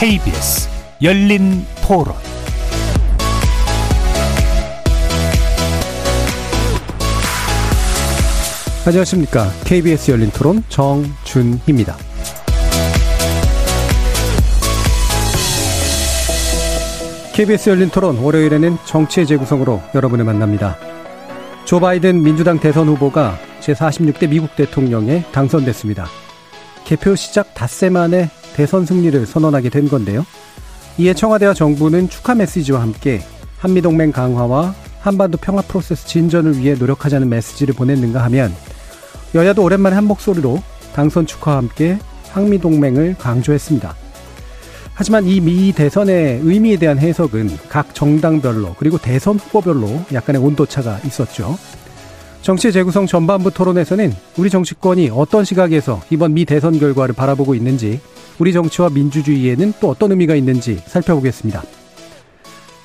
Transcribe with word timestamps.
KBS 0.00 0.66
열린 1.02 1.62
토론 1.86 2.14
안녕하십니까. 8.86 9.50
KBS 9.66 10.12
열린 10.12 10.30
토론 10.30 10.64
정준희입니다. 10.70 11.98
KBS 17.34 17.68
열린 17.68 17.90
토론 17.90 18.16
월요일에는 18.16 18.78
정치의 18.86 19.26
재구성으로 19.26 19.82
여러분을 19.94 20.24
만납니다. 20.24 20.78
조 21.66 21.78
바이든 21.78 22.22
민주당 22.22 22.58
대선 22.58 22.88
후보가 22.88 23.38
제46대 23.60 24.30
미국 24.30 24.56
대통령에 24.56 25.24
당선됐습니다. 25.30 26.06
개표 26.90 27.14
시작 27.14 27.54
닷새 27.54 27.88
만에 27.88 28.30
대선 28.56 28.84
승리를 28.84 29.24
선언하게 29.24 29.68
된 29.68 29.88
건데요. 29.88 30.26
이에 30.98 31.14
청와대와 31.14 31.54
정부는 31.54 32.08
축하 32.08 32.34
메시지와 32.34 32.82
함께 32.82 33.20
한미동맹 33.58 34.10
강화와 34.10 34.74
한반도 34.98 35.38
평화 35.38 35.62
프로세스 35.62 36.08
진전을 36.08 36.58
위해 36.58 36.74
노력하자는 36.74 37.28
메시지를 37.28 37.74
보냈는가 37.74 38.24
하면 38.24 38.52
여야도 39.36 39.62
오랜만에 39.62 39.94
한 39.94 40.04
목소리로 40.06 40.60
당선 40.92 41.26
축하와 41.26 41.58
함께 41.58 41.96
한미동맹을 42.30 43.18
강조했습니다. 43.20 43.94
하지만 44.92 45.26
이 45.26 45.40
미 45.40 45.72
대선의 45.72 46.40
의미에 46.42 46.76
대한 46.76 46.98
해석은 46.98 47.56
각 47.68 47.94
정당별로 47.94 48.74
그리고 48.76 48.98
대선 48.98 49.38
후보별로 49.38 50.06
약간의 50.12 50.42
온도차가 50.42 50.98
있었죠. 51.06 51.56
정치 52.42 52.72
재구성 52.72 53.06
전반부 53.06 53.50
토론에서는 53.50 54.12
우리 54.38 54.48
정치권이 54.48 55.10
어떤 55.12 55.44
시각에서 55.44 56.00
이번 56.08 56.32
미 56.32 56.46
대선 56.46 56.78
결과를 56.78 57.14
바라보고 57.14 57.54
있는지, 57.54 58.00
우리 58.38 58.54
정치와 58.54 58.88
민주주의에는 58.88 59.74
또 59.78 59.90
어떤 59.90 60.10
의미가 60.12 60.34
있는지 60.34 60.82
살펴보겠습니다. 60.86 61.62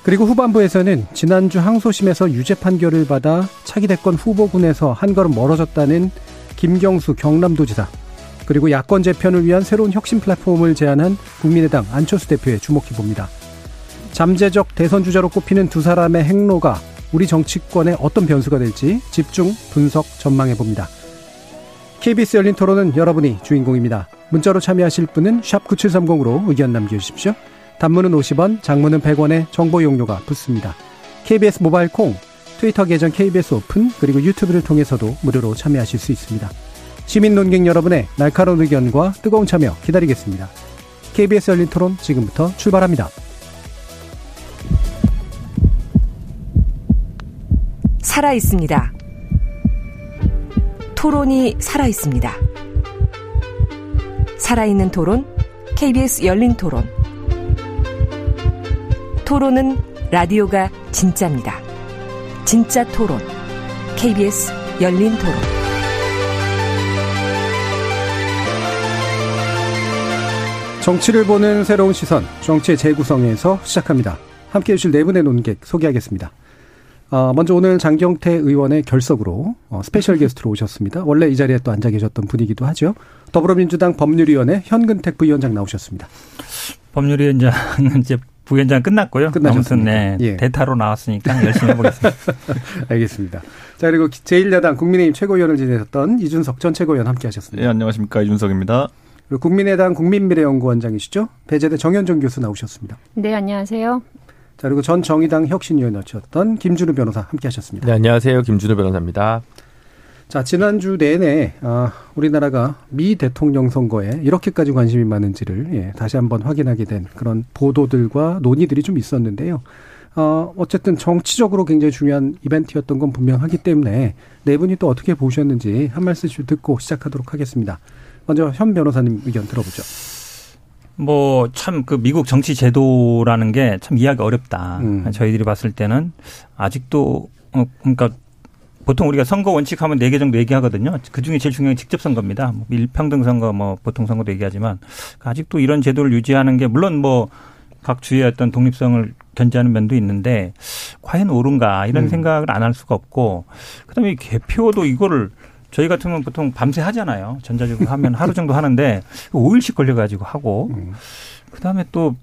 그리고 0.02 0.26
후반부에서는 0.26 1.06
지난주 1.14 1.58
항소심에서 1.58 2.30
유죄 2.32 2.54
판결을 2.54 3.06
받아 3.06 3.48
차기 3.64 3.86
대권 3.86 4.14
후보군에서 4.14 4.92
한 4.92 5.14
걸음 5.14 5.34
멀어졌다는 5.34 6.10
김경수 6.56 7.14
경남도지사, 7.14 7.88
그리고 8.44 8.70
야권 8.70 9.02
재편을 9.02 9.46
위한 9.46 9.62
새로운 9.62 9.90
혁신 9.90 10.20
플랫폼을 10.20 10.74
제안한 10.74 11.16
국민의당 11.40 11.86
안철수 11.90 12.28
대표에 12.28 12.58
주목해 12.58 12.90
봅니다. 12.94 13.28
잠재적 14.12 14.74
대선 14.74 15.02
주자로 15.02 15.30
꼽히는 15.30 15.68
두 15.70 15.80
사람의 15.80 16.24
행로가 16.24 16.78
우리 17.12 17.26
정치권에 17.26 17.96
어떤 18.00 18.26
변수가 18.26 18.58
될지 18.58 19.00
집중 19.10 19.52
분석 19.70 20.04
전망해 20.18 20.54
봅니다. 20.54 20.88
KBS 22.00 22.36
열린 22.36 22.54
토론은 22.54 22.96
여러분이 22.96 23.38
주인공입니다. 23.42 24.08
문자로 24.30 24.60
참여하실 24.60 25.06
분은 25.06 25.40
9730으로 25.40 26.48
의견 26.48 26.72
남겨주십시오. 26.72 27.34
단문은 27.78 28.12
50원, 28.12 28.62
장문은 28.62 29.00
100원의 29.00 29.46
정보 29.50 29.82
용료가 29.82 30.20
붙습니다. 30.26 30.74
KBS 31.24 31.62
모바일 31.62 31.88
콩, 31.88 32.14
트위터 32.60 32.84
계정 32.84 33.10
KBS 33.10 33.54
오픈, 33.54 33.90
그리고 34.00 34.22
유튜브를 34.22 34.62
통해서도 34.62 35.16
무료로 35.22 35.54
참여하실 35.54 35.98
수 35.98 36.12
있습니다. 36.12 36.48
시민 37.06 37.34
논객 37.34 37.66
여러분의 37.66 38.08
날카로운 38.16 38.60
의견과 38.60 39.12
뜨거운 39.22 39.46
참여 39.46 39.76
기다리겠습니다. 39.82 40.48
KBS 41.12 41.50
열린 41.52 41.66
토론 41.68 41.96
지금부터 41.98 42.52
출발합니다. 42.56 43.10
살아 48.06 48.32
있습니다. 48.32 48.92
토론이 50.94 51.56
살아 51.58 51.86
있습니다. 51.88 52.32
살아있는 54.38 54.90
토론, 54.90 55.26
KBS 55.76 56.24
열린 56.24 56.54
토론. 56.54 56.88
토론은 59.24 59.76
라디오가 60.12 60.70
진짜입니다. 60.92 61.60
진짜 62.44 62.86
토론, 62.92 63.18
KBS 63.96 64.52
열린 64.80 65.18
토론. 65.18 65.34
정치를 70.80 71.24
보는 71.24 71.64
새로운 71.64 71.92
시선, 71.92 72.24
정치의 72.40 72.78
재구성에서 72.78 73.58
시작합니다. 73.64 74.16
함께 74.50 74.74
해주실 74.74 74.92
네 74.92 75.02
분의 75.02 75.24
논객 75.24 75.58
소개하겠습니다. 75.64 76.30
어, 77.10 77.32
먼저 77.34 77.54
오늘 77.54 77.78
장경태 77.78 78.32
의원의 78.32 78.82
결석으로 78.82 79.54
어, 79.68 79.80
스페셜 79.84 80.16
게스트로 80.16 80.50
오셨습니다. 80.50 81.04
원래 81.04 81.28
이 81.28 81.36
자리에 81.36 81.58
또 81.62 81.70
앉아 81.70 81.90
계셨던 81.90 82.26
분이기도 82.26 82.66
하죠. 82.66 82.94
더불어민주당 83.32 83.96
법률위원회 83.96 84.62
현근택 84.64 85.16
부위원장 85.16 85.54
나오셨습니다. 85.54 86.08
법률위원장은 86.92 88.00
이제 88.00 88.16
부위원장 88.44 88.82
끝났고요. 88.82 89.30
끝나셨습니까? 89.30 89.50
아무튼 89.50 89.84
네, 89.84 90.16
예. 90.20 90.36
대타로 90.36 90.74
나왔으니까 90.76 91.44
열심히 91.44 91.72
해보겠습니다. 91.72 92.16
알겠습니다. 92.88 93.42
자, 93.76 93.90
그리고 93.90 94.08
제1야당 94.08 94.76
국민의힘 94.76 95.12
최고위원을 95.12 95.56
지내셨던 95.56 96.20
이준석 96.20 96.60
전 96.60 96.72
최고위원 96.72 97.06
함께 97.06 97.28
하셨습니다. 97.28 97.64
예, 97.64 97.68
안녕하십니까. 97.68 98.22
이준석입니다. 98.22 98.88
그리고 99.28 99.40
국민의당 99.40 99.94
국민미래연구원장이시죠. 99.94 101.28
배재대 101.48 101.76
정연정 101.76 102.20
교수 102.20 102.40
나오셨습니다. 102.40 102.96
네, 103.14 103.34
안녕하세요. 103.34 104.02
자, 104.56 104.68
그리고 104.68 104.80
전 104.80 105.02
정의당 105.02 105.46
혁신위원이었던 105.46 106.56
김준우 106.56 106.94
변호사 106.94 107.20
함께 107.20 107.48
하셨습니다. 107.48 107.86
네, 107.86 107.92
안녕하세요. 107.92 108.42
김준호 108.42 108.74
변호사입니다. 108.76 109.42
자, 110.28 110.42
지난주 110.42 110.96
내내, 110.98 111.52
아, 111.60 111.92
우리나라가 112.14 112.76
미 112.88 113.16
대통령 113.16 113.68
선거에 113.68 114.20
이렇게까지 114.22 114.72
관심이 114.72 115.04
많은지를, 115.04 115.68
예, 115.74 115.92
다시 115.96 116.16
한번 116.16 116.42
확인하게 116.42 116.84
된 116.84 117.06
그런 117.14 117.44
보도들과 117.54 118.40
논의들이 118.42 118.82
좀 118.82 118.98
있었는데요. 118.98 119.62
어, 120.16 120.54
어쨌든 120.56 120.96
정치적으로 120.96 121.66
굉장히 121.66 121.92
중요한 121.92 122.34
이벤트였던 122.42 122.98
건 122.98 123.12
분명하기 123.12 123.58
때문에 123.58 124.14
네 124.44 124.56
분이 124.56 124.76
또 124.76 124.88
어떻게 124.88 125.14
보셨는지 125.14 125.90
한 125.92 126.04
말씀씩 126.04 126.46
듣고 126.46 126.78
시작하도록 126.78 127.34
하겠습니다. 127.34 127.78
먼저 128.24 128.50
현 128.54 128.72
변호사님 128.72 129.22
의견 129.26 129.46
들어보죠. 129.46 129.82
뭐 130.96 131.48
참 131.52 131.84
그 131.84 132.00
미국 132.00 132.26
정치 132.26 132.54
제도라는 132.54 133.52
게 133.52 133.78
참 133.80 133.98
이해하기 133.98 134.22
어렵다. 134.22 134.78
음. 134.80 135.10
저희들이 135.12 135.44
봤을 135.44 135.72
때는 135.72 136.12
아직도 136.56 137.28
어 137.52 137.64
그러니까 137.80 138.10
보통 138.86 139.08
우리가 139.08 139.24
선거 139.24 139.50
원칙 139.50 139.82
하면 139.82 139.98
네 139.98 140.10
개 140.10 140.18
정도 140.18 140.38
얘기하거든요. 140.38 140.98
그 141.12 141.20
중에 141.22 141.38
제일 141.38 141.52
중요한 141.54 141.74
게 141.74 141.80
직접 141.80 142.00
선거입니다. 142.00 142.52
뭐 142.54 142.66
일평등 142.70 143.24
선거, 143.24 143.52
뭐 143.52 143.76
보통 143.82 144.06
선거도 144.06 144.30
얘기하지만 144.32 144.78
아직도 145.22 145.58
이런 145.60 145.82
제도를 145.82 146.12
유지하는 146.12 146.56
게 146.56 146.66
물론 146.66 146.96
뭐 146.96 147.28
각 147.82 148.02
주의 148.02 148.20
어떤 148.24 148.50
독립성을 148.50 149.14
견제하는 149.36 149.70
면도 149.70 149.94
있는데 149.94 150.52
과연 151.02 151.30
옳은가 151.30 151.86
이런 151.86 152.04
음. 152.04 152.08
생각을 152.08 152.50
안 152.50 152.64
할 152.64 152.74
수가 152.74 152.96
없고 152.96 153.44
그다음에 153.86 154.10
이 154.10 154.16
개표도 154.16 154.86
이거를 154.86 155.30
저희 155.76 155.88
같으면 155.88 156.22
보통 156.22 156.52
밤새 156.52 156.80
하잖아요. 156.80 157.36
전자적으로 157.42 157.90
하면 157.90 158.14
하루 158.14 158.32
정도 158.32 158.54
하는데 158.54 159.02
5일씩 159.32 159.74
걸려가지고 159.74 160.24
하고 160.24 160.70
음. 160.72 160.94
그다음에 161.50 161.84
또 161.92 162.16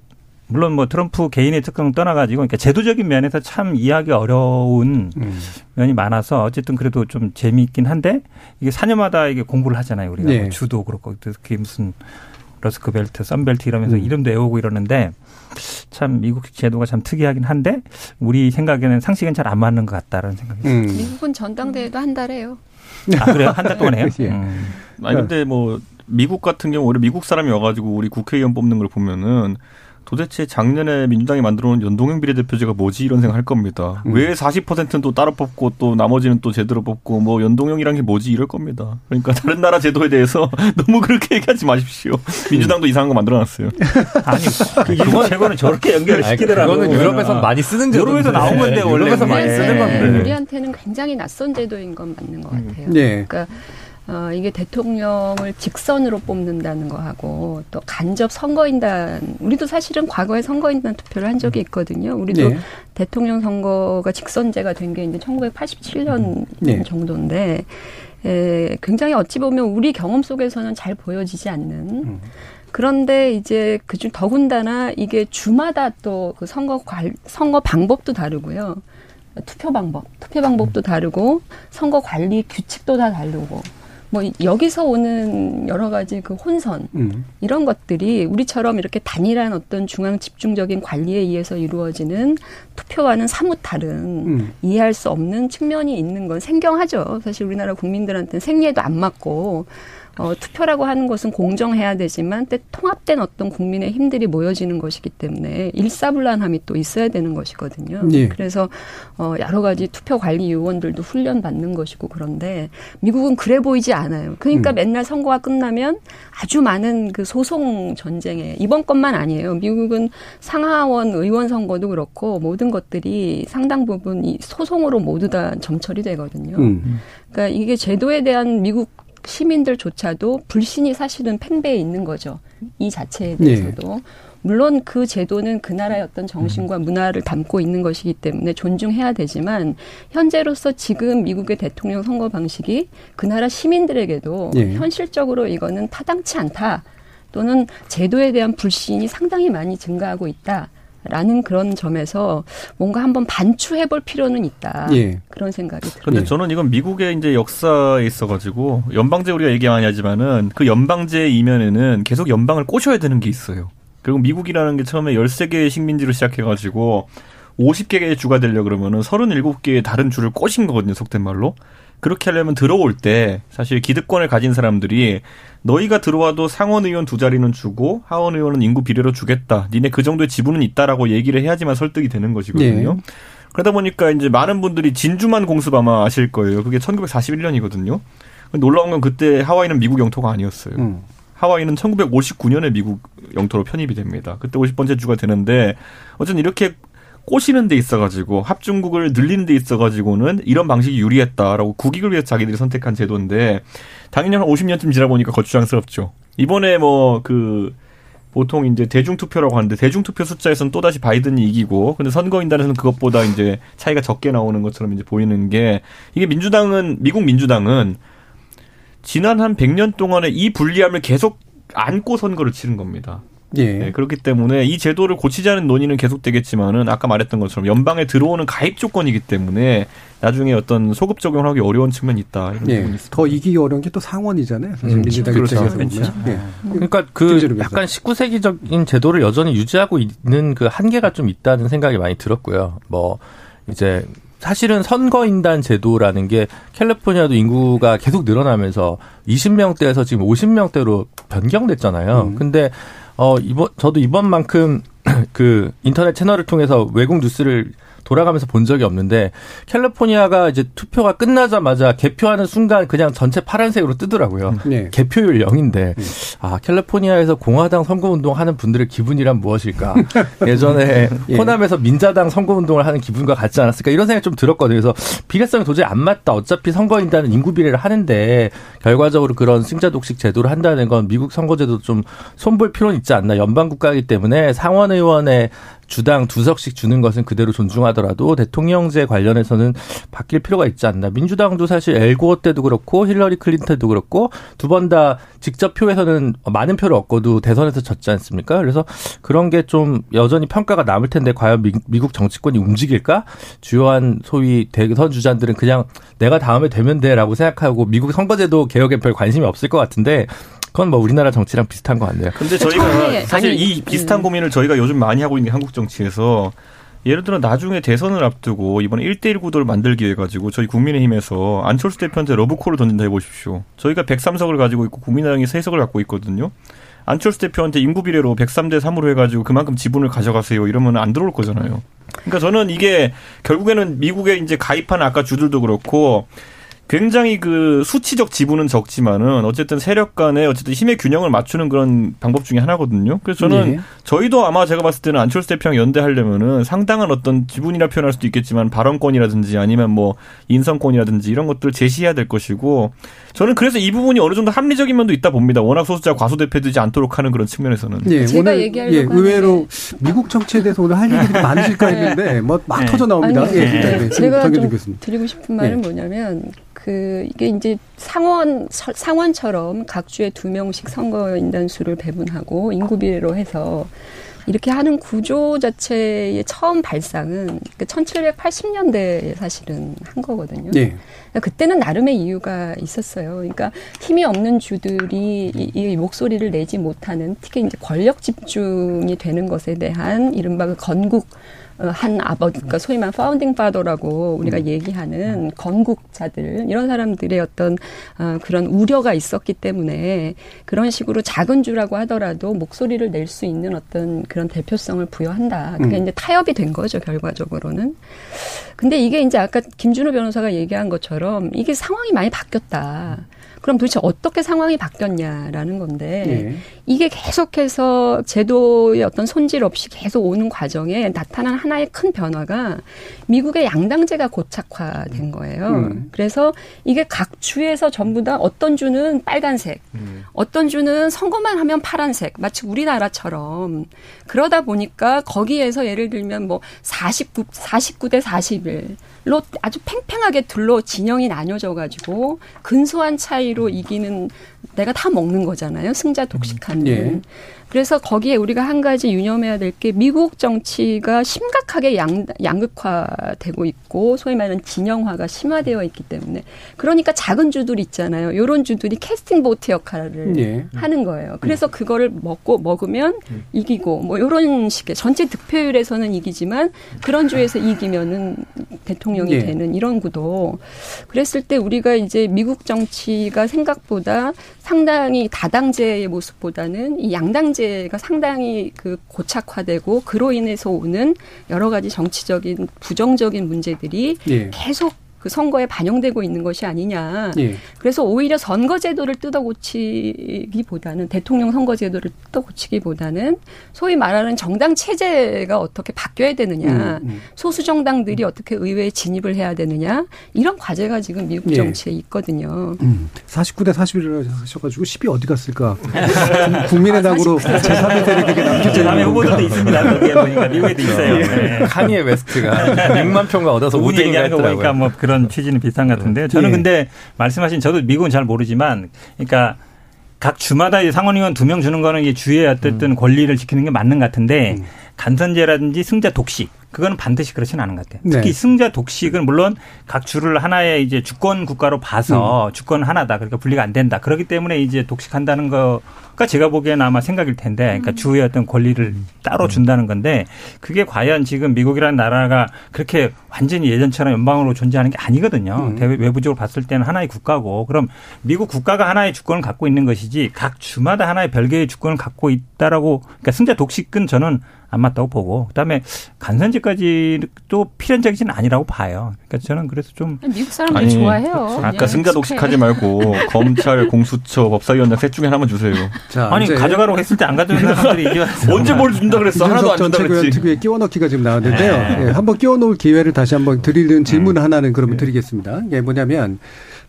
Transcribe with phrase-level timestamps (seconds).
[0.47, 5.39] 물론 뭐 트럼프 개인의 특성 떠나가지고 그러니까 제도적인 면에서 참 이해하기 어려운 음.
[5.75, 8.21] 면이 많아서 어쨌든 그래도 좀 재미있긴 한데
[8.59, 10.11] 이게 4년마다 이게 공부를 하잖아요.
[10.13, 10.39] 우리가 네.
[10.39, 11.93] 뭐 주도 그렇고 그게 무슨
[12.59, 14.01] 러스크 벨트, 썬벨트 이러면서 음.
[14.03, 15.11] 이름도 외우고 이러는데
[15.89, 17.81] 참 미국 제도가 참 특이하긴 한데
[18.19, 20.73] 우리 생각에는 상식은 잘 안 맞는 것 같다라는 생각이 있어요.
[20.73, 20.85] 음.
[20.97, 22.57] 미국은 전당대회도 한달 해요.
[23.19, 23.49] 아 그래요?
[23.55, 24.07] 한 달 동안 해요?
[24.19, 24.29] 예.
[24.29, 24.65] 음.
[25.03, 29.57] 아니 근데 뭐 미국 같은 경우 오히려 미국 사람이 와가지고 우리 국회의원 뽑는 걸 보면은
[30.05, 34.03] 도대체 작년에 민주당이 만들어 놓은 연동형 비례대표제가 뭐지 이런 생각 할 겁니다.
[34.05, 34.13] 음.
[34.13, 38.47] 왜 40%는 또 따로 뽑고 또 나머지는 또 제대로 뽑고 뭐 연동형이란 게 뭐지 이럴
[38.47, 38.97] 겁니다.
[39.09, 40.49] 그러니까 다른 나라 제도에 대해서
[40.85, 42.13] 너무 그렇게 얘기하지 마십시오.
[42.51, 43.69] 민주당도 이상한 거 만들어 놨어요.
[44.25, 44.43] 아니
[44.85, 46.77] 그 일본 최고는 저렇게 연결을 시키더라고요.
[46.77, 48.05] 그거는 유럽에서 많이 쓰는 제도.
[48.05, 49.05] 유럽에서 나온 건데, 원래.
[49.05, 49.55] 유럽에서 많이 네.
[49.55, 50.09] 쓰는 건데.
[50.09, 50.19] 네.
[50.19, 52.89] 우리한테는 굉장히 낯선 제도인 건 맞는 것 같아요.
[52.89, 53.25] 네.
[53.25, 53.47] 그러니까
[54.05, 61.39] 어, 이게 대통령을 직선으로 뽑는다는 거하고 또 간접 선거인단 우리도 사실은 과거에 선거인단 투표를 한
[61.39, 62.13] 적이 있거든요.
[62.15, 62.57] 우리도 네.
[62.95, 66.83] 대통령 선거가 직선제가 된 게 이제 1987년 네.
[66.83, 67.63] 정도인데
[68.25, 72.21] 에, 굉장히 어찌 보면 우리 경험 속에서는 잘 보여지지 않는 음.
[72.71, 78.75] 그런데 이제 그중 더군다나 이게 주마다 또 그 선거 관 선거 방법도 다르고요.
[79.45, 81.41] 투표 방법, 투표 방법도 다르고
[81.71, 83.61] 선거 관리 규칙도 다 다르고
[84.13, 87.25] 뭐 여기서 오는 여러 가지 그 혼선 음.
[87.41, 92.37] 이런 것들이 우리처럼 이렇게 단일한 어떤 중앙 집중적인 관리에 의해서 이루어지는
[92.75, 93.89] 투표와는 사뭇 다른
[94.27, 94.53] 음.
[94.61, 97.21] 이해할 수 없는 측면이 있는 건 생경하죠.
[97.23, 99.65] 사실 우리나라 국민들한테는 생리에도 안 맞고
[100.19, 106.61] 어, 투표라고 하는 것은 공정해야 되지만 때 통합된 어떤 국민의 힘들이 모여지는 것이기 때문에 일사불란함이
[106.67, 108.07] 또 있어야 되는 것이거든요.
[108.11, 108.27] 예.
[108.27, 108.69] 그래서
[109.17, 112.69] 어, 여러 가지 투표 관리 요원들도 훈련 받는 것이고 그런데
[112.99, 114.35] 미국은 그래 보이지 않아요.
[114.37, 114.75] 그러니까 음.
[114.75, 115.97] 맨날 선거가 끝나면
[116.41, 119.55] 아주 많은 그 소송 전쟁에 이번 것만 아니에요.
[119.55, 120.09] 미국은
[120.39, 126.57] 상하원 의원 선거도 그렇고 모든 것들이 상당 부분 이 소송으로 모두 다 점철이 되거든요.
[126.57, 126.99] 음.
[127.31, 132.39] 그러니까 이게 제도에 대한 미국 시민들조차도 불신이 사실은 팽배해 있는 거죠.
[132.79, 133.95] 이 자체에 대해서도.
[133.95, 134.01] 네.
[134.43, 139.75] 물론 그 제도는 그 나라의 어떤 정신과 문화를 담고 있는 것이기 때문에 존중해야 되지만
[140.11, 144.73] 현재로서 지금 미국의 대통령 선거 방식이 그 나라 시민들에게도 네.
[144.73, 146.83] 현실적으로 이거는 타당치 않다.
[147.31, 150.69] 또는 제도에 대한 불신이 상당히 많이 증가하고 있다.
[151.05, 152.43] 라는 그런 점에서
[152.77, 154.89] 뭔가 한번 반추해 볼 필요는 있다.
[154.93, 155.19] 예.
[155.29, 156.01] 그런 생각이 들어요.
[156.01, 161.29] 그런데 저는 이건 미국의 이제 역사에 있어 가지고 연방제 우리가 얘기 많이 하지만은 그 연방제
[161.29, 163.69] 이면에는 계속 연방을 꼬셔야 되는 게 있어요.
[164.01, 167.07] 그리고 미국이라는 게 처음에 13개의 식민지로 시작해 가지고
[167.59, 171.55] 50개의 주가 되려 그러면은 37개의 다른 주를 꼬신 거거든요, 속된 말로.
[171.99, 175.21] 그렇게 하려면 들어올 때 사실 기득권을 가진 사람들이
[175.61, 179.69] 너희가 들어와도 상원 의원 두 자리는 주고 하원 의원은 인구 비례로 주겠다.
[179.71, 182.95] 니네 그 정도의 지분은 있다라고 얘기를 해야지만 설득이 되는 것이거든요.
[182.95, 183.01] 네.
[183.53, 186.63] 그러다 보니까 이제 많은 분들이 진주만 공습 아마 아실 거예요.
[186.63, 188.01] 그게 1941년이거든요.
[188.51, 190.75] 놀라운 건 그때 하와이는 미국 영토가 아니었어요.
[190.79, 191.01] 음.
[191.35, 193.01] 하와이는 1959년에 미국
[193.35, 194.37] 영토로 편입이 됩니다.
[194.39, 195.75] 그때 50번째 주가 되는데
[196.17, 196.75] 어쨌든 이렇게
[197.25, 203.61] 꼬시는 데 있어가지고 합중국을 늘리는 데 있어가지고는 이런 방식이 유리했다라고 국익을 위해서 자기들이 선택한 제도인데
[204.11, 206.11] 당연히 한 50년쯤 지나 보니까 거추장스럽죠.
[206.37, 207.73] 이번에 뭐 그
[208.33, 214.31] 보통 이제 대중투표라고 하는데 대중투표 숫자에서는 또다시 바이든이 이기고 근데 선거인단에서는 그것보다 이제 차이가 적게
[214.31, 215.81] 나오는 것처럼 이제 보이는 게
[216.15, 217.97] 이게 민주당은 미국 민주당은
[219.03, 221.39] 지난 한 100년 동안에 이 불리함을 계속
[221.75, 223.21] 안고 선거를 치른 겁니다.
[223.55, 223.73] 예.
[223.73, 229.21] 네, 그렇기 때문에 이 제도를 고치자는 논의는 계속되겠지만은 아까 말했던 것처럼 연방에 들어오는 가입 조건이기
[229.21, 229.87] 때문에
[230.21, 232.53] 나중에 어떤 소급 적용을 하기 어려운 측면이 있다.
[232.53, 232.75] 이런 예.
[232.77, 233.15] 부분이 있습니다.
[233.15, 234.75] 더 이기기 어려운 게 또 상원이잖아요.
[234.75, 235.55] 사실 음, 민주당 그렇죠.
[235.55, 236.11] 입장에서 그렇죠.
[236.11, 236.27] 보면.
[236.27, 236.39] 예.
[236.71, 242.79] 그러니까 그 약간 19세기적인 제도를 여전히 유지하고 있는 그 한계가 좀 있다는 생각이 많이 들었고요.
[242.87, 243.19] 뭐
[243.69, 244.03] 이제
[244.39, 248.97] 사실은 선거인단 제도라는 게 캘리포니아도 인구가 계속 늘어나면서
[249.27, 252.21] 20명대에서 지금 50명대로 변경됐잖아요.
[252.31, 252.35] 음.
[252.35, 252.69] 근데
[253.17, 254.83] 어, 이번, 저도 이번만큼
[255.33, 257.73] 그 인터넷 채널을 통해서 외국 뉴스를
[258.03, 259.31] 돌아가면서 본 적이 없는데
[259.65, 264.55] 캘리포니아가 이제 투표가 끝나자마자 개표하는 순간 그냥 전체 파란색으로 뜨더라고요.
[264.65, 264.69] 음.
[264.69, 264.89] 네.
[264.91, 266.03] 개표율 0인데 음.
[266.39, 269.95] 아 캘리포니아에서 공화당 선거운동 하는 분들의 기분이란 무엇일까?
[270.47, 271.35] 예전에 예.
[271.35, 274.81] 호남에서 민자당 선거운동을 하는 기분과 같지 않았을까 이런 생각이 좀 들었거든요.
[274.81, 274.93] 그래서
[275.27, 276.33] 비례성이 도저히 안 맞다.
[276.33, 278.49] 어차피 선거인단은 인구 비례를 하는데
[278.81, 282.03] 결과적으로 그런 승자 독식 제도를 한다는 건 미국 선거제도 좀
[282.35, 283.37] 손볼 필요는 있지 않나.
[283.37, 285.49] 연방 국가이기 때문에 상원 의원의
[285.87, 289.73] 주당 두 석씩 주는 것은 그대로 존중하더라도 대통령제 관련해서는
[290.11, 291.09] 바뀔 필요가 있지 않나.
[291.09, 296.33] 민주당도 사실 앨 고어 때도 그렇고 힐러리 클린턴 때도 그렇고 두 번 다 직접 표에서는
[296.45, 298.57] 많은 표를 얻고도 대선에서 졌지 않습니까?
[298.57, 298.85] 그래서
[299.21, 303.23] 그런 게 좀 여전히 평가가 남을 텐데 과연 미, 국 정치권이 움직일까?
[303.61, 305.85] 주요한 소위 대선 주자들은 그냥
[306.19, 310.27] 내가 다음에 되면 돼라고 생각하고 미국 선거제도 개혁에 별 관심이 없을 것 같은데
[310.73, 312.31] 그건 뭐 우리나라 정치랑 비슷한 것 같네요.
[312.35, 314.23] 근데 저희가 사실 아니, 이 비슷한 음.
[314.23, 316.51] 고민을 저희가 요즘 많이 하고 있는 게 한국 정치에서
[317.05, 322.35] 예를 들어 나중에 대선을 앞두고 이번에 1대1 구도를 만들기 위해 가지고 저희 국민의힘에서 안철수 대표한테
[322.35, 323.63] 러브콜을 던진다 해보십시오.
[323.77, 326.49] 저희가 103석을 가지고 있고 국민의당이 3석을 갖고 있거든요.
[327.05, 330.67] 안철수 대표한테 인구 비례로 103대 3으로 해가지고 그만큼 지분을 가져가세요.
[330.67, 331.83] 이러면 안 들어올 거잖아요.
[332.13, 333.13] 그러니까 저는 이게
[333.43, 336.27] 결국에는 미국에 이제 가입한 아까 주들도 그렇고
[336.93, 342.59] 굉장히 그 수치적 지분은 적지만은 어쨌든 세력 간의 어쨌든 힘의 균형을 맞추는 그런 방법 중에
[342.59, 343.19] 하나거든요.
[343.23, 343.79] 그래서 저는 네.
[344.03, 349.57] 저희도 아마 제가 봤을 때는 안철수 대표랑 연대하려면은 상당한 어떤 지분이라 표현할 수도 있겠지만 발언권이라든지
[349.57, 350.13] 아니면 뭐
[350.49, 352.93] 인성권이라든지 이런 것들을 제시해야 될 것이고
[353.33, 355.61] 저는 그래서 이 부분이 어느 정도 합리적인 면도 있다 봅니다.
[355.61, 357.99] 워낙 소수자 과소대표되지 않도록 하는 그런 측면에서는.
[358.11, 359.67] 예, 제가 오늘 얘기하려고 예, 의외로
[359.99, 361.97] 미국 정치에 대해서 오늘 할 얘기가 많으실까 네.
[361.97, 362.85] 했는데 뭐막 네.
[362.85, 363.41] 터져 나옵니다.
[363.41, 364.09] 아니, 예, 네.
[364.09, 365.81] 제가 좀 드리고 싶은 말은 예.
[365.81, 373.35] 뭐냐면 그 이게 이제 상원 상원처럼 각 주에 두 명씩 선거인단 수를 배분하고 인구 비례로
[373.35, 373.87] 해서
[374.47, 380.71] 이렇게 하는 구조 자체의 처음 발상은 그 1780년대에 사실은 한 거거든요.
[380.71, 380.95] 네.
[381.33, 383.35] 그때는 나름의 이유가 있었어요.
[383.35, 383.71] 그러니까
[384.01, 390.33] 힘이 없는 주들이 이, 이 목소리를 내지 못하는 특히 이제 권력 집중이 되는 것에 대한
[390.33, 394.67] 이른바 그 건국 어, 한 아버지, 그러니까 소위 말하는 파운딩 파더라고 우리가 음.
[394.67, 397.77] 얘기하는 건국자들 이런 사람들의 어떤
[398.19, 404.21] 어, 그런 우려가 있었기 때문에 그런 식으로 작은 주라고 하더라도 목소리를 낼 수 있는 어떤
[404.23, 405.77] 그런 대표성을 부여한다.
[405.81, 406.03] 그게 음.
[406.03, 407.95] 이제 타협이 된 거죠 결과적으로는.
[408.75, 413.25] 근데 이게 이제 아까 김준호 변호사가 얘기한 것처럼 이게 상황이 많이 바뀌었다.
[413.61, 416.55] 그럼 도대체 어떻게 상황이 바뀌었냐라는 건데 네.
[416.85, 422.79] 이게 계속해서 제도의 어떤 손질 없이 계속 오는 과정에 나타난 하나의 큰 변화가
[423.27, 425.67] 미국의 양당제가 고착화된 거예요.
[425.67, 426.09] 음.
[426.11, 426.51] 그래서
[426.83, 430.23] 이게 각 주에서 전부 다 어떤 주는 빨간색, 음.
[430.33, 433.85] 어떤 주는 선거만 하면 파란색, 마치 우리나라처럼
[434.27, 438.97] 그러다 보니까 거기에서 예를 들면 뭐 49, 49대 41.
[439.25, 444.29] 로 아주 팽팽하게 둘로 진영이 나뉘어져 가지고 근소한 차이로 이기는
[444.75, 445.93] 내가 다 먹는 거잖아요.
[445.93, 446.87] 승자 독식하는.
[446.87, 447.21] 예.
[447.69, 454.35] 그래서 거기에 우리가 한 가지 유념해야 될 게 미국 정치가 심각하게 양, 양극화되고 있고 소위
[454.35, 456.43] 말하는 진영화가 심화되어 있기 때문에
[456.77, 458.35] 그러니까 작은 주들 있잖아요.
[458.37, 460.65] 요런 주들이 캐스팅 보트 역할을 예.
[460.75, 461.37] 하는 거예요.
[461.41, 463.45] 그래서 그거를 먹고 먹으면 음.
[463.51, 466.71] 이기고 뭐 요런 식의 전체 득표율에서는 이기지만
[467.03, 468.35] 그런 주에서 이기면은
[468.85, 469.39] 대통령이 예.
[469.39, 470.59] 되는 이런 구도.
[471.07, 480.03] 그랬을 때 우리가 이제 미국 정치가 생각보다 상당히 다당제의 모습보다는 이 양당제가 상당히 그 고착화되고
[480.05, 481.13] 그로 인해서 오는
[481.49, 484.49] 여러 가지 정치적인 부정적인 문제들이 예.
[484.53, 487.31] 계속 그 선거에 반영되고 있는 것이 아니냐.
[487.37, 487.55] 예.
[487.77, 493.37] 그래서 오히려 선거제도를 뜯어고치기보다는 대통령 선거제도를 뜯어고치기보다는
[493.71, 497.21] 소위 말하는 정당 체제가 어떻게 바뀌어야 되느냐, 음, 음.
[497.35, 500.03] 소수 정당들이 어떻게 의회에 진입을 해야 되느냐
[500.33, 501.55] 이런 과제가 지금 미국 예.
[501.55, 502.75] 정치에 있거든요.
[502.81, 503.09] 음.
[503.27, 505.77] 49대 41을 하셔가지고 10이 어디 갔을까?
[506.67, 509.83] 국민의당으로 아, 제3의 세력에게 남겨져 있는 후보들도 있습니다.
[509.93, 511.15] 거기에 보니까 미국에도 있어요.
[511.15, 511.23] 예.
[511.23, 511.59] 네.
[511.59, 512.51] 카니에 웨스트가
[513.05, 514.55] 6만 평가 얻어서 5등인가 했더라고요.
[514.55, 516.27] 보니까 뭐 그런 그런 취지는 비슷한 것 같은데요.
[516.27, 516.51] 저는 예.
[516.51, 519.57] 근데 말씀하신 저도 미국은 잘 모르지만 그러니까
[520.19, 522.95] 각 주마다 상원의원 두 명 주는 거는 이게 주의 어쨌든 음.
[522.95, 524.63] 권리를 지키는 게 맞는 것 같은데 음.
[524.97, 528.01] 간선제라든지 승자 독식 그거는 반드시 그렇지는 않은 것 같아요.
[528.03, 528.33] 특히 네.
[528.33, 532.51] 승자 독식은 물론 각 주를 하나의 이제 주권 국가로 봐서 음.
[532.51, 533.17] 주권 하나다.
[533.19, 533.99] 그러니까 분리가 안 된다.
[533.99, 537.95] 그렇기 때문에 이제 독식한다는 거가 제가 보기에는 아마 생각일 텐데, 그러니까 음.
[537.95, 539.07] 주의 어떤 권리를 음.
[539.21, 540.25] 따로 준다는 건데,
[540.61, 545.75] 그게 과연 지금 미국이라는 나라가 그렇게 완전히 예전처럼 연방으로 존재하는 게 아니거든요.
[545.79, 545.99] 음.
[545.99, 547.87] 외부적으로 봤을 때는 하나의 국가고, 그럼
[548.23, 553.31] 미국 국가가 하나의 주권을 갖고 있는 것이지 각 주마다 하나의 별개의 주권을 갖고 있다라고, 그러니까
[553.31, 554.39] 승자 독식은 저는
[554.73, 555.81] 안 맞다고 보고 그다음에
[556.19, 559.13] 간선제까지도 필연적이지는 아니라고 봐요.
[559.27, 561.59] 그러니까 저는 그래서 좀 미국 사람들 아니, 좋아해요.
[561.61, 565.73] 아까 승자 독식하지 말고 검찰, 공수처, 법사위원장 셋 중에 하나만 주세요.
[566.09, 569.45] 자, 아니 가져가라고 했을 때 안 가져오는 사람들이 이제 언제 뭘 준다 그랬어?
[569.45, 570.29] 하나도 안 준다 그랬지.
[570.31, 571.71] 특유의 끼워 넣기가 지금 나왔는데요.
[571.77, 572.07] 네.
[572.07, 574.41] 예, 한번 끼워 놓을 기회를 다시 한번 드리는 질문 음.
[574.43, 575.05] 하나는 그러면 네.
[575.05, 575.61] 드리겠습니다.
[575.67, 576.39] 이게 뭐냐면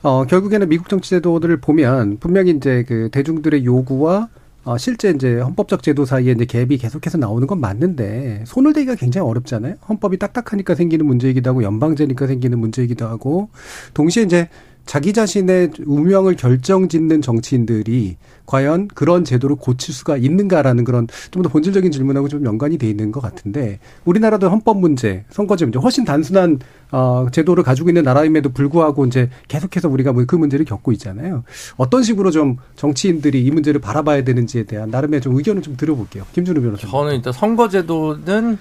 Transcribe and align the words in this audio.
어 0.03 0.25
결국에는 0.25 0.69
미국 0.69 0.89
정치 0.89 1.11
제도들을 1.11 1.57
보면 1.61 2.19
분명히 2.19 2.51
이제 2.51 2.85
그 2.89 3.09
대중들의 3.13 3.65
요구와 3.65 4.29
어, 4.65 4.79
실제 4.79 5.11
이제 5.11 5.41
헌법적 5.41 5.83
제도 5.83 6.07
사이에 6.07 6.33
이제 6.33 6.45
갭이 6.47 6.81
계속해서 6.81 7.19
나오는 7.19 7.47
건 7.47 7.61
맞는데 7.61 8.45
손을 8.47 8.73
대기가 8.73 8.95
굉장히 8.95 9.29
어렵잖아요. 9.29 9.75
헌법이 9.89 10.19
딱딱하니까 10.19 10.75
생기는 10.75 11.05
문제이기도 11.05 11.51
하고 11.51 11.63
연방제니까 11.63 12.27
생기는 12.27 12.59
문제이기도 12.59 13.07
하고 13.07 13.51
동시에 13.93 14.23
이제 14.23 14.49
자기 14.87 15.13
자신의 15.15 15.71
운명을 15.87 16.37
결정짓는 16.37 17.23
정치인들이 17.23 18.17
과연 18.47 18.89
그런 18.89 19.25
제도를 19.25 19.57
고칠 19.57 19.95
수가 19.95 20.17
있는가라는 20.19 20.85
그런 20.85 21.07
좀 21.31 21.43
더 21.43 21.49
본질적인 21.49 21.91
질문하고 21.91 22.29
좀 22.29 22.45
연관이 22.45 22.79
돼 22.79 22.89
있는 22.89 23.13
것 23.13 23.21
같은데 23.21 23.79
우리나라도 24.05 24.49
헌법 24.49 24.79
문제, 24.79 25.25
선거제 25.31 25.67
문제 25.67 25.79
훨씬 25.79 26.05
단순한 26.05 26.59
어 26.95 27.27
제도를 27.33 27.65
가지고 27.65 27.91
있는 27.91 28.05
나라임에도 28.05 28.51
불구하고 28.51 29.05
이제 29.07 29.29
계속해서 29.49 29.89
우리가 29.89 30.13
뭐 30.13 30.25
그 30.27 30.37
문제를 30.37 30.65
겪고 30.65 30.93
있잖아요. 30.93 31.43
어떤 31.77 32.03
식으로 32.03 32.31
좀 32.31 32.57
정치인들이 32.77 33.45
이 33.45 33.51
문제를 33.51 33.81
바라봐야 33.81 34.23
되는지에 34.23 34.63
대한 34.63 34.91
나름의 34.91 35.21
좀 35.21 35.37
의견을 35.37 35.61
좀 35.63 35.77
들어볼게요. 35.77 36.25
김준우 36.33 36.63
변호사. 36.63 36.87
저는 36.87 37.17
일단 37.17 37.33
선거제도는 37.33 38.59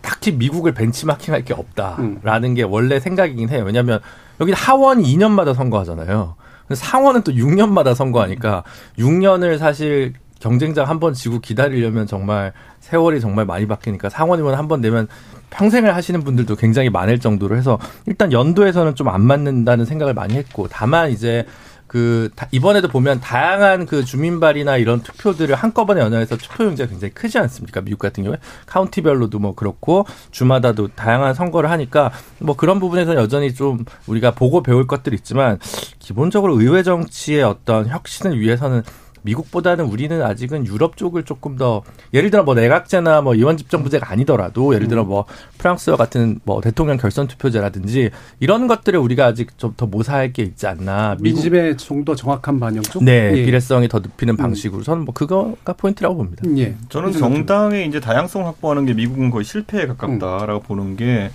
딱히 0.00 0.32
미국을 0.32 0.72
벤치마킹할 0.72 1.44
게 1.44 1.54
없다라는 1.54 2.50
음. 2.50 2.54
게 2.54 2.62
원래 2.62 3.00
생각이긴 3.00 3.48
해요. 3.48 3.64
왜냐하면 3.66 4.00
여기 4.40 4.52
하원이 4.52 5.04
2년마다 5.04 5.54
선거하잖아요. 5.54 6.36
상원은 6.72 7.22
또 7.22 7.32
6년마다 7.32 7.94
선거하니까 7.94 8.64
6년을 8.98 9.58
사실 9.58 10.14
경쟁장 10.40 10.88
한번 10.88 11.14
지고 11.14 11.38
기다리려면 11.38 12.06
정말 12.06 12.52
세월이 12.80 13.20
정말 13.20 13.46
많이 13.46 13.66
바뀌니까 13.66 14.08
상원의원 14.08 14.56
한번 14.56 14.80
내면 14.80 15.06
평생을 15.52 15.94
하시는 15.94 16.20
분들도 16.24 16.56
굉장히 16.56 16.90
많을 16.90 17.20
정도로 17.20 17.56
해서 17.56 17.78
일단 18.06 18.32
연도에서는 18.32 18.94
좀 18.96 19.12
안 19.12 19.20
맞는다는 19.20 19.84
생각을 19.84 20.14
많이 20.14 20.34
했고 20.34 20.68
다만 20.70 21.10
이제 21.10 21.44
그 21.86 22.30
이번에도 22.52 22.88
보면 22.88 23.20
다양한 23.20 23.84
그 23.84 24.02
주민발이나 24.02 24.78
이런 24.78 25.02
투표들을 25.02 25.54
한꺼번에 25.54 26.00
연합해서 26.00 26.38
투표용지가 26.38 26.88
굉장히 26.88 27.12
크지 27.12 27.38
않습니까? 27.38 27.82
미국 27.82 27.98
같은 27.98 28.24
경우에 28.24 28.38
카운티별로도 28.64 29.38
뭐 29.38 29.54
그렇고 29.54 30.06
주마다도 30.30 30.88
다양한 30.94 31.34
선거를 31.34 31.70
하니까 31.70 32.10
뭐 32.38 32.56
그런 32.56 32.80
부분에서 32.80 33.14
여전히 33.16 33.52
좀 33.52 33.84
우리가 34.06 34.30
보고 34.30 34.62
배울 34.62 34.86
것들이 34.86 35.16
있지만 35.16 35.58
기본적으로 35.98 36.58
의회 36.58 36.82
정치의 36.82 37.42
어떤 37.42 37.86
혁신을 37.88 38.40
위해서는 38.40 38.82
미국보다는 39.22 39.84
우리는 39.86 40.22
아직은 40.22 40.66
유럽 40.66 40.96
쪽을 40.96 41.24
조금 41.24 41.56
더 41.56 41.82
예를 42.14 42.30
들어 42.30 42.42
뭐 42.44 42.54
내각제나 42.54 43.20
뭐 43.22 43.34
이원집정부제가 43.34 44.10
아니더라도 44.10 44.74
예를 44.74 44.88
들어 44.88 45.04
뭐 45.04 45.24
프랑스와 45.58 45.96
같은 45.96 46.40
뭐 46.44 46.60
대통령 46.60 46.96
결선 46.96 47.26
투표제라든지 47.28 48.10
이런 48.40 48.66
것들을 48.68 48.98
우리가 48.98 49.26
아직 49.26 49.56
좀 49.58 49.72
더 49.76 49.86
모사할 49.86 50.32
게 50.32 50.42
있지 50.42 50.66
않나. 50.66 51.16
민심의 51.20 51.76
좀 51.78 52.04
더 52.04 52.14
정확한 52.16 52.58
반영 52.58 52.82
쪽. 52.82 53.04
네, 53.04 53.30
예. 53.34 53.44
비례성이 53.44 53.86
더 53.88 54.00
높이는 54.00 54.36
방식으로 54.36 54.82
저는 54.82 55.04
뭐 55.04 55.14
그거가 55.14 55.72
포인트라고 55.74 56.16
봅니다. 56.16 56.42
예. 56.56 56.74
저는 56.88 57.12
정당의 57.12 57.86
이제 57.86 58.00
다양성 58.00 58.46
확보하는 58.46 58.86
게 58.86 58.92
미국은 58.92 59.30
거의 59.30 59.44
실패에 59.44 59.86
가깝다라고 59.86 60.60
음. 60.60 60.66
보는 60.66 60.96
게 60.96 61.30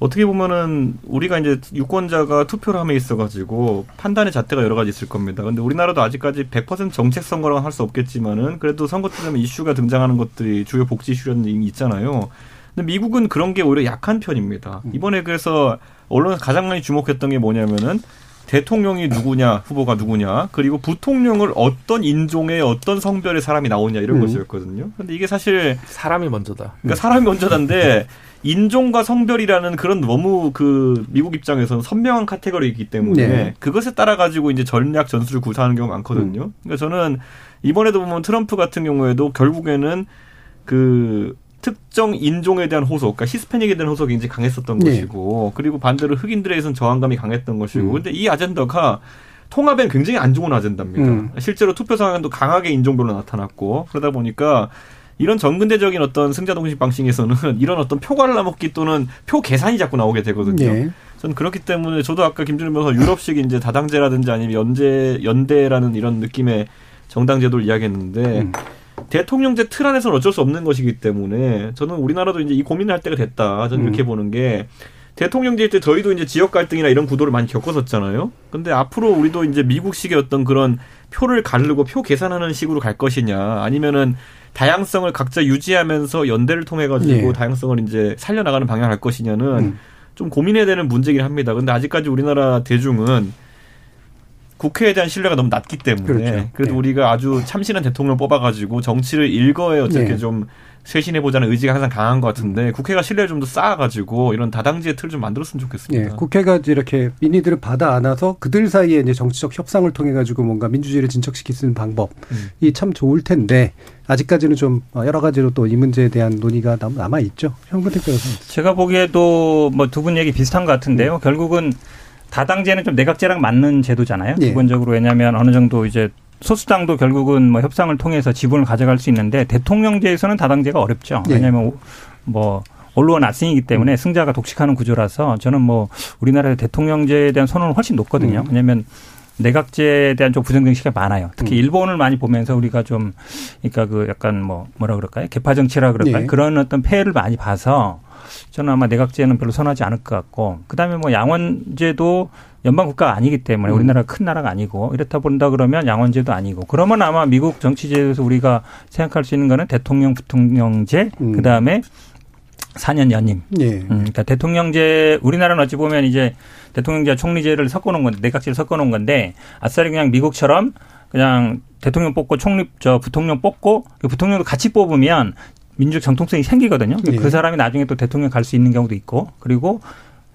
어떻게 0.00 0.24
보면은 0.24 0.98
우리가 1.04 1.38
이제 1.38 1.60
유권자가 1.74 2.46
투표를 2.46 2.80
함에 2.80 2.96
있어 2.96 3.16
가지고 3.16 3.86
판단의 3.98 4.32
잣대가 4.32 4.62
여러 4.62 4.74
가지 4.74 4.88
있을 4.88 5.08
겁니다. 5.08 5.42
근데 5.42 5.60
우리나라도 5.60 6.00
아직까지 6.02 6.44
100% 6.44 6.92
정책 6.92 7.22
선거라고 7.22 7.60
할 7.60 7.70
수 7.70 7.84
없겠지만은 7.84 8.58
그래도 8.58 8.88
선거 8.88 9.08
때 9.08 9.16
되면 9.22 9.36
이슈가 9.36 9.74
등장하는 9.74 10.16
것들이 10.16 10.64
주요 10.64 10.86
복지 10.86 11.12
이슈라는 11.12 11.62
있잖아요. 11.64 12.30
근데 12.74 12.84
미국은 12.86 13.28
그런 13.28 13.54
게 13.54 13.62
오히려 13.62 13.84
약한 13.84 14.18
편입니다. 14.18 14.80
음. 14.86 14.90
이번에 14.92 15.22
그래서 15.22 15.78
언론에서 16.08 16.42
가장 16.42 16.66
많이 16.66 16.82
주목했던 16.82 17.30
게 17.30 17.38
뭐냐면은 17.38 18.00
대통령이 18.46 19.06
누구냐, 19.06 19.62
후보가 19.66 19.94
누구냐, 19.94 20.48
그리고 20.50 20.78
부통령을 20.78 21.52
어떤 21.54 22.02
인종의 22.02 22.60
어떤 22.62 22.98
성별의 22.98 23.40
사람이 23.42 23.68
나오냐 23.68 24.00
이런 24.00 24.16
음. 24.16 24.22
것이었거든요. 24.22 24.90
근데 24.96 25.14
이게 25.14 25.28
사실 25.28 25.78
사람이 25.84 26.28
먼저다. 26.28 26.72
그러니까 26.80 27.00
사람이 27.00 27.24
먼저다인데 27.24 28.08
인종과 28.42 29.02
성별이라는 29.02 29.76
그런 29.76 30.00
너무 30.00 30.50
그 30.52 31.04
미국 31.08 31.34
입장에서는 31.34 31.82
선명한 31.82 32.26
카테고리이기 32.26 32.86
때문에 32.86 33.26
네. 33.26 33.54
그것에 33.58 33.94
따라 33.94 34.16
가지고 34.16 34.50
이제 34.50 34.64
전략 34.64 35.08
전술을 35.08 35.40
구사하는 35.40 35.76
경우가 35.76 35.94
많거든요. 35.96 36.44
음. 36.44 36.54
그러니까 36.62 36.76
저는 36.76 37.18
이번에도 37.62 38.00
보면 38.00 38.22
트럼프 38.22 38.56
같은 38.56 38.84
경우에도 38.84 39.32
결국에는 39.32 40.06
그 40.64 41.36
특정 41.60 42.14
인종에 42.14 42.68
대한 42.68 42.84
호소, 42.84 43.14
그러니까 43.14 43.26
히스패닉에 43.26 43.76
대한 43.76 43.90
호소가 43.90 44.08
굉장히 44.08 44.30
강했었던 44.30 44.78
네. 44.78 44.90
것이고, 44.90 45.52
그리고 45.54 45.78
반대로 45.78 46.16
흑인들에선 46.16 46.72
저항감이 46.72 47.16
강했던 47.16 47.58
것이고, 47.58 47.88
음. 47.88 47.92
근데 47.92 48.10
이 48.10 48.28
아젠다가 48.28 49.00
통합엔 49.50 49.88
굉장히 49.88 50.18
안 50.18 50.32
좋은 50.32 50.52
아젠다입니다. 50.52 51.04
음. 51.04 51.30
실제로 51.38 51.74
투표 51.74 51.96
상황도 51.96 52.30
강하게 52.30 52.70
인종별로 52.70 53.12
나타났고, 53.12 53.88
그러다 53.90 54.10
보니까 54.10 54.70
이런 55.20 55.36
전근대적인 55.36 56.00
어떤 56.00 56.32
승자 56.32 56.54
동식 56.54 56.78
방식에서는 56.78 57.36
이런 57.60 57.78
어떤 57.78 58.00
표 58.00 58.14
갈라먹기 58.16 58.72
또는 58.72 59.06
표 59.26 59.42
계산이 59.42 59.76
자꾸 59.76 59.98
나오게 59.98 60.22
되거든요. 60.22 60.72
네. 60.72 60.90
저는 61.18 61.36
그렇기 61.36 61.58
때문에 61.58 62.02
저도 62.02 62.24
아까 62.24 62.42
김준일 62.42 62.72
변호사 62.72 62.98
유럽식 62.98 63.36
이제 63.36 63.60
다당제라든지 63.60 64.30
아니면 64.30 64.54
연제 64.54 65.20
연대라는 65.22 65.94
이런 65.94 66.14
느낌의 66.20 66.66
정당 67.08 67.38
제도를 67.38 67.66
이야기했는데 67.66 68.40
음. 68.40 68.52
대통령제 69.10 69.68
틀 69.68 69.86
안에서는 69.86 70.16
어쩔 70.16 70.32
수 70.32 70.40
없는 70.40 70.64
것이기 70.64 71.00
때문에 71.00 71.72
저는 71.74 71.96
우리나라도 71.96 72.40
이제 72.40 72.54
이 72.54 72.62
고민을 72.62 72.94
할 72.94 73.00
때가 73.00 73.14
됐다. 73.16 73.68
저는 73.68 73.84
음. 73.84 73.88
이렇게 73.88 74.04
보는 74.04 74.30
게 74.30 74.68
대통령제일 75.20 75.68
때 75.68 75.80
저희도 75.80 76.12
이제 76.12 76.24
지역 76.24 76.50
갈등이나 76.50 76.88
이런 76.88 77.04
구도를 77.04 77.30
많이 77.30 77.46
겪었었잖아요. 77.46 78.32
근데 78.48 78.72
앞으로 78.72 79.10
우리도 79.10 79.44
이제 79.44 79.62
미국식의 79.62 80.16
어떤 80.16 80.44
그런 80.44 80.78
표를 81.10 81.42
가르고 81.42 81.84
표 81.84 82.00
계산하는 82.00 82.54
식으로 82.54 82.80
갈 82.80 82.96
것이냐 82.96 83.38
아니면은 83.62 84.16
다양성을 84.54 85.12
각자 85.12 85.44
유지하면서 85.44 86.26
연대를 86.26 86.64
통해 86.64 86.88
가지고 86.88 87.28
예. 87.28 87.32
다양성을 87.34 87.80
이제 87.80 88.14
살려나가는 88.16 88.66
방향을 88.66 88.90
할 88.90 88.98
것이냐는 88.98 89.46
음. 89.58 89.78
좀 90.14 90.30
고민해야 90.30 90.64
되는 90.64 90.88
문제긴 90.88 91.20
합니다. 91.20 91.52
근데 91.52 91.70
아직까지 91.70 92.08
우리나라 92.08 92.64
대중은 92.64 93.30
국회에 94.56 94.94
대한 94.94 95.10
신뢰가 95.10 95.36
너무 95.36 95.50
낮기 95.50 95.76
때문에 95.76 96.06
그렇죠. 96.06 96.50
그래도 96.54 96.72
네. 96.72 96.78
우리가 96.78 97.10
아주 97.10 97.42
참신한 97.44 97.82
대통령 97.82 98.16
뽑아가지고 98.16 98.80
정치를 98.80 99.28
일거에 99.28 99.80
어떻게 99.80 100.08
네. 100.08 100.16
좀 100.16 100.46
쇄신해보자는 100.84 101.50
의지가 101.50 101.72
항상 101.74 101.88
강한 101.90 102.20
것 102.20 102.28
같은데 102.28 102.72
국회가 102.72 103.02
신뢰를 103.02 103.28
좀 103.28 103.40
더 103.40 103.46
쌓아가지고 103.46 104.34
이런 104.34 104.50
다당제의 104.50 104.96
틀을 104.96 105.10
좀 105.10 105.20
만들었으면 105.20 105.60
좋겠습니다. 105.62 106.10
네, 106.10 106.14
국회가 106.16 106.58
이렇게 106.66 107.10
민의들을 107.20 107.60
받아 107.60 107.94
안아서 107.94 108.36
그들 108.38 108.68
사이에 108.68 109.00
이제 109.00 109.12
정치적 109.14 109.56
협상을 109.58 109.90
통해 109.92 110.12
가지고 110.12 110.42
뭔가 110.42 110.68
민주주의를 110.68 111.08
진척시킬 111.08 111.54
수 111.54 111.64
있는 111.64 111.74
방법이 111.74 112.12
음. 112.32 112.72
참 112.74 112.92
좋을 112.92 113.22
텐데 113.22 113.72
아직까지는 114.08 114.56
좀 114.56 114.82
여러 114.96 115.20
가지로 115.20 115.50
또 115.50 115.66
이 115.66 115.76
문제에 115.76 116.08
대한 116.08 116.36
논의가 116.40 116.76
남아 116.80 117.20
있죠. 117.20 117.54
현근택 117.68 118.04
변호사. 118.04 118.28
제가 118.48 118.74
보기에도 118.74 119.70
뭐 119.74 119.86
두 119.86 120.02
분 120.02 120.16
얘기 120.16 120.32
비슷한 120.32 120.64
것 120.64 120.72
같은데요. 120.72 121.14
음. 121.16 121.20
결국은 121.20 121.72
다당제는 122.30 122.84
좀 122.84 122.94
내각제랑 122.94 123.40
맞는 123.40 123.82
제도잖아요. 123.82 124.36
예. 124.40 124.46
기본적으로 124.46 124.92
왜냐하면 124.92 125.34
어느 125.36 125.50
정도 125.52 125.86
이제 125.86 126.08
소수당도 126.40 126.96
결국은 126.96 127.50
뭐 127.50 127.60
협상을 127.60 127.96
통해서 127.98 128.32
지분을 128.32 128.64
가져갈 128.64 128.98
수 128.98 129.10
있는데 129.10 129.44
대통령제에서는 129.44 130.36
다당제가 130.36 130.80
어렵죠. 130.80 131.22
예. 131.28 131.34
왜냐하면 131.34 131.72
뭐 132.24 132.62
언론 132.94 133.24
아승이기 133.24 133.62
때문에 133.62 133.96
승자가 133.96 134.32
독식하는 134.32 134.74
구조라서 134.74 135.36
저는 135.38 135.60
뭐 135.60 135.88
우리나라의 136.20 136.56
대통령제에 136.56 137.32
대한 137.32 137.46
선호는 137.46 137.74
훨씬 137.74 137.96
높거든요. 137.96 138.40
음. 138.40 138.46
왜냐하면 138.48 138.84
내각제에 139.38 140.14
대한 140.14 140.32
좀 140.32 140.42
부정적인 140.42 140.74
시각이 140.74 140.94
많아요. 140.94 141.30
특히 141.36 141.56
음. 141.56 141.58
일본을 141.58 141.96
많이 141.96 142.18
보면서 142.18 142.54
우리가 142.54 142.82
좀 142.82 143.12
그러니까 143.62 143.86
그 143.86 144.06
약간 144.08 144.42
뭐 144.42 144.66
뭐라 144.76 144.96
그럴까요? 144.96 145.28
개파 145.30 145.54
정치라 145.54 145.92
그럴까요? 145.92 146.22
예. 146.22 146.26
그런 146.26 146.58
어떤 146.58 146.82
폐해를 146.82 147.12
많이 147.12 147.36
봐서 147.36 148.00
저는 148.50 148.72
아마 148.72 148.86
내각제는 148.86 149.38
별로 149.38 149.50
선호하지 149.50 149.84
않을 149.84 149.98
것 149.98 150.14
같고 150.16 150.60
그다음에 150.66 150.96
뭐 150.96 151.12
양원제도 151.12 152.30
연방 152.64 152.86
국가가 152.86 153.16
아니기 153.16 153.38
때문에 153.38 153.72
음. 153.72 153.76
우리나라가 153.76 154.06
큰 154.06 154.26
나라가 154.26 154.50
아니고 154.50 154.92
이렇다 154.94 155.18
본다 155.18 155.50
그러면 155.50 155.86
양원제도 155.86 156.32
아니고 156.32 156.66
그러면 156.66 157.00
아마 157.02 157.26
미국 157.26 157.60
정치제에서 157.60 158.22
우리가 158.22 158.62
생각할 158.90 159.24
수 159.24 159.34
있는 159.34 159.48
거는 159.48 159.66
대통령 159.66 160.14
부통령제 160.14 161.10
음. 161.20 161.32
그다음에 161.32 161.82
4년 162.74 163.10
연임. 163.10 163.42
예. 163.58 163.78
음, 163.78 163.88
그러니까 163.88 164.22
대통령제 164.22 165.18
우리나라는 165.22 165.62
어찌 165.62 165.76
보면 165.76 166.04
이제 166.04 166.34
대통령제 166.72 167.16
총리제를 167.16 167.68
섞어놓은 167.68 168.04
건데 168.04 168.18
내각제를 168.22 168.54
섞어놓은 168.54 168.90
건데 168.90 169.34
아싸리 169.58 169.90
그냥 169.90 170.10
미국처럼 170.10 170.72
그냥 171.08 171.62
대통령 171.80 172.14
뽑고 172.14 172.36
총리 172.36 172.68
저 172.78 172.98
부통령 172.98 173.40
뽑고 173.40 173.84
그 173.98 174.08
부통령도 174.08 174.44
같이 174.44 174.72
뽑으면 174.72 175.34
민주적 175.80 176.02
정통성이 176.02 176.42
생기거든요. 176.44 176.96
예. 177.10 177.16
그 177.16 177.30
사람이 177.30 177.56
나중에 177.56 177.84
또 177.86 177.94
대통령 177.96 178.28
갈 178.30 178.44
수 178.44 178.54
있는 178.56 178.70
경우도 178.72 178.94
있고 178.94 179.28
그리고 179.40 179.80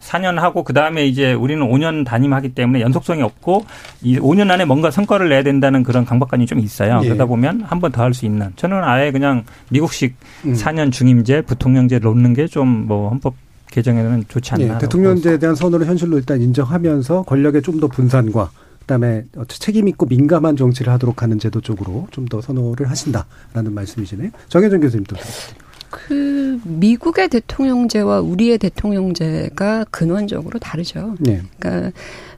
4년 0.02 0.36
하고 0.36 0.64
그 0.64 0.74
다음에 0.74 1.06
이제 1.08 1.34
우리는 1.34 1.66
5년 1.68 2.06
단임하기 2.06 2.50
때문에 2.54 2.82
연속성이 2.82 3.22
없고 3.24 3.66
이 4.04 4.20
5년 4.20 4.52
안에 4.52 4.66
뭔가 4.66 4.92
성과를 4.92 5.30
내야 5.30 5.42
된다는 5.42 5.82
그런 5.84 6.06
강박관이 6.06 6.46
좀 6.46 6.60
있어요. 6.60 7.00
예. 7.04 7.08
그러다 7.08 7.26
보면 7.26 7.62
한 7.64 7.80
번 7.80 7.92
더 7.92 8.02
할 8.04 8.14
수 8.14 8.26
있는 8.26 8.52
저는 8.56 8.84
아예 8.84 9.12
그냥 9.12 9.44
미국식 9.70 10.16
음. 10.46 10.54
4년 10.54 10.92
중임제, 10.92 11.42
부통령제 11.44 12.00
놓는 12.00 12.34
게 12.34 12.46
좀 12.48 12.68
뭐 12.88 13.10
헌법 13.10 13.36
개정에는 13.72 14.26
좋지 14.28 14.54
않나. 14.54 14.76
예. 14.76 14.78
대통령제에 14.80 15.38
대한 15.40 15.56
선호를 15.56 15.86
현실로 15.88 16.18
일단 16.18 16.40
인정하면서 16.42 17.24
권력의 17.24 17.62
좀 17.64 17.80
더 17.80 17.88
분산과 17.88 18.50
그다음에 18.86 19.26
책임 19.48 19.88
있고 19.88 20.06
민감한 20.06 20.56
정치를 20.56 20.94
하도록 20.94 21.22
하는 21.24 21.40
제도 21.40 21.60
쪽으로 21.60 22.08
좀 22.12 22.26
더 22.26 22.42
선호를 22.42 22.90
하신다라는 22.90 23.74
말씀이시네요. 23.74 24.32
정혜정 24.50 24.80
교수님도 24.82 25.16
그 25.92 26.60
미국의 26.64 27.30
대통령제와 27.30 28.20
우리의 28.22 28.58
대통령제가 28.58 29.86
근원적으로 29.92 30.60
다르죠. 30.60 31.16
네. 31.20 31.42
그러니까 31.60 31.92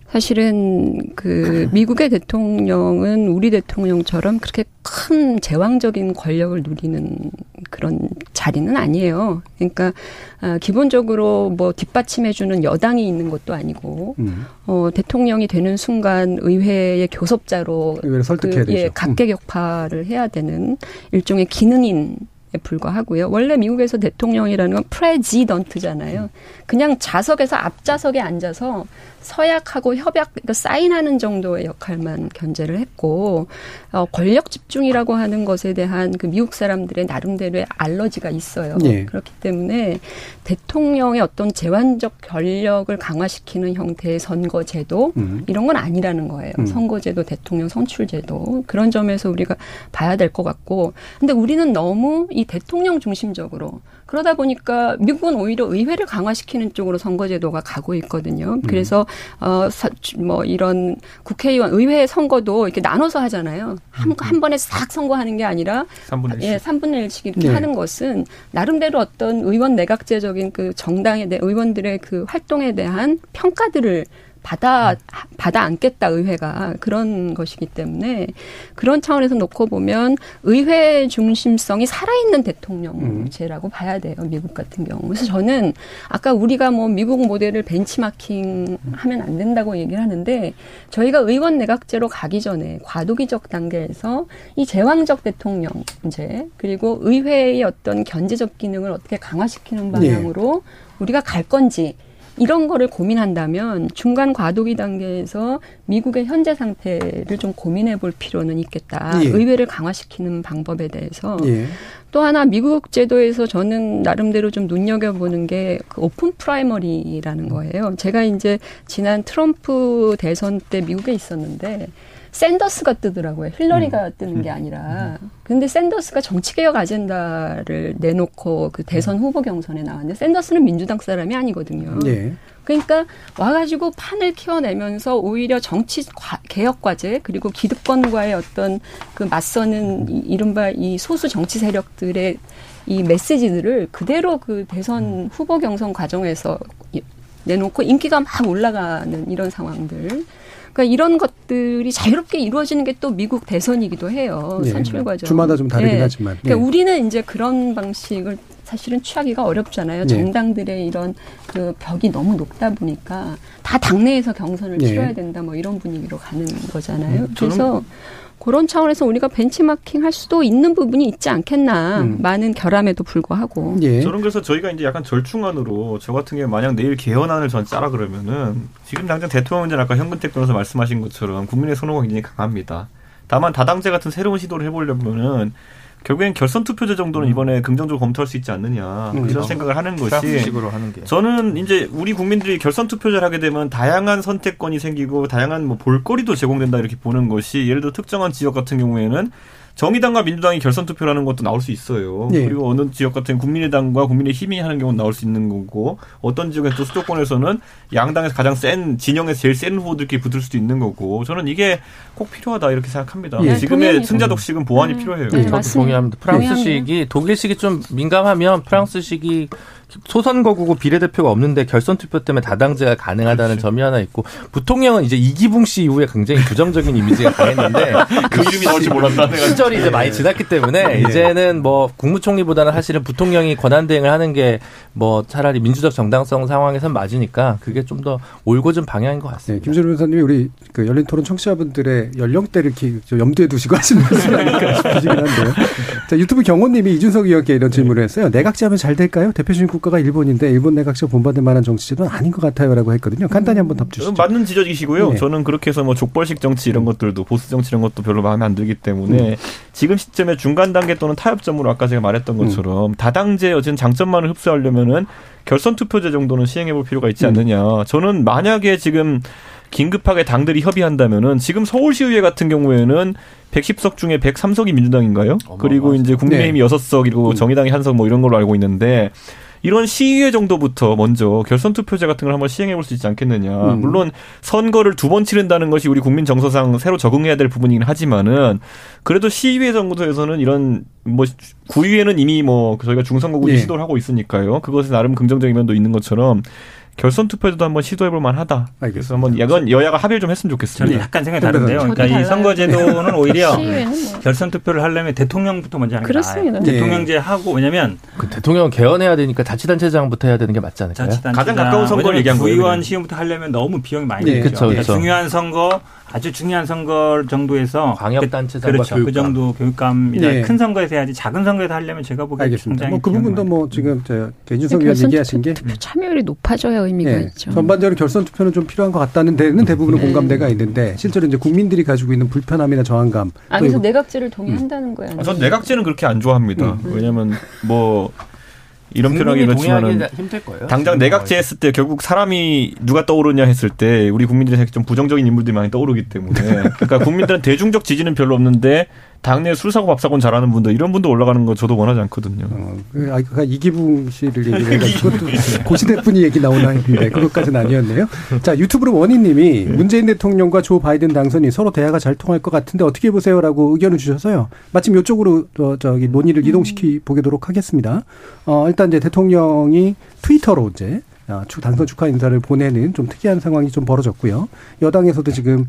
사실은 0.10 1.00
그 1.16 1.68
미국의 1.74 2.10
대통령은 2.10 3.28
우리 3.28 3.50
대통령처럼 3.50 4.40
그렇게 4.40 4.64
큰 4.82 5.40
제왕적인 5.42 6.14
권력을 6.14 6.64
누리는 6.64 7.32
그런 7.70 8.00
자리는 8.32 8.78
아니에요. 8.78 9.42
그러니까 9.58 9.92
아, 10.40 10.58
기본적으로 10.60 11.50
뭐 11.50 11.74
뒷받침해주는 11.74 12.64
여당이 12.64 13.06
있는 13.06 13.30
것도 13.30 13.54
아니고 13.54 14.16
음. 14.20 14.46
어, 14.66 14.90
대통령이 14.94 15.48
되는 15.48 15.76
순간 15.76 16.38
의회의 16.40 17.06
교섭자로 17.10 18.00
의회를 18.02 18.24
설득해야 18.24 18.64
그, 18.64 18.72
예, 18.72 18.76
되죠. 18.76 18.86
예, 18.86 18.90
각계격파를 18.94 20.06
해야 20.06 20.28
되는 20.28 20.78
일종의 21.12 21.46
기능인 21.48 22.16
불과하고요. 22.64 23.30
원래 23.30 23.58
미국에서 23.58 23.98
대통령이라는 23.98 24.74
건 24.74 24.84
프레지던트잖아요. 24.90 26.30
그냥 26.66 26.98
좌석에서 26.98 27.58
앞좌석에 27.58 28.22
앉아서 28.22 28.86
서약하고 29.22 29.96
협약 29.96 30.34
그러니까 30.34 30.54
사인하는 30.54 31.20
정도의 31.20 31.66
역할만 31.66 32.30
견제를 32.34 32.80
했고 32.80 33.48
어, 33.92 34.06
권력 34.06 34.52
집중이라고 34.52 35.16
하는 35.16 35.44
것에 35.44 35.74
대한 35.74 36.18
그 36.18 36.28
미국 36.28 36.54
사람들의 36.54 37.06
나름대로의 37.06 37.66
알러지가 37.70 38.30
있어요. 38.30 38.78
네. 38.78 39.06
그렇기 39.06 39.32
때문에 39.42 40.00
대통령의 40.44 41.20
어떤 41.22 41.52
제한적 41.52 42.20
권력을 42.22 42.96
강화시키는 42.98 43.74
형태의 43.74 44.20
선거제도 44.20 45.12
음. 45.18 45.44
이런 45.48 45.68
건 45.68 45.76
아니라는 45.76 46.28
거예요. 46.28 46.54
음. 46.60 46.66
선거제도, 46.66 47.24
대통령 47.24 47.68
선출제도 47.68 48.64
그런 48.68 48.92
점에서 48.92 49.30
우리가 49.30 49.56
봐야 49.92 50.16
될 50.16 50.32
것 50.32 50.44
같고, 50.44 50.94
근데 51.20 51.34
우리는 51.34 51.74
너무 51.74 52.28
이 52.32 52.46
대통령 52.46 53.00
중심적으로 53.00 53.82
그러다 54.08 54.34
보니까 54.34 54.96
미국은 55.00 55.36
오히려 55.36 55.66
의회를 55.66 56.06
강화시키는 56.08 56.74
쪽으로 56.74 56.98
선거제도가 56.98 57.62
가고 57.62 57.94
있거든요. 57.96 58.54
음. 58.54 58.62
그래서 58.62 59.06
어 59.40 59.70
뭐 60.18 60.44
이런 60.46 60.96
국회의원 61.24 61.74
의회 61.74 62.08
선거도 62.08 62.68
이렇게 62.68 62.82
나눠서 62.82 63.20
하잖아요. 63.22 63.76
한, 63.92 64.16
한 64.18 64.40
번에 64.40 64.58
싹 64.58 64.92
선거하는 64.92 65.38
게 65.38 65.44
아니라 65.44 65.86
3분의 66.10 66.38
1씩. 66.40 66.44
예, 66.44 66.58
3분의 66.58 67.08
1씩 67.08 67.26
이렇게 67.28 67.48
네. 67.48 67.54
하는 67.54 67.74
것은 67.74 68.26
나름대로 68.52 69.00
어떤 69.00 69.42
의원 69.42 69.76
내각제적인 69.76 70.52
그 70.52 70.74
정당에 70.74 71.28
대한 71.28 71.48
의원들의 71.48 72.00
그 72.00 72.26
활동에 72.28 72.74
대한 72.74 73.20
평가들을 73.34 74.06
받아 74.48 74.96
받아 75.36 75.62
안겠다 75.64 76.08
의회가. 76.08 76.76
그런 76.80 77.34
것이기 77.34 77.66
때문에 77.66 78.28
그런 78.76 79.02
차원에서 79.02 79.36
놓고 79.36 79.66
보면 79.68 80.16
의회 80.44 81.10
중심성이 81.10 81.86
살아있는 81.86 82.44
대통령제라고 82.44 83.68
봐야 83.68 84.00
돼요 84.00 84.16
미국 84.24 84.54
같은 84.54 84.86
경우. 84.86 85.02
그래서 85.02 85.26
저는 85.26 85.74
아까 86.08 86.32
우리가 86.32 86.72
뭐 86.72 86.88
미국 86.88 87.28
모델을 87.28 87.64
벤치마킹 87.64 88.78
하면 88.94 89.22
안 89.22 89.38
된다고 89.38 89.78
얘기를 89.78 90.02
하는데 90.02 90.54
저희가 90.92 91.20
의원 91.20 91.58
내각제로 91.58 92.08
가기 92.08 92.40
전에 92.40 92.80
과도기적 92.84 93.50
단계에서 93.50 94.28
이 94.56 94.66
제왕적 94.66 95.24
대통령제 95.24 96.48
그리고 96.56 97.00
의회의 97.02 97.64
어떤 97.64 98.06
견제적 98.06 98.58
기능을 98.58 98.92
어떻게 98.92 99.18
강화시키는 99.18 99.92
방향으로 99.92 100.64
우리가 101.00 101.20
갈 101.20 101.44
건지 101.44 101.98
이런 102.38 102.68
거를 102.68 102.88
고민한다면 102.88 103.90
중간 103.94 104.34
과도기 104.34 104.76
단계에서 104.76 105.60
미국의 105.86 106.26
현재 106.26 106.54
상태를 106.54 107.38
좀 107.38 107.54
고민해 107.54 107.98
볼 107.98 108.12
필요는 108.18 108.60
있겠다. 108.60 109.20
예. 109.24 109.28
의회를 109.30 109.66
강화시키는 109.66 110.44
방법에 110.44 110.88
대해서. 110.88 111.38
예. 111.46 111.66
또 112.12 112.22
하나 112.22 112.46
미국 112.46 112.92
제도에서 112.92 113.46
저는 113.46 114.02
나름대로 114.04 114.50
좀 114.50 114.68
눈여겨 114.68 115.14
보는 115.14 115.48
게 115.48 115.80
그 115.88 116.02
open 116.02 116.32
primary라는 116.38 117.50
거예요. 117.50 117.96
제가 117.98 118.24
이제 118.24 118.60
지난 118.88 119.24
트럼프 119.24 120.16
대선 120.20 120.60
때 120.70 120.82
미국에 120.82 121.14
있었는데 121.14 121.88
샌더스가 122.38 122.94
뜨더라고요. 122.94 123.50
힐러리가 123.58 124.12
뜨는 124.12 124.44
게 124.44 124.52
아니라. 124.52 125.18
근데 125.44 125.68
샌더스가 125.68 126.22
정치개혁 126.22 126.76
아젠다를 126.76 127.96
내놓고 127.98 128.70
그 128.72 128.84
대선 128.84 129.18
후보 129.18 129.42
경선에 129.42 129.82
나왔는데 129.82 130.14
샌더스는 130.14 130.64
민주당 130.64 131.00
사람이 131.00 131.36
아니거든요. 131.36 131.98
예. 132.06 132.34
그러니까 132.64 133.06
와가지고 133.40 133.92
판을 133.98 134.34
키워내면서 134.34 135.18
오히려 135.18 135.60
정치 135.60 136.06
과- 136.06 136.40
개혁 136.48 136.82
과제 136.84 137.22
그리고 137.24 137.50
기득권과의 137.50 138.36
어떤 138.36 138.80
그 139.16 139.24
맞서는 139.24 140.08
이, 140.10 140.20
이른바 140.20 140.70
이 140.70 141.00
소수 141.00 141.28
정치 141.30 141.58
세력들의 141.58 142.38
이 142.86 143.04
메시지들을 143.04 143.88
그대로 143.92 144.38
그 144.38 144.66
대선 144.68 145.30
후보 145.34 145.58
경선 145.58 145.92
과정에서 145.92 146.60
이- 146.92 147.02
내놓고 147.46 147.82
인기가 147.82 148.20
막 148.20 148.48
올라가는 148.48 149.32
이런 149.32 149.50
상황들. 149.50 150.26
그러니까 150.78 150.94
이런 150.94 151.18
것들이 151.18 151.92
자유롭게 151.92 152.38
이루어지는 152.40 152.84
게 152.84 152.98
또 153.00 153.12
미국 153.12 153.46
대선이기도 153.46 154.10
해요. 154.10 154.62
예. 154.66 154.70
선출 154.70 155.04
과정. 155.04 155.28
주마다 155.28 155.56
좀 155.56 155.68
다르긴 155.68 155.98
예. 155.98 156.02
하지만. 156.02 156.38
그러니까 156.42 156.50
예. 156.50 156.68
우리는 156.68 157.06
이제 157.06 157.22
그런 157.22 157.76
방식을 157.76 158.38
사실은 158.64 159.04
취하기가 159.04 159.44
어렵잖아요. 159.44 160.06
네. 160.06 160.08
정당들의 160.08 160.88
이런 160.88 161.14
그 161.46 161.74
벽이 161.78 162.12
너무 162.12 162.36
높다 162.36 162.72
보니까 162.72 163.38
다 163.62 163.78
당내에서 163.78 164.34
경선을 164.34 164.80
네. 164.80 164.88
치러야 164.88 165.14
된다 165.14 165.44
뭐 165.44 165.56
이런 165.56 165.78
분위기로 165.80 166.18
가는 166.18 166.46
거잖아요. 166.72 167.22
음, 167.22 167.34
그래서 167.38 167.84
그런 168.40 168.68
차원에서 168.68 169.06
우리가 169.06 169.28
benchmarking 169.28 170.04
할 170.04 170.12
수도 170.12 170.44
있는 170.44 170.74
부분이 170.74 171.06
있지 171.06 171.30
않겠나. 171.30 172.02
음. 172.02 172.18
많은 172.22 172.54
결함에도 172.54 173.04
불구하고. 173.04 173.78
예. 173.82 174.02
저는 174.02 174.22
그래서 174.22 174.42
저희가 174.42 174.72
이제 174.72 174.84
약간 174.84 175.04
절충안으로 175.04 176.00
저 176.00 176.14
같은 176.14 176.38
경우에 176.38 176.50
만약 176.50 176.76
내일 176.76 176.96
개헌안을 176.96 177.50
전 177.50 177.66
짜라 177.66 177.90
그러면은 177.90 178.70
지금 178.86 179.08
당장 179.08 179.30
대통령제는 179.30 179.84
아까 179.84 179.98
현근택 179.98 180.34
변호사 180.34 180.54
말씀하신 180.54 181.02
것처럼 181.02 181.46
국민의 181.48 181.76
선호가 181.76 182.02
굉장히 182.02 182.22
강합니다. 182.22 182.88
다만 183.28 183.52
다당제 183.52 183.92
같은 183.92 184.12
새로운 184.12 184.40
시도를 184.40 184.66
해보려면은 184.68 185.54
결국엔 186.04 186.34
결선 186.34 186.64
투표제 186.64 186.96
정도는 186.96 187.28
이번에 187.28 187.62
긍정적으로 187.62 188.00
검토할 188.00 188.28
수 188.28 188.38
있지 188.38 188.52
않느냐 188.52 189.12
음. 189.12 189.30
이런 189.30 189.44
생각을 189.44 189.76
하는 189.76 189.96
것이 189.96 190.40
식으로 190.40 190.70
하는 190.70 190.94
게. 190.94 191.04
저는 191.04 191.58
이제 191.58 191.90
우리 191.92 192.14
국민들이 192.14 192.58
결선 192.58 192.88
투표제를 192.88 193.24
하게 193.24 193.40
되면 193.40 193.70
다양한 193.70 194.22
선택권이 194.22 194.80
생기고 194.80 195.28
다양한 195.28 195.66
뭐 195.66 195.78
볼거리도 195.78 196.36
제공된다 196.36 196.80
이렇게 196.80 196.96
보는 196.96 197.28
것이 197.28 197.68
예를 197.68 197.82
들어 197.82 197.92
특정한 197.92 198.32
지역 198.32 198.54
같은 198.54 198.78
경우에는 198.78 199.32
정의당과 199.78 200.24
민주당이 200.24 200.58
결선 200.60 200.88
투표를 200.88 201.12
하는 201.12 201.24
것도 201.24 201.44
나올 201.44 201.62
수 201.62 201.72
있어요. 201.72 202.30
예. 202.34 202.44
그리고 202.44 202.68
어느 202.68 202.90
지역 202.92 203.14
같은 203.14 203.38
국민의당과 203.38 204.08
국민의힘이 204.08 204.60
하는 204.60 204.80
경우는 204.80 204.98
나올 204.98 205.14
수 205.14 205.24
있는 205.24 205.50
거고 205.50 206.00
어떤 206.20 206.52
지역에 206.52 206.72
또 206.76 206.84
수도권에서는 206.84 207.60
양당에서 207.94 208.34
가장 208.34 208.56
센 208.56 208.98
진영에서 208.98 209.40
제일 209.40 209.54
센 209.54 209.78
후보들끼리 209.78 210.20
붙을 210.20 210.42
수도 210.42 210.58
있는 210.58 210.80
거고 210.80 211.24
저는 211.24 211.48
이게 211.48 211.80
꼭 212.16 212.32
필요하다 212.32 212.72
이렇게 212.72 212.88
생각합니다. 212.90 213.40
예. 213.44 213.56
지금의. 213.56 214.04
승자 214.04 214.28
독식은 214.28 214.66
보완이 214.66 214.94
음. 214.94 214.98
필요해요. 214.98 215.30
네, 215.30 215.44
저도 215.44 215.52
맞습니다. 215.52 215.80
동의합니다. 215.80 216.18
프랑스식이 216.20 217.06
독일식이 217.10 217.58
좀 217.58 217.84
민감하면 217.92 218.64
프랑스식이 218.64 219.50
소선거구고 220.06 220.76
비례대표가 220.76 221.32
없는데 221.32 221.66
결선 221.66 221.98
투표 221.98 222.20
때문에 222.20 222.44
다당제가 222.44 222.96
가능하다는 222.96 223.60
점이 223.60 223.82
하나 223.82 224.00
있고 224.00 224.26
부통령은 224.52 225.06
이제 225.06 225.16
이기붕 225.16 225.66
씨 225.66 225.84
이후에 225.84 226.08
굉장히 226.12 226.42
부정적인 226.44 226.96
이미지가 226.96 227.32
강했는데 227.32 227.94
그 228.30 228.42
이름이 228.42 228.66
나올 228.66 228.82
줄 228.82 228.94
몰랐다. 228.94 229.28
내가 229.28 229.48
시절이 229.48 229.80
이제 229.80 229.90
많이 229.90 230.12
지났기 230.12 230.50
때문에 230.50 231.04
이제는 231.08 231.62
뭐 231.62 231.90
국무총리보다는 231.96 232.74
사실은 232.74 233.04
부통령이 233.04 233.56
권한 233.56 233.88
대행을 233.88 234.12
하는 234.12 234.34
게 234.34 234.60
뭐 234.98 235.24
차라리 235.28 235.60
민주적 235.60 235.94
정당성 235.94 236.48
상황에선 236.48 236.92
맞으니까 236.94 237.58
그게 237.62 237.84
좀 237.86 237.98
더 237.98 238.20
올곧은 238.46 238.86
방향인 238.86 239.20
것 239.20 239.30
네, 239.30 239.34
같습니다. 239.34 239.64
김준호 239.66 239.88
변호사님이 239.88 240.22
우리 240.22 240.50
그 240.72 240.86
열린 240.86 241.04
토론 241.06 241.26
청취자분들의 241.26 242.12
연령대를 242.18 242.72
기, 242.76 243.00
저 243.06 243.18
염두에 243.18 243.48
두시고 243.48 243.76
하시는 243.76 244.02
말씀이 244.04 244.36
아닐까 244.36 244.76
싶으시긴 244.76 245.10
한데요. 245.10 245.54
자, 246.08 246.18
유튜브 246.18 246.44
경호님이 246.44 246.94
이준석 246.94 247.26
의원께 247.26 247.56
이런 247.56 247.72
질문을 247.72 248.04
했어요. 248.04 248.30
내각제 248.30 248.66
하면 248.66 248.78
잘 248.78 248.96
될까요? 248.96 249.32
대표적인 249.34 249.68
국가가 249.68 249.98
일본인데 250.00 250.50
일본 250.52 250.76
내각제 250.76 251.08
본받을 251.08 251.42
만한 251.42 251.64
정치제도는 251.64 252.10
아닌 252.12 252.32
것 252.32 252.40
같아요라고 252.42 252.94
했거든요. 252.94 253.28
간단히 253.28 253.58
한번 253.58 253.78
답 253.78 253.92
주시죠. 253.92 254.14
맞는 254.14 254.46
지적이시고요. 254.46 255.12
네. 255.14 255.18
저는 255.18 255.44
그렇게 255.44 255.72
해서 255.72 255.84
뭐 255.84 255.96
족벌식 255.96 256.40
정치 256.40 256.70
이런 256.70 256.86
것들도 256.86 257.24
보수 257.24 257.50
정치 257.50 257.70
이런 257.70 257.82
것도 257.82 258.04
별로 258.04 258.22
마음에 258.22 258.46
안 258.46 258.54
들기 258.56 258.76
때문에 258.76 259.38
지금 259.74 259.98
시점에 259.98 260.38
중간 260.38 260.72
단계 260.72 260.96
또는 260.96 261.16
타협점으로 261.16 261.70
아까 261.70 261.88
제가 261.88 262.00
말했던 262.02 262.38
것처럼 262.38 262.96
다당제 262.96 263.54
어쨌든 263.54 263.76
장점만을 263.76 264.30
흡수하려면 264.30 264.87
은 264.90 265.06
결선 265.46 265.76
투표제 265.76 266.12
정도는 266.12 266.46
시행해 266.46 266.74
볼 266.74 266.84
필요가 266.84 267.10
있지 267.10 267.26
않느냐. 267.26 267.84
저는 267.86 268.24
만약에 268.24 268.78
지금 268.78 269.22
긴급하게 269.72 270.24
당들이 270.24 270.62
협의한다면은 270.62 271.38
지금 271.40 271.66
서울시의회 271.66 272.22
같은 272.22 272.50
경우에는 272.50 273.16
110석 273.52 273.98
중에 273.98 274.18
103석이 274.18 274.74
민주당인가요? 274.74 275.38
그리고 275.60 275.96
이제 275.96 276.16
국민의힘이 276.16 276.60
네. 276.60 276.64
여섯 276.64 276.78
석 276.78 277.04
그리고 277.04 277.34
정의당이 277.34 277.70
한석뭐 277.70 278.06
이런 278.08 278.22
걸로 278.22 278.38
알고 278.38 278.56
있는데 278.56 279.12
이런 279.68 279.86
시의회 279.86 280.32
정도부터 280.32 280.96
먼저 280.96 281.44
결선 281.46 281.74
투표제 281.74 282.08
같은 282.08 282.26
걸 282.26 282.34
한번 282.34 282.48
시행해 282.48 282.74
볼 282.74 282.84
수 282.86 282.94
있지 282.94 283.06
않겠느냐. 283.06 283.74
음. 283.74 283.82
물론 283.82 284.12
선거를 284.42 284.96
두 284.96 285.10
번 285.10 285.26
치른다는 285.26 285.70
것이 285.70 285.90
우리 285.90 286.00
국민 286.00 286.24
정서상 286.24 286.78
새로 286.78 286.96
적응해야 286.96 287.36
될 287.36 287.50
부분이긴 287.50 287.84
하지만은 287.84 288.60
그래도 289.04 289.28
시의회 289.28 289.74
정도에서는 289.74 290.40
이런 290.40 290.86
뭐 291.04 291.26
구의회는 291.68 292.18
이미 292.18 292.44
뭐 292.44 292.78
저희가 292.82 293.04
중선거구제 293.04 293.54
예. 293.54 293.58
시도를 293.58 293.84
하고 293.84 293.98
있으니까요. 293.98 294.62
그것에 294.62 294.90
나름 294.90 295.16
긍정적인 295.16 295.54
면도 295.54 295.74
있는 295.74 295.92
것처럼 295.92 296.44
결선 296.98 297.28
투표제도 297.28 297.64
한번 297.64 297.84
시도해 297.84 298.10
볼 298.10 298.20
만하다. 298.20 298.70
그래서 298.80 298.86
알겠습니다. 298.86 299.14
한번 299.14 299.40
야건 299.40 299.70
여야가 299.70 299.98
합의를 299.98 300.20
좀 300.20 300.32
했으면 300.32 300.50
저는 300.50 300.54
좋겠습니다. 300.58 301.00
약간 301.00 301.24
생각이 301.24 301.46
네. 301.46 301.52
다른데요. 301.52 301.94
그러니까 301.94 302.06
이. 302.06 302.26
선거제도는 302.26 303.14
오히려 303.14 303.56
시의회는 303.56 303.92
뭐. 303.92 304.20
결선 304.20 304.50
투표를 304.50 304.82
하려면 304.82 305.14
대통령부터 305.14 305.78
먼저 305.78 305.96
하는 305.98 306.08
게 306.08 306.12
그렇습니다. 306.12 306.60
나아요. 306.60 306.64
네. 306.64 306.72
대통령제 306.74 307.18
하고 307.18 307.52
왜냐면 307.54 308.00
그 308.18 308.28
대통령 308.28 308.72
개헌해야 308.72 309.16
되니까 309.16 309.44
자치단체장부터 309.44 310.28
해야 310.28 310.38
되는 310.38 310.54
게 310.54 310.60
맞지 310.60 310.84
않을까요? 310.84 311.08
자치단체장 311.10 311.34
가장 311.34 311.56
가까운 311.56 311.86
선거를 311.88 312.18
얘기한 312.18 312.40
거예요, 312.40 312.56
구의원. 312.58 312.82
시험부터 312.82 313.16
하려면 313.16 313.52
너무 313.52 313.80
비용이 313.82 314.08
많이 314.08 314.26
네. 314.26 314.32
들죠. 314.42 314.50
그쵸, 314.50 314.60
그러니까. 314.68 314.84
중요한 314.84 315.30
선거 315.30 315.80
아주 316.12 316.32
중요한 316.32 316.66
선거 316.66 317.24
정도에서 317.30 317.94
광역단체장과 317.98 318.72
그, 318.72 318.72
그렇죠. 318.78 318.96
그 318.96 319.02
교육감. 319.04 319.24
정도 319.26 319.54
교육감이나 319.54 320.28
네. 320.28 320.42
큰 320.42 320.58
선거에서 320.58 320.96
해야지 320.96 321.14
작은 321.14 321.44
선거에서 321.44 321.74
하려면 321.74 322.04
제가 322.04 322.26
보기엔 322.26 322.46
알겠습니다. 322.46 322.86
굉장히 322.86 322.90
뭐그 322.92 323.10
비용이 323.10 323.24
부분도 323.24 323.44
뭐 323.44 323.70
지금 323.70 324.02
저 324.06 324.32
이준석 324.50 324.82
의원 324.82 324.98
얘기하신 324.98 325.42
게 325.42 325.54
투표 325.54 325.74
참여율이 325.76 326.24
높아져야 326.24 326.80
의미가 326.80 327.12
예, 327.12 327.22
있죠. 327.24 327.52
전반적으로 327.52 327.96
결선 327.96 328.24
투표는 328.26 328.54
좀 328.54 328.66
필요한 328.66 328.92
것 328.92 329.00
같다는 329.00 329.36
데는 329.36 329.66
대부분은 329.66 330.00
네. 330.00 330.06
공감대가 330.06 330.48
있는데 330.50 330.96
실제로 330.98 331.28
이제 331.28 331.36
국민들이 331.36 331.84
가지고 331.84 332.14
있는 332.14 332.30
불편함이나 332.30 332.84
저항감 332.84 333.32
아, 333.50 333.58
또 333.58 333.64
그래서 333.66 333.80
내각제를 333.80 334.30
동의한다는 334.30 334.96
거야. 334.96 335.10
아, 335.18 335.24
전 335.24 335.40
내각제는 335.40 335.84
그렇게 335.84 336.06
안 336.06 336.22
좋아합니다. 336.22 336.78
왜냐면 336.86 337.32
뭐 337.68 338.12
이런 338.94 339.14
표현하기 339.14 339.40
국민이 339.42 339.48
그렇지만은 339.48 339.90
동의하기 339.90 340.16
힘들 340.16 340.46
거예요. 340.46 340.68
당장 340.68 340.98
내각제 340.98 341.36
했을 341.38 341.58
때 341.58 341.72
결국 341.72 342.02
사람이 342.02 342.76
누가 342.82 343.06
떠오르냐 343.06 343.44
했을 343.46 343.70
때 343.70 344.10
우리 344.10 344.26
국민들이 344.26 344.66
좀 344.68 344.84
부정적인 344.84 345.26
인물들이 345.26 345.54
많이 345.54 345.70
떠오르기 345.70 346.10
때문에 346.10 346.40
그러니까 346.78 347.00
국민들은 347.00 347.42
대중적 347.42 347.84
지지는 347.84 348.16
별로 348.16 348.36
없는데 348.36 348.88
당내 349.22 349.56
술 349.56 349.72
사고 349.72 349.88
밥 349.88 350.00
사고는 350.00 350.20
잘하는 350.20 350.52
분들 350.52 350.72
이런 350.74 350.92
분도 350.92 351.10
올라가는 351.10 351.46
거 351.46 351.56
저도 351.56 351.76
원하지 351.76 352.00
않거든요. 352.02 352.48
어, 352.50 352.78
그, 352.92 353.10
아, 353.12 353.22
그 353.22 353.44
이기붕 353.44 354.10
씨를 354.10 354.46
얘기해 354.46 354.78
그것도 354.78 355.26
고시대 355.66 356.02
분이 356.02 356.24
얘기 356.24 356.40
나오나 356.40 356.70
했는데 356.70 357.10
그것까지는 357.10 357.60
아니었네요. 357.60 358.08
자 358.42 358.58
유튜브로 358.58 358.96
원희님이 358.96 359.66
네. 359.66 359.72
문재인 359.72 360.06
대통령과 360.06 360.62
조 360.62 360.80
바이든 360.80 361.10
당선이 361.10 361.52
서로 361.52 361.72
대화가 361.72 362.00
잘 362.00 362.16
통할 362.16 362.40
것 362.40 362.52
같은데 362.52 362.84
어떻게 362.84 363.12
보세요라고 363.12 363.74
의견을 363.74 363.98
주셔서요. 363.98 364.50
마침 364.72 364.98
이쪽으로 364.98 365.48
어, 365.60 365.76
저기 365.80 366.08
논의를 366.08 366.44
음. 366.44 366.48
이동시키 366.48 367.00
보도록 367.04 367.50
하겠습니다. 367.50 368.04
어, 368.46 368.66
일단 368.68 368.88
이제 368.90 369.00
대통령이 369.00 369.96
트위터로 370.22 370.70
이제 370.74 371.02
아, 371.02 371.07
당선 371.62 371.86
축하 371.86 372.08
인사를 372.08 372.40
보내는 372.40 372.94
좀 372.94 373.08
특이한 373.08 373.40
상황이 373.40 373.70
좀 373.70 373.84
벌어졌고요. 373.86 374.48
여당에서도 374.82 375.30
지금 375.32 375.66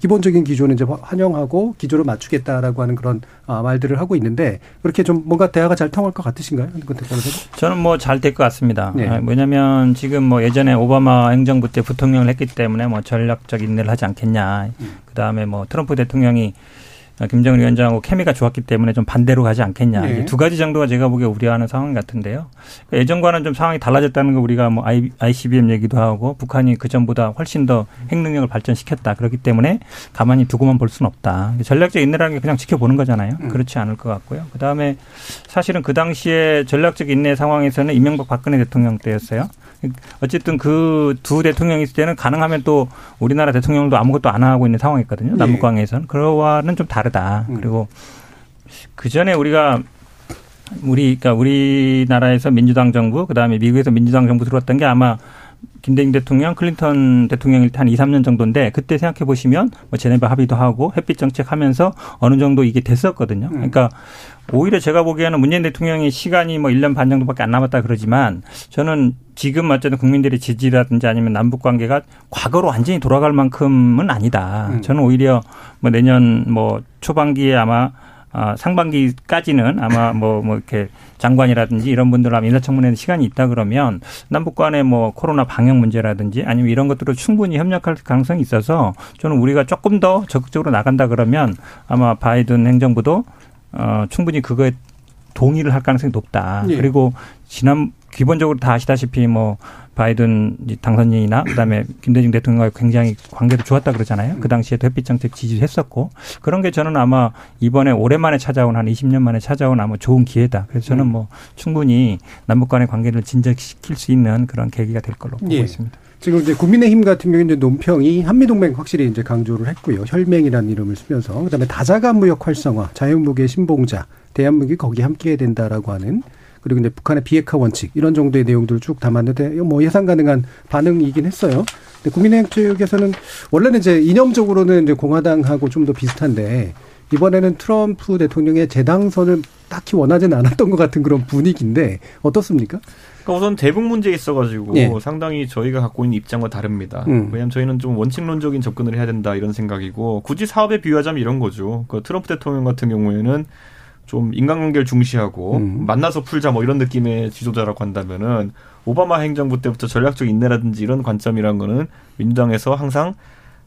기본적인 0.00 0.44
기조는 0.44 0.74
이제 0.74 0.84
환영하고 1.02 1.74
기조를 1.78 2.04
맞추겠다라고 2.04 2.82
하는 2.82 2.94
그런 2.96 3.20
아, 3.46 3.60
말들을 3.62 4.00
하고 4.00 4.16
있는데 4.16 4.60
그렇게 4.82 5.02
좀 5.02 5.22
뭔가 5.26 5.50
대화가 5.52 5.74
잘 5.74 5.90
통할 5.90 6.10
것 6.12 6.22
같으신가요? 6.22 6.68
저는 7.56 7.78
뭐 7.78 7.98
잘 7.98 8.20
될 8.20 8.32
것 8.34 8.42
같습니다. 8.44 8.92
네. 8.96 9.06
아, 9.06 9.20
왜냐하면 9.24 9.94
지금 9.94 10.24
뭐 10.24 10.42
예전에 10.42 10.72
오바마 10.72 11.28
행정부 11.30 11.70
때 11.70 11.82
부통령을 11.82 12.28
했기 12.28 12.46
때문에 12.46 12.86
뭐 12.86 13.02
전략적 13.02 13.62
인내를 13.62 13.90
하지 13.90 14.04
않겠냐. 14.06 14.70
음. 14.80 14.96
그 15.04 15.14
다음에 15.14 15.44
뭐 15.44 15.66
트럼프 15.68 15.94
대통령이 15.96 16.54
김정은 17.26 17.58
위원장하고 17.58 18.00
케미가 18.00 18.32
좋았기 18.32 18.62
때문에 18.62 18.92
좀 18.92 19.04
반대로 19.04 19.42
가지 19.42 19.62
않겠냐. 19.62 20.00
네. 20.02 20.24
두 20.24 20.36
가지 20.36 20.56
정도가 20.56 20.86
제가 20.86 21.08
보기에 21.08 21.26
우려하는 21.26 21.66
상황 21.66 21.92
같은데요. 21.94 22.46
그러니까 22.86 22.98
예전과는 22.98 23.44
좀 23.44 23.54
상황이 23.54 23.78
달라졌다는 23.78 24.34
거 24.34 24.40
우리가 24.40 24.70
뭐 24.70 24.84
ICBM 25.18 25.70
얘기도 25.70 25.98
하고 25.98 26.36
북한이 26.38 26.76
그 26.76 26.88
전보다 26.88 27.28
훨씬 27.30 27.66
더 27.66 27.86
핵능력을 28.12 28.46
발전시켰다. 28.48 29.14
그렇기 29.14 29.38
때문에 29.38 29.80
가만히 30.12 30.46
두고만 30.46 30.78
볼 30.78 30.88
수는 30.88 31.08
없다. 31.08 31.54
전략적 31.62 32.02
인내라는 32.02 32.36
게 32.36 32.40
그냥 32.40 32.56
지켜보는 32.56 32.96
거잖아요. 32.96 33.36
음. 33.40 33.48
그렇지 33.48 33.78
않을 33.78 33.96
것 33.96 34.08
같고요. 34.10 34.44
그 34.52 34.58
다음에 34.58 34.96
사실은 35.48 35.82
그 35.82 35.94
당시에 35.94 36.64
전략적 36.66 37.10
인내 37.10 37.34
상황에서는 37.34 37.94
이명박 37.94 38.28
박근혜 38.28 38.58
대통령 38.58 38.98
때였어요. 38.98 39.48
어쨌든 40.20 40.56
그 40.58 41.14
두 41.22 41.42
대통령이 41.42 41.82
있을 41.82 41.94
때는 41.94 42.16
가능하면 42.16 42.62
또 42.64 42.88
우리나라 43.18 43.52
대통령도 43.52 43.96
아무것도 43.96 44.30
안 44.30 44.42
하고 44.42 44.66
있는 44.66 44.78
상황이거든요. 44.78 45.32
네. 45.32 45.36
남북관계에서는. 45.36 46.06
그거와는 46.06 46.76
좀 46.76 46.86
다르다. 46.86 47.46
음. 47.48 47.56
그리고 47.56 47.88
그 48.94 49.08
전에 49.08 49.32
우리가 49.32 49.82
우리 50.82 51.16
그러니까 51.18 51.32
우리나라에서 51.34 52.50
민주당 52.50 52.92
정부 52.92 53.26
그다음에 53.26 53.58
미국에서 53.58 53.90
민주당 53.90 54.26
정부 54.26 54.44
들어왔던 54.44 54.76
게 54.76 54.84
아마 54.84 55.16
김대중 55.82 56.12
대통령, 56.12 56.54
클린턴 56.54 57.28
대통령일 57.28 57.70
때 57.70 57.78
한 57.78 57.88
2, 57.88 57.94
3년 57.94 58.24
정도인데 58.24 58.70
그때 58.70 58.98
생각해 58.98 59.24
보시면 59.24 59.70
뭐 59.90 59.96
제네바 59.96 60.28
합의도 60.28 60.56
하고 60.56 60.92
햇빛 60.96 61.16
정책 61.16 61.52
하면서 61.52 61.92
어느 62.18 62.38
정도 62.38 62.64
이게 62.64 62.80
됐었거든요. 62.80 63.46
음. 63.46 63.52
그러니까 63.52 63.88
오히려 64.52 64.80
제가 64.80 65.02
보기에는 65.04 65.38
문재인 65.38 65.62
대통령이 65.62 66.10
시간이 66.10 66.58
뭐 66.58 66.70
1년 66.70 66.94
반 66.94 67.10
정도밖에 67.10 67.42
안 67.42 67.50
남았다 67.50 67.82
그러지만 67.82 68.42
저는 68.70 69.14
지금 69.34 69.70
어쨌든 69.70 69.98
국민들의 69.98 70.40
지지라든지 70.40 71.06
아니면 71.06 71.32
남북 71.32 71.62
관계가 71.62 72.02
과거로 72.30 72.68
완전히 72.68 72.98
돌아갈 72.98 73.32
만큼은 73.32 74.10
아니다. 74.10 74.68
음. 74.72 74.82
저는 74.82 75.02
오히려 75.02 75.42
뭐 75.80 75.90
내년 75.90 76.44
뭐 76.52 76.82
초반기에 77.00 77.54
아마 77.54 77.92
아, 78.32 78.56
상반기까지는 78.56 79.78
아마 79.80 80.12
뭐, 80.12 80.42
뭐 80.42 80.56
이렇게 80.56 80.88
장관이라든지 81.18 81.90
이런 81.90 82.10
분들 82.10 82.34
하면 82.34 82.44
인사청문회는 82.46 82.94
시간이 82.94 83.24
있다 83.24 83.48
그러면 83.48 84.00
남북 84.28 84.54
간의 84.54 84.82
뭐 84.82 85.12
코로나 85.12 85.44
방역 85.44 85.76
문제라든지 85.76 86.44
아니면 86.46 86.70
이런 86.70 86.88
것들을 86.88 87.14
충분히 87.14 87.58
협력할 87.58 87.96
가능성이 88.04 88.40
있어서 88.42 88.94
저는 89.18 89.38
우리가 89.38 89.64
조금 89.64 90.00
더 90.00 90.24
적극적으로 90.28 90.70
나간다 90.70 91.06
그러면 91.08 91.54
아마 91.86 92.14
바이든 92.14 92.66
행정부도 92.66 93.24
어, 93.72 94.04
충분히 94.10 94.40
그거에 94.40 94.72
동의를 95.34 95.72
할 95.72 95.82
가능성이 95.82 96.10
높다. 96.12 96.64
예. 96.68 96.76
그리고 96.76 97.12
지난 97.46 97.92
기본적으로 98.12 98.58
다 98.58 98.72
아시다시피 98.72 99.26
뭐 99.26 99.58
바이든 99.94 100.58
당선인이나 100.80 101.42
그다음에 101.42 101.84
김대중 102.00 102.30
대통령과 102.30 102.70
굉장히 102.70 103.16
관계도 103.32 103.64
좋았다 103.64 103.92
그러잖아요. 103.92 104.36
그 104.38 104.48
당시에 104.48 104.78
햇빛 104.82 105.04
정책 105.04 105.34
지지했었고 105.34 106.10
그런 106.40 106.62
게 106.62 106.70
저는 106.70 106.96
아마 106.96 107.32
이번에 107.58 107.90
오랜만에 107.90 108.38
찾아온 108.38 108.76
한 108.76 108.86
20년 108.86 109.22
만에 109.22 109.40
찾아온 109.40 109.80
아마 109.80 109.96
좋은 109.96 110.24
기회다. 110.24 110.66
그래서 110.68 110.86
저는 110.86 111.04
음. 111.04 111.12
뭐 111.12 111.28
충분히 111.56 112.18
남북 112.46 112.68
간의 112.68 112.86
관계를 112.86 113.24
진작시킬 113.24 113.96
수 113.96 114.12
있는 114.12 114.46
그런 114.46 114.70
계기가 114.70 115.00
될 115.00 115.16
걸로 115.16 115.36
보고 115.36 115.52
예. 115.52 115.58
있습니다. 115.58 115.98
지금 116.20 116.40
이제 116.40 116.54
국민의힘 116.54 117.04
같은 117.04 117.30
경우는 117.30 117.46
이제 117.46 117.56
논평이 117.56 118.22
한미동맹 118.22 118.74
확실히 118.76 119.08
이제 119.08 119.22
강조를 119.22 119.68
했고요. 119.68 120.04
혈맹이라는 120.06 120.68
이름을 120.70 120.96
쓰면서 120.96 121.42
그다음에 121.42 121.66
다자간 121.66 122.16
무역 122.16 122.46
활성화, 122.46 122.90
자유무계 122.94 123.46
신봉자, 123.46 124.06
대한민국이 124.34 124.76
거기에 124.76 125.04
함께해야 125.04 125.36
된다라고 125.36 125.92
하는 125.92 126.22
그리고 126.60 126.80
이제 126.80 126.88
북한의 126.88 127.24
비핵화 127.24 127.56
원칙 127.58 127.90
이런 127.94 128.14
정도의 128.14 128.44
내용들을 128.44 128.80
쭉 128.80 129.00
담았는데 129.00 129.48
뭐 129.62 129.82
예상 129.82 130.06
가능한 130.06 130.44
반응이긴 130.68 131.26
했어요. 131.26 131.64
근데 132.02 132.14
국민의힘 132.14 132.50
측에서는 132.50 133.12
원래는 133.50 133.80
이제 133.80 134.00
이념적으로는 134.00 134.84
이제 134.84 134.92
공화당하고 134.92 135.68
좀 135.68 135.88
더 135.88 135.92
비슷한데 135.94 136.74
이번에는 137.14 137.56
트럼프 137.56 138.18
대통령의 138.18 138.68
재당선을 138.68 139.40
딱히 139.68 139.96
원하지는 139.96 140.36
않았던 140.36 140.70
것 140.70 140.76
같은 140.76 141.02
그런 141.02 141.26
분위기인데 141.26 142.00
어떻습니까? 142.22 142.80
그러니까 143.22 143.32
우선 143.34 143.56
대북 143.56 143.82
문제에 143.84 144.12
있어가지고 144.12 144.76
예. 144.76 144.90
상당히 145.00 145.46
저희가 145.46 145.80
갖고 145.80 146.04
있는 146.04 146.16
입장과 146.16 146.48
다릅니다. 146.48 147.04
음. 147.08 147.28
왜냐하면 147.32 147.50
저희는 147.50 147.78
좀 147.78 147.96
원칙론적인 147.96 148.60
접근을 148.60 148.94
해야 148.96 149.06
된다 149.06 149.34
이런 149.34 149.52
생각이고 149.52 150.20
굳이 150.22 150.46
사업에 150.46 150.80
비유하자면 150.80 151.20
이런 151.20 151.38
거죠. 151.38 151.84
그 151.88 152.02
트럼프 152.02 152.28
대통령 152.28 152.64
같은 152.64 152.88
경우에는 152.88 153.46
좀 154.08 154.32
인간관계를 154.32 154.86
중시하고 154.86 155.58
음. 155.58 155.84
만나서 155.86 156.22
풀자 156.22 156.50
뭐 156.50 156.64
이런 156.64 156.78
느낌의 156.78 157.30
지도자라고 157.30 157.84
한다면은 157.84 158.52
오바마 158.86 159.18
행정부 159.18 159.60
때부터 159.60 159.86
전략적 159.86 160.26
인내라든지 160.26 160.82
이런 160.82 161.02
관점이란 161.02 161.58
거는 161.58 161.86
민주당에서 162.16 162.74
항상 162.74 163.14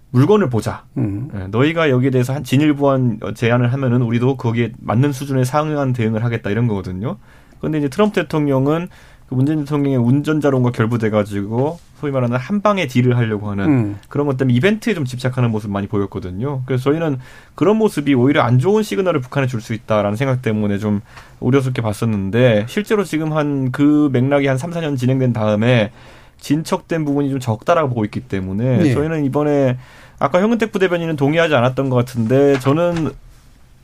물건을 0.10 0.50
보자. 0.50 0.84
음. 0.98 1.30
네, 1.32 1.48
너희가 1.48 1.92
여기에 1.92 2.10
대해서 2.10 2.34
한 2.34 2.44
진일보한 2.44 3.20
제안을 3.36 3.72
하면은 3.72 4.02
우리도 4.02 4.36
거기에 4.38 4.72
맞는 4.80 5.14
수준의 5.14 5.46
상응한 5.46 5.94
대응을 5.94 6.24
하겠다 6.26 6.50
이런 6.50 6.68
거거든요. 6.68 7.18
그런데 7.60 7.78
이제 7.78 7.88
트럼프 7.88 8.16
대통령은 8.16 8.88
그 8.88 9.21
문재인 9.36 9.60
대통령의 9.62 9.98
운전자론과 9.98 10.72
결부돼가지고 10.72 11.80
소위 12.00 12.12
말하는 12.12 12.38
한 12.38 12.62
방에 12.62 12.88
딜을 12.88 13.16
하려고 13.18 13.50
하는 13.52 13.66
음. 13.66 14.00
그런 14.10 14.28
것 14.28 14.36
때문에 14.38 14.54
이벤트에 14.56 14.94
좀 14.94 15.06
집착하는 15.06 15.52
모습 15.52 15.70
많이 15.72 15.88
보였거든요. 15.88 16.64
그래서 16.66 16.84
저희는 16.86 17.20
그런 17.56 17.78
모습이 17.78 18.14
오히려 18.16 18.42
안 18.42 18.60
좋은 18.60 18.84
시그널을 18.84 19.22
북한에 19.22 19.48
줄 19.48 19.62
수 19.62 19.74
있다라는 19.74 20.18
생각 20.18 20.42
때문에 20.42 20.78
좀 20.80 21.02
우려스럽게 21.40 21.82
봤었는데 21.82 22.66
실제로 22.68 23.04
지금 23.04 23.34
한 23.34 23.72
그 23.72 24.10
맥락이 24.12 24.48
한 24.48 24.58
3, 24.58 24.72
4년 24.72 24.98
진행된 24.98 25.34
다음에 25.34 25.92
진척된 26.40 27.06
부분이 27.06 27.30
좀 27.30 27.40
적다라고 27.40 27.90
보고 27.90 28.04
있기 28.06 28.22
때문에 28.22 28.78
네. 28.78 28.94
저희는 28.94 29.24
이번에 29.26 29.78
아까 30.20 30.42
현근택 30.42 30.72
부대변인은 30.72 31.16
동의하지 31.16 31.54
않았던 31.56 31.90
것 31.90 31.96
같은데 31.96 32.58
저는 32.60 33.12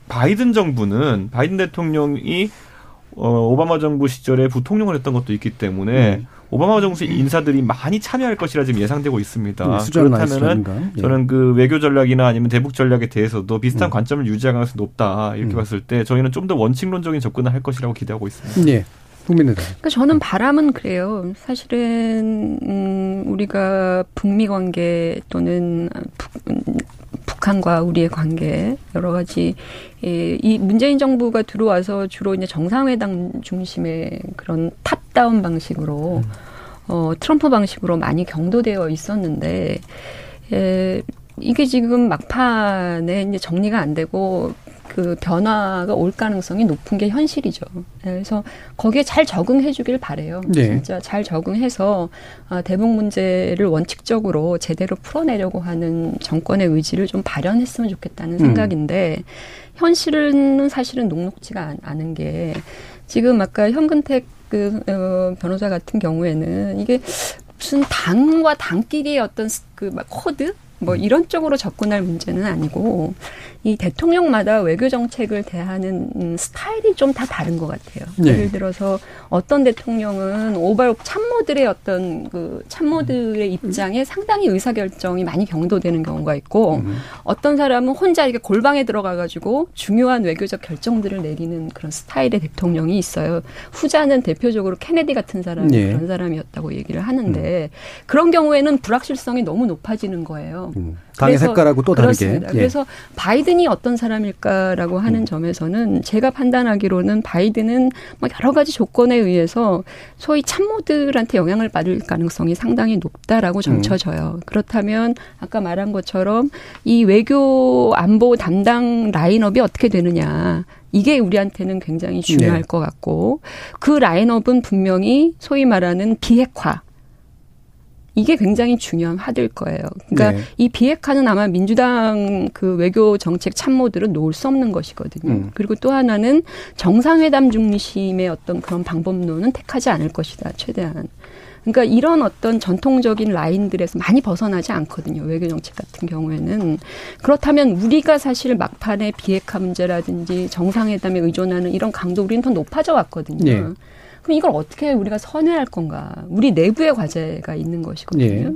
바이든 0.08 0.52
정부는 0.52 1.28
바이든 1.30 1.56
대통령이 1.58 2.50
어, 3.18 3.48
오바마 3.48 3.78
정부 3.78 4.08
시절에 4.08 4.48
부통령을 4.48 4.94
했던 4.94 5.12
것도 5.12 5.32
있기 5.32 5.50
때문에 5.50 6.16
음. 6.16 6.26
오바마 6.50 6.80
정부 6.80 7.04
인사들이 7.04 7.60
많이 7.62 8.00
참여할 8.00 8.36
것이라 8.36 8.64
지금 8.64 8.80
예상되고 8.80 9.20
있습니다. 9.20 9.66
네, 9.66 9.90
그렇다면은 9.92 10.92
예. 10.96 11.00
저는 11.02 11.26
그 11.26 11.52
외교 11.52 11.78
전략이나 11.78 12.26
아니면 12.26 12.48
대북 12.48 12.72
전략에 12.72 13.08
대해서도 13.08 13.58
비슷한 13.60 13.88
음. 13.88 13.90
관점을 13.90 14.26
유지할 14.26 14.54
가능성이 14.54 14.76
높다 14.76 15.36
이렇게 15.36 15.54
음. 15.54 15.56
봤을 15.56 15.80
때 15.82 16.04
저희는 16.04 16.32
좀 16.32 16.48
더 16.48 16.54
원칙론적인 16.54 17.20
접근을 17.20 17.52
할 17.52 17.62
것이라고 17.62 17.92
기대하고 17.92 18.26
있습니다. 18.26 18.64
네. 18.64 18.84
국민의당. 19.26 19.62
그러니까 19.62 19.90
저는 19.90 20.18
바람은 20.18 20.72
그래요. 20.72 21.32
사실은 21.36 22.58
음, 22.62 23.24
우리가 23.26 24.04
북미 24.14 24.46
관계 24.46 25.20
또는 25.28 25.90
북, 26.16 26.32
북한과 27.38 27.82
우리의 27.82 28.08
관계 28.08 28.76
여러 28.94 29.12
가지 29.12 29.54
예, 30.04 30.36
이 30.42 30.58
문재인 30.58 30.98
정부가 30.98 31.42
들어와서 31.42 32.06
주로 32.08 32.34
이제 32.34 32.46
정상회담 32.46 33.42
중심의 33.42 34.20
그런 34.36 34.70
탑다운 34.82 35.42
방식으로 35.42 36.22
음. 36.24 36.30
어 36.88 37.12
트럼프 37.18 37.48
방식으로 37.48 37.96
많이 37.96 38.24
경도되어 38.24 38.88
있었는데 38.90 39.78
예, 40.52 41.02
이게 41.40 41.64
지금 41.64 42.08
막판에 42.08 43.22
이제 43.22 43.38
정리가 43.38 43.78
안 43.78 43.94
되고 43.94 44.52
그 44.98 45.14
변화가 45.20 45.94
올 45.94 46.10
가능성이 46.10 46.64
높은 46.64 46.98
게 46.98 47.08
현실이죠. 47.08 47.64
그래서 48.02 48.42
거기에 48.76 49.04
잘 49.04 49.24
적응해 49.24 49.70
주길 49.70 49.96
바래요. 49.98 50.40
네. 50.48 50.64
진짜 50.64 50.98
잘 50.98 51.22
적응해서 51.22 52.08
아, 52.48 52.62
대북 52.62 52.88
문제를 52.88 53.66
원칙적으로 53.66 54.58
제대로 54.58 54.96
풀어내려고 54.96 55.60
하는 55.60 56.16
정권의 56.20 56.66
의지를 56.66 57.06
좀 57.06 57.22
발현했으면 57.24 57.88
좋겠다는 57.90 58.34
음. 58.34 58.38
생각인데 58.38 59.22
현실은 59.76 60.68
사실은 60.68 61.08
녹록지가 61.08 61.76
않은 61.80 62.14
게 62.14 62.54
지금 63.06 63.40
아까 63.40 63.70
현근택 63.70 64.26
그 64.48 64.80
어, 64.88 65.36
변호사 65.38 65.68
같은 65.68 66.00
경우에는 66.00 66.80
이게 66.80 67.00
무슨 67.56 67.82
당과 67.82 68.54
당끼리의 68.54 69.20
어떤 69.20 69.48
그 69.76 69.92
막 69.92 70.06
코드 70.10 70.54
뭐 70.80 70.94
이런 70.96 71.28
쪽으로 71.28 71.56
접근할 71.56 72.02
문제는 72.02 72.44
아니고 72.44 73.14
이 73.68 73.76
대통령마다 73.76 74.62
외교 74.62 74.88
정책을 74.88 75.42
대하는 75.42 76.08
음, 76.16 76.36
스타일이 76.38 76.94
좀 76.94 77.12
다 77.12 77.24
다른 77.24 77.58
것 77.58 77.66
같아요. 77.66 78.06
네. 78.16 78.30
예를 78.30 78.52
들어서 78.52 78.98
어떤 79.28 79.64
대통령은 79.64 80.56
오발록 80.56 81.04
참모들의 81.04 81.66
어떤 81.66 82.28
그 82.28 82.62
참모들의 82.68 83.52
입장에 83.54 84.04
상당히 84.04 84.46
의사 84.46 84.72
결정이 84.72 85.24
많이 85.24 85.44
경도되는 85.44 86.02
경우가 86.02 86.34
있고 86.36 86.76
음. 86.76 86.96
어떤 87.24 87.56
사람은 87.56 87.94
혼자 87.94 88.26
이렇게 88.26 88.38
골방에 88.38 88.84
들어가 88.84 89.16
가지고 89.16 89.68
중요한 89.74 90.22
외교적 90.22 90.62
결정들을 90.62 91.22
내리는 91.22 91.68
그런 91.70 91.90
스타일의 91.90 92.40
대통령이 92.40 92.96
있어요. 92.98 93.40
후자는 93.72 94.22
대표적으로 94.22 94.76
케네디 94.78 95.14
같은 95.14 95.42
사람이 95.42 95.72
네. 95.72 95.86
그런 95.92 96.06
사람이었다고 96.06 96.74
얘기를 96.74 97.00
하는데 97.00 97.70
음. 97.72 98.04
그런 98.06 98.30
경우에는 98.30 98.78
불확실성이 98.78 99.42
너무 99.42 99.66
높아지는 99.66 100.24
거예요. 100.24 100.72
음. 100.76 100.98
당의 101.18 101.38
색깔하고 101.38 101.82
또 101.82 101.94
다르게. 101.94 102.16
그렇습니다. 102.16 102.48
예. 102.50 102.52
그래서 102.52 102.86
바이든이 103.16 103.66
어떤 103.66 103.96
사람일까라고 103.96 104.98
하는 104.98 105.20
음. 105.20 105.26
점에서는 105.26 106.02
제가 106.02 106.30
판단하기로는 106.30 107.22
바이든은 107.22 107.90
뭐 108.18 108.28
여러 108.40 108.52
가지 108.52 108.72
조건에 108.72 109.16
의해서 109.16 109.82
소위 110.16 110.42
참모들한테 110.42 111.38
영향을 111.38 111.68
받을 111.68 111.98
가능성이 111.98 112.54
상당히 112.54 112.96
높다라고 112.98 113.62
점쳐져요. 113.62 114.34
음. 114.36 114.40
그렇다면 114.46 115.14
아까 115.40 115.60
말한 115.60 115.92
것처럼 115.92 116.50
이 116.84 117.04
외교 117.04 117.92
안보 117.94 118.36
담당 118.36 119.10
라인업이 119.10 119.60
어떻게 119.60 119.88
되느냐. 119.88 120.64
이게 120.90 121.18
우리한테는 121.18 121.80
굉장히 121.80 122.22
중요할 122.22 122.62
네. 122.62 122.66
것 122.66 122.78
같고 122.78 123.40
그 123.78 123.90
라인업은 123.90 124.62
분명히 124.62 125.34
소위 125.38 125.66
말하는 125.66 126.16
비핵화 126.20 126.80
이게 128.18 128.36
굉장히 128.36 128.76
중요한 128.76 129.16
화두일 129.16 129.48
거예요. 129.48 129.78
그러니까 130.08 130.32
네. 130.32 130.44
이 130.56 130.68
비핵화는 130.68 131.28
아마 131.28 131.46
민주당 131.46 132.48
그 132.52 132.74
외교 132.76 133.16
정책 133.16 133.54
참모들은 133.54 134.12
놓을 134.12 134.32
수 134.32 134.48
없는 134.48 134.72
것이거든요. 134.72 135.32
음. 135.32 135.50
그리고 135.54 135.74
또 135.76 135.92
하나는 135.92 136.42
정상회담 136.76 137.50
중심의 137.50 138.28
어떤 138.28 138.60
그런 138.60 138.82
방법론은 138.82 139.52
택하지 139.52 139.90
않을 139.90 140.08
것이다. 140.08 140.52
최대한. 140.56 141.06
그러니까 141.62 141.84
이런 141.84 142.22
어떤 142.22 142.60
전통적인 142.60 143.30
라인들에서 143.30 143.98
많이 143.98 144.20
벗어나지 144.20 144.72
않거든요. 144.72 145.22
외교 145.24 145.48
정책 145.48 145.76
같은 145.76 146.08
경우에는. 146.08 146.78
그렇다면 147.22 147.72
우리가 147.72 148.18
사실 148.18 148.56
막판에 148.56 149.12
비핵화 149.16 149.58
문제라든지 149.58 150.48
정상회담에 150.48 151.20
의존하는 151.20 151.72
이런 151.72 151.92
강도 151.92 152.22
우리는 152.22 152.42
더 152.42 152.50
높아져 152.50 152.94
왔거든요. 152.94 153.44
네. 153.44 153.74
그럼 154.28 154.36
이걸 154.36 154.50
어떻게 154.52 154.92
우리가 154.92 155.16
선회할 155.16 155.64
건가? 155.64 156.12
우리 156.28 156.52
내부의 156.52 156.94
과제가 156.94 157.54
있는 157.54 157.80
것이거든요. 157.80 158.26
예. 158.26 158.50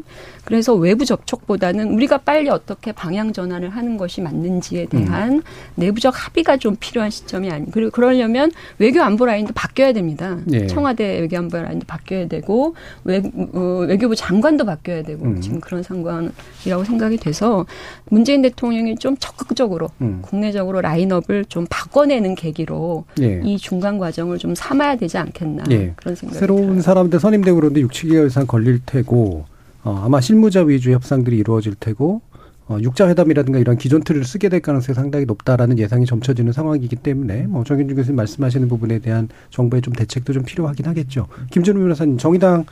그래서 0.45 0.75
외부 0.75 1.07
접촉보다는 1.07 1.95
우리가 1.95 2.19
빨리 2.19 2.51
어떻게 2.51 2.93
방향 2.93 3.33
전환을 3.33 3.71
하는 3.71 3.97
것이 3.97 4.21
맞는지에 4.21 4.87
대한 4.87 5.33
음. 5.35 5.43
내부적 5.77 6.13
합의가 6.15 6.59
좀 6.59 6.77
필요한 6.79 7.09
시점이 7.11 7.51
아니. 7.51 7.71
그리고 7.71 7.91
그러려면 7.91 8.51
외교 8.79 9.01
안보 9.01 9.25
라인도 9.25 9.55
바뀌어야 9.55 9.95
됩니다. 9.95 10.37
예. 10.53 10.67
청와대 10.67 11.21
외교 11.21 11.39
안보 11.39 11.57
라인도 11.57 11.87
바뀌어야 11.87 12.29
되고 12.29 12.75
외, 13.05 13.23
어, 13.55 13.87
외교부 13.89 14.15
장관도 14.15 14.67
바뀌어야 14.67 15.05
되고 15.05 15.25
음. 15.25 15.41
지금 15.41 15.61
그런 15.61 15.83
상황이라고 15.83 16.85
생각이 16.85 17.17
돼서 17.17 17.65
문재인 18.11 18.43
대통령이 18.43 18.97
좀 18.97 19.17
적극적으로 19.19 19.89
음. 20.03 20.19
국내적으로 20.21 20.83
라인업을 20.83 21.47
좀 21.47 21.67
바꿔내는 21.71 22.35
계기로 22.35 23.05
예. 23.23 23.41
이 23.43 23.57
중간 23.57 23.97
과정을 23.97 24.37
좀 24.37 24.55
삼아야 24.55 24.97
되지 24.97 25.17
않겠나 25.17 25.62
예. 25.71 25.93
그런 25.97 26.15
생각이 26.15 26.39
새로운 26.39 26.63
들어요. 26.67 26.81
사람들 26.83 27.21
선임되고 27.21 27.55
그러는데 27.57 27.81
6, 27.83 27.91
7개월 27.91 28.27
이상 28.27 28.47
걸릴 28.47 28.81
테고 28.85 29.45
어, 29.85 30.03
아마 30.05 30.21
실무자 30.21 30.63
위주 30.63 30.93
협상들이 30.93 31.37
이루어질 31.39 31.75
테고 31.79 32.21
어, 32.69 32.79
육자 32.81 33.09
회담이라든가 33.09 33.59
이런 33.59 33.77
기존 33.77 34.03
틀을 34.03 34.25
쓰게 34.25 34.49
될 34.49 34.61
가능성이 34.61 34.95
상당히 34.95 35.25
높다라는 35.25 35.79
예상이 35.79 36.07
점쳐지는 36.07 36.53
상황이기 36.53 36.97
때문에 36.97 37.47
뭐 37.49 37.65
정현준 37.65 37.97
교수님 37.97 38.17
말씀하시는 38.17 38.69
부분에 38.69 39.01
대한 39.01 39.29
정부의 39.51 39.83
좀 39.83 39.93
대책도 39.95 40.33
좀 40.33 40.45
필요하긴 40.45 40.87
하겠죠. 40.87 41.27
김준우 41.51 41.81
변호사님 41.81 42.19
정의당 42.19 42.65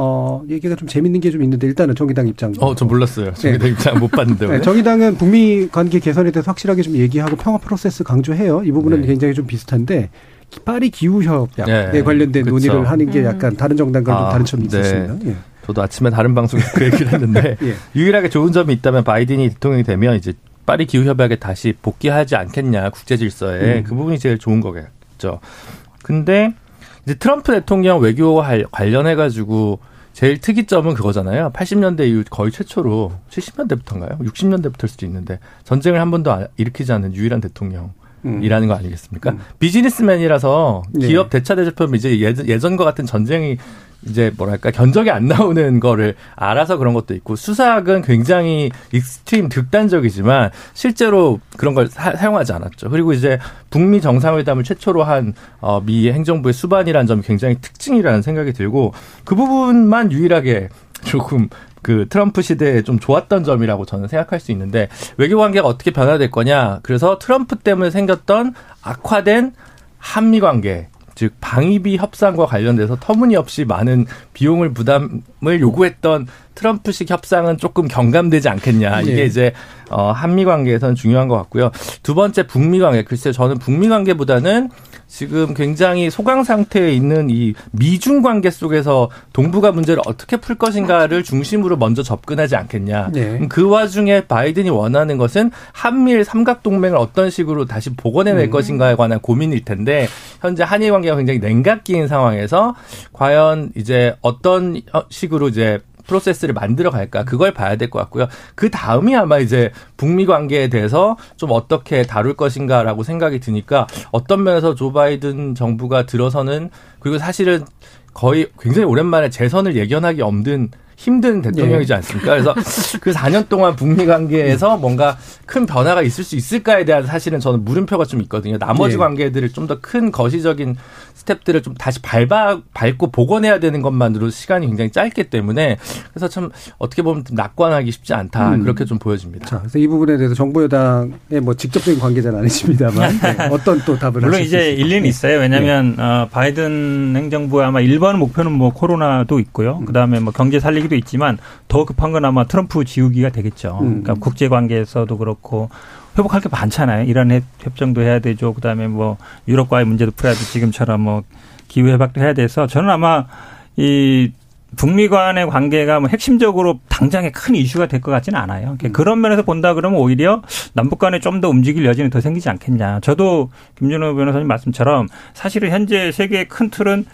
어, 0.00 0.44
얘기가 0.48 0.76
좀 0.76 0.86
재밌는 0.86 1.18
게 1.20 1.30
좀 1.32 1.42
있는데 1.42 1.66
일단은 1.66 1.96
정의당 1.96 2.28
입장. 2.28 2.52
어, 2.60 2.72
저 2.74 2.84
몰랐어요. 2.84 3.32
정의당 3.34 3.66
네. 3.66 3.72
입장 3.72 3.98
못 3.98 4.08
봤는데. 4.12 4.46
네, 4.46 4.60
정의당은 4.60 5.16
북미 5.16 5.66
관계 5.72 5.98
개선에 5.98 6.30
대해서 6.30 6.48
확실하게 6.52 6.82
좀 6.82 6.94
얘기하고 6.94 7.34
평화 7.34 7.58
프로세스 7.58 8.04
강조해요. 8.04 8.62
이 8.64 8.70
부분은 8.70 9.00
네. 9.00 9.06
굉장히 9.08 9.34
좀 9.34 9.46
비슷한데 9.48 10.10
파리 10.64 10.90
기후 10.90 11.22
협약에 11.22 11.90
네. 11.92 12.02
관련된 12.02 12.44
그쵸. 12.44 12.54
논의를 12.54 12.90
하는 12.90 13.10
게 13.10 13.24
약간 13.24 13.56
다른 13.56 13.76
정당과 13.76 14.16
좀 14.16 14.26
아, 14.26 14.30
다른 14.30 14.44
점이 14.44 14.68
네. 14.68 14.78
있었습니다. 14.78 15.30
예. 15.30 15.36
저도 15.66 15.82
아침에 15.82 16.10
다른 16.10 16.34
방송에서 16.34 16.72
그 16.72 16.84
얘기를 16.86 17.12
했는데 17.12 17.56
예. 17.62 17.74
유일하게 17.94 18.30
좋은 18.30 18.52
점이 18.52 18.72
있다면 18.74 19.04
바이든이 19.04 19.50
대통령이 19.50 19.84
되면 19.84 20.16
이제 20.16 20.32
파리 20.64 20.86
기후 20.86 21.04
협약에 21.04 21.36
다시 21.36 21.74
복귀하지 21.80 22.36
않겠냐 22.36 22.90
국제 22.90 23.16
질서에 23.16 23.78
음. 23.78 23.84
그 23.84 23.94
부분이 23.94 24.18
제일 24.18 24.38
좋은 24.38 24.60
거겠죠. 24.60 25.40
근데 26.02 26.54
이제 27.04 27.14
트럼프 27.14 27.52
대통령 27.52 28.00
외교 28.00 28.42
관련해 28.70 29.14
가지고 29.14 29.80
제일 30.12 30.40
특이점은 30.40 30.94
그거잖아요. 30.94 31.52
80년대 31.52 32.08
이후 32.08 32.24
거의 32.28 32.50
최초로 32.50 33.12
70년대부터인가요? 33.30 34.18
60년대부터일 34.18 34.88
수도 34.88 35.06
있는데 35.06 35.38
전쟁을 35.64 36.00
한 36.00 36.10
번도 36.10 36.48
일으키지 36.56 36.92
않은 36.92 37.14
유일한 37.14 37.40
대통령. 37.40 37.92
이라는 38.24 38.68
거 38.68 38.74
아니겠습니까? 38.74 39.30
음. 39.30 39.38
비즈니스맨이라서 39.58 40.82
기업 41.00 41.30
네. 41.30 41.38
대차 41.38 41.54
대조표 41.54 41.94
이제 41.94 42.18
예전, 42.20 42.46
예전과 42.48 42.84
같은 42.84 43.06
전쟁이 43.06 43.58
이제 44.06 44.32
뭐랄까 44.36 44.70
견적이 44.70 45.10
안 45.10 45.26
나오는 45.26 45.80
거를 45.80 46.14
알아서 46.36 46.76
그런 46.76 46.94
것도 46.94 47.14
있고 47.14 47.34
수사학은 47.36 48.02
굉장히 48.02 48.70
extreme 48.92 49.48
극단적이지만 49.48 50.50
실제로 50.72 51.40
그런 51.56 51.74
걸 51.74 51.88
사, 51.88 52.12
용하지 52.24 52.52
않았죠. 52.52 52.90
그리고 52.90 53.12
이제 53.12 53.38
북미 53.70 54.00
정상회담을 54.00 54.62
최초로 54.62 55.02
한 55.02 55.20
미 55.20 55.32
어, 55.60 55.82
행정부의 55.88 56.52
수반이라는 56.52 57.06
점이 57.06 57.22
굉장히 57.22 57.56
특징이라는 57.60 58.22
생각이 58.22 58.52
들고 58.52 58.92
그 59.24 59.34
부분만 59.34 60.12
유일하게 60.12 60.68
조금 61.04 61.48
그 61.82 62.06
트럼프 62.08 62.42
시대에 62.42 62.82
좀 62.82 62.98
좋았던 62.98 63.44
점이라고 63.44 63.84
저는 63.84 64.08
생각할 64.08 64.40
수 64.40 64.52
있는데 64.52 64.88
외교 65.16 65.38
관계가 65.38 65.66
어떻게 65.66 65.90
변화될 65.90 66.30
거냐. 66.30 66.80
그래서 66.82 67.18
트럼프 67.18 67.56
때문에 67.56 67.90
생겼던 67.90 68.54
악화된 68.82 69.52
한미 69.98 70.40
관계 70.40 70.88
즉 71.18 71.32
방위비 71.40 71.96
협상과 71.96 72.46
관련돼서 72.46 72.96
터무니없이 73.00 73.64
많은 73.64 74.06
비용을 74.34 74.72
부담을 74.72 75.60
요구했던 75.60 76.28
트럼프식 76.54 77.10
협상은 77.10 77.56
조금 77.56 77.88
경감되지 77.88 78.48
않겠냐. 78.48 79.00
이게 79.00 79.14
네. 79.16 79.24
이제 79.24 79.52
어 79.90 80.12
한미 80.12 80.44
관계에서는 80.44 80.94
중요한 80.94 81.26
것 81.26 81.34
같고요. 81.34 81.72
두 82.04 82.14
번째 82.14 82.46
북미 82.46 82.78
관계. 82.78 83.02
글쎄 83.02 83.32
저는 83.32 83.58
북미 83.58 83.88
관계보다는 83.88 84.70
지금 85.08 85.54
굉장히 85.54 86.10
소강 86.10 86.44
상태에 86.44 86.92
있는 86.92 87.30
이 87.30 87.54
미중 87.72 88.22
관계 88.22 88.50
속에서 88.50 89.10
동북아 89.32 89.72
문제를 89.72 90.02
어떻게 90.06 90.36
풀 90.36 90.56
것인가를 90.56 91.24
중심으로 91.24 91.78
먼저 91.78 92.02
접근하지 92.02 92.54
않겠냐. 92.56 93.10
네. 93.12 93.40
그 93.48 93.68
와중에 93.68 94.26
바이든이 94.26 94.68
원하는 94.68 95.16
것은 95.16 95.50
한미일 95.72 96.24
삼각 96.24 96.62
동맹을 96.62 96.96
어떤 96.98 97.30
식으로 97.30 97.64
다시 97.64 97.94
복원해낼 97.94 98.44
음. 98.44 98.50
것인가에 98.50 98.94
관한 98.94 99.18
고민일 99.20 99.64
텐데 99.64 100.06
현재 100.40 100.62
한일 100.62 100.92
관계가 100.92 101.16
굉장히 101.16 101.40
냉각기인 101.40 102.06
상황에서 102.06 102.74
과연 103.12 103.72
이제 103.76 104.14
어떤 104.20 104.80
식으로 105.08 105.48
이제 105.48 105.80
프로세스를 106.08 106.54
만들어 106.54 106.90
갈까 106.90 107.22
그걸 107.24 107.52
봐야 107.54 107.76
될 107.76 107.88
것 107.90 108.00
같고요. 108.00 108.26
그 108.54 108.70
다음이 108.70 109.14
아마 109.14 109.38
이제 109.38 109.70
북미 109.96 110.26
관계에 110.26 110.68
대해서 110.68 111.16
좀 111.36 111.50
어떻게 111.52 112.02
다룰 112.02 112.34
것인가라고 112.34 113.02
생각이 113.04 113.38
드니까 113.38 113.86
어떤 114.10 114.42
면에서 114.42 114.74
조 114.74 114.92
바이든 114.92 115.54
정부가 115.54 116.06
들어서는 116.06 116.70
그리고 116.98 117.18
사실은 117.18 117.64
거의 118.14 118.48
굉장히 118.58 118.86
오랜만에 118.86 119.30
재선을 119.30 119.76
예견하기 119.76 120.22
없는 120.22 120.70
힘든 120.98 121.40
대통령이지 121.42 121.92
예. 121.92 121.96
않습니까? 121.96 122.32
그래서 122.32 122.54
그 123.00 123.12
4년 123.12 123.48
동안 123.48 123.76
북미 123.76 124.04
관계에서 124.04 124.76
뭔가 124.76 125.16
큰 125.46 125.64
변화가 125.64 126.02
있을 126.02 126.24
수 126.24 126.34
있을까에 126.34 126.84
대한 126.84 127.06
사실은 127.06 127.38
저는 127.38 127.64
물음표가 127.64 128.04
좀 128.04 128.20
있거든요. 128.22 128.58
나머지 128.58 128.94
예. 128.94 128.98
관계들을 128.98 129.50
좀 129.52 129.68
더 129.68 129.78
큰 129.80 130.10
거시적인 130.10 130.76
스텝들을 131.14 131.62
좀 131.62 131.74
다시 131.74 132.00
밟아 132.02 132.60
밟고 132.74 133.10
복원해야 133.12 133.60
되는 133.60 133.80
것만으로 133.82 134.30
시간이 134.30 134.66
굉장히 134.66 134.90
짧기 134.90 135.24
때문에 135.30 135.76
그래서 136.10 136.26
참 136.28 136.50
어떻게 136.78 137.02
보면 137.02 137.24
좀 137.24 137.36
낙관하기 137.36 137.90
쉽지 137.92 138.14
않다 138.14 138.54
음. 138.54 138.62
그렇게 138.62 138.84
좀 138.84 138.98
보여집니다. 138.98 139.46
자, 139.46 139.58
그래서 139.60 139.78
이 139.78 139.86
부분에 139.86 140.16
대해서 140.16 140.34
정부 140.34 140.62
여당의 140.64 141.40
뭐 141.42 141.54
직접적인 141.54 142.00
관계자는 142.00 142.38
아니십니다만 142.40 143.18
네. 143.20 143.48
어떤 143.52 143.78
또 143.84 143.96
답을 143.98 144.20
물론 144.20 144.40
이제 144.40 144.72
일리는 144.72 145.06
있어요. 145.06 145.38
왜냐하면 145.38 145.94
네. 145.96 146.02
어, 146.02 146.28
바이든 146.30 147.14
행정부의 147.16 147.66
아마 147.66 147.80
1번 147.80 148.16
목표는 148.16 148.50
뭐 148.52 148.72
코로나도 148.72 149.38
있고요. 149.40 149.78
음. 149.80 149.84
그다음에 149.84 150.18
뭐 150.20 150.32
경제 150.32 150.58
살리기 150.60 150.87
얘기도 150.88 150.96
있지만 150.96 151.38
더 151.68 151.84
급한 151.84 152.12
건 152.12 152.24
아마 152.24 152.44
트럼프 152.44 152.84
지우기가 152.84 153.30
되겠죠. 153.30 153.78
음. 153.82 154.02
그러니까 154.02 154.14
국제 154.14 154.48
관계에서도 154.48 155.16
그렇고 155.18 155.68
회복할 156.18 156.40
게 156.40 156.48
많잖아요. 156.48 157.04
이란 157.04 157.30
협정도 157.60 158.00
해야 158.02 158.18
되죠. 158.18 158.52
그다음에 158.54 158.88
뭐 158.88 159.16
유럽과의 159.46 159.84
문제도 159.84 160.10
풀어야 160.10 160.34
돼. 160.34 160.40
지금처럼 160.40 161.00
뭐 161.02 161.22
기후 161.68 161.88
회복도 161.88 162.20
해야 162.20 162.32
돼서 162.32 162.66
저는 162.66 162.90
아마 162.90 163.26
이 163.76 164.32
북미 164.76 165.08
간의 165.08 165.46
관계가 165.48 166.00
뭐 166.00 166.08
핵심적으로 166.10 166.78
당장에 166.88 167.30
큰 167.30 167.54
이슈가 167.54 167.86
될 167.86 168.00
것 168.02 168.10
같지는 168.10 168.38
않아요. 168.40 168.62
그러니까 168.76 168.88
음. 168.88 168.92
그런 168.92 169.20
면에서 169.20 169.42
본다 169.42 169.72
그러면 169.74 169.98
오히려 170.00 170.42
남북 170.74 170.98
간에 170.98 171.20
좀 171.20 171.40
더 171.40 171.48
움직일 171.48 171.84
여지는 171.86 172.10
더 172.10 172.20
생기지 172.20 172.48
않겠냐. 172.50 173.00
저도 173.00 173.50
김준호 173.78 174.14
변호사님 174.16 174.46
말씀처럼 174.48 175.08
사실은 175.34 175.70
현재 175.70 176.10
세계의 176.12 176.48
큰 176.48 176.68
틀은 176.70 177.06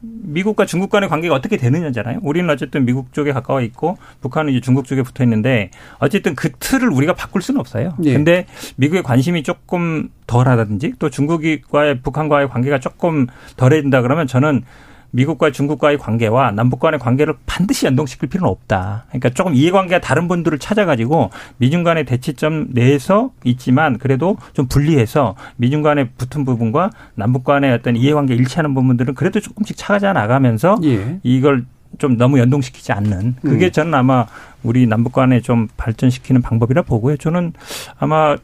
미국과 0.00 0.66
중국 0.66 0.90
간의 0.90 1.08
관계가 1.08 1.34
어떻게 1.34 1.56
되느냐잖아요. 1.56 2.20
우리는 2.22 2.48
어쨌든 2.48 2.84
미국 2.84 3.12
쪽에 3.12 3.32
가까워 3.32 3.60
있고 3.60 3.98
북한은 4.20 4.52
이제 4.52 4.60
중국 4.60 4.86
쪽에 4.86 5.02
붙어 5.02 5.22
있는데 5.24 5.70
어쨌든 5.98 6.34
그 6.34 6.50
틀을 6.58 6.88
우리가 6.90 7.14
바꿀 7.14 7.42
수는 7.42 7.60
없어요. 7.60 7.94
예. 8.04 8.14
근데 8.14 8.46
미국의 8.76 9.02
관심이 9.02 9.42
조금 9.42 10.08
덜하다든지 10.26 10.94
또 10.98 11.10
중국과의 11.10 12.00
북한과의 12.00 12.48
관계가 12.48 12.80
조금 12.80 13.26
덜해진다 13.56 14.02
그러면 14.02 14.26
저는 14.26 14.62
미국과 15.10 15.50
중국과의 15.50 15.98
관계와 15.98 16.52
남북 16.52 16.80
간의 16.80 17.00
관계를 17.00 17.34
반드시 17.46 17.86
연동시킬 17.86 18.28
필요는 18.28 18.48
없다. 18.50 19.04
그러니까 19.08 19.30
조금 19.30 19.54
이해관계가 19.54 20.00
다른 20.00 20.28
분들을 20.28 20.58
찾아가지고 20.58 21.30
미중 21.58 21.82
간의 21.82 22.04
대치점 22.04 22.68
내에서 22.70 23.30
있지만 23.44 23.98
그래도 23.98 24.36
좀 24.52 24.66
분리해서 24.66 25.34
미중 25.56 25.82
간에 25.82 26.08
붙은 26.10 26.44
부분과 26.44 26.90
남북 27.14 27.44
간의 27.44 27.72
어떤 27.72 27.96
이해관계 27.96 28.34
일치하는 28.34 28.74
부분들은 28.74 29.14
그래도 29.14 29.40
조금씩 29.40 29.76
찾아 29.76 30.12
나가면서 30.12 30.78
예. 30.84 31.18
이걸 31.22 31.64
좀 31.98 32.16
너무 32.16 32.38
연동시키지 32.38 32.92
않는 32.92 33.36
그게 33.42 33.66
음. 33.66 33.72
저는 33.72 33.94
아마 33.94 34.26
우리 34.62 34.86
남북 34.86 35.12
간에 35.12 35.40
좀 35.40 35.68
발전시키는 35.76 36.40
방법이라 36.40 36.82
보고요. 36.82 37.16
저는 37.16 37.52
아마 37.98 38.36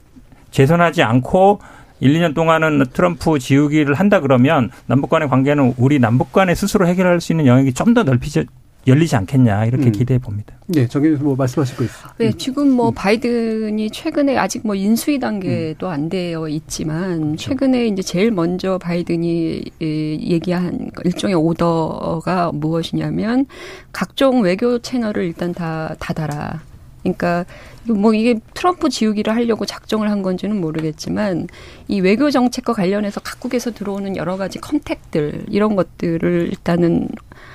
재선하지 0.51 1.03
않고 1.03 1.61
1, 2.01 2.13
2년 2.15 2.35
동안은 2.35 2.85
트럼프 2.93 3.39
지우기를 3.39 3.95
한다 3.95 4.21
그러면 4.21 4.71
남북 4.87 5.11
간의 5.11 5.29
관계는 5.29 5.75
우리 5.79 5.99
남북 5.99 6.33
간에 6.33 6.55
스스로 6.55 6.87
해결할 6.87 7.21
수 7.21 7.33
있는 7.33 7.47
영역이 7.47 7.73
좀 7.73 7.95
더 7.95 8.03
넓히지 8.03 8.45
열리지 8.87 9.17
않겠냐 9.17 9.65
이렇게 9.67 9.87
음. 9.87 9.93
기대해 9.93 10.19
봅니다. 10.19 10.55
네, 10.69 10.87
정의님 10.87 11.23
뭐 11.23 11.35
말씀하실 11.35 11.77
거 11.77 11.85
있어요? 11.85 12.13
네, 12.19 12.33
지금 12.33 12.71
뭐 12.71 12.91
음. 12.91 12.95
바이든이 12.95 13.91
최근에 13.91 14.37
아직 14.37 14.65
뭐 14.65 14.75
인수위 14.75 15.19
단계도 15.19 15.87
음. 15.87 15.93
안 15.93 16.09
되어 16.09 16.49
있지만 16.49 17.19
그렇죠. 17.19 17.37
최근에 17.51 17.87
이제 17.89 18.03
제일 18.03 18.31
먼저 18.31 18.79
바이든이 18.79 19.65
얘기한 19.81 20.91
일종의 21.05 21.35
오더가 21.37 22.53
무엇이냐면 22.53 23.47
각종 23.93 24.43
외교 24.43 24.79
채널을 24.79 25.25
일단 25.25 25.53
다 25.53 25.95
닫아라. 25.99 26.61
그러니까 27.15 27.45
뭐 27.85 28.15
이게 28.15 28.41
트럼프 28.55 28.89
지우기를 28.89 29.35
하려고 29.35 29.65
작정을 29.65 30.11
한 30.11 30.23
건지는 30.23 30.61
모르겠지만 30.61 31.47
이 31.89 32.01
외교 32.01 32.31
정책과 32.31 32.73
관련해서 32.73 33.21
각국에서 33.21 33.73
들어오는 33.73 34.17
여러 34.17 34.37
가지 34.37 34.59
컨택들 34.59 35.45
이런 35.49 35.77
것들을 35.77 36.49
일단은 36.49 37.09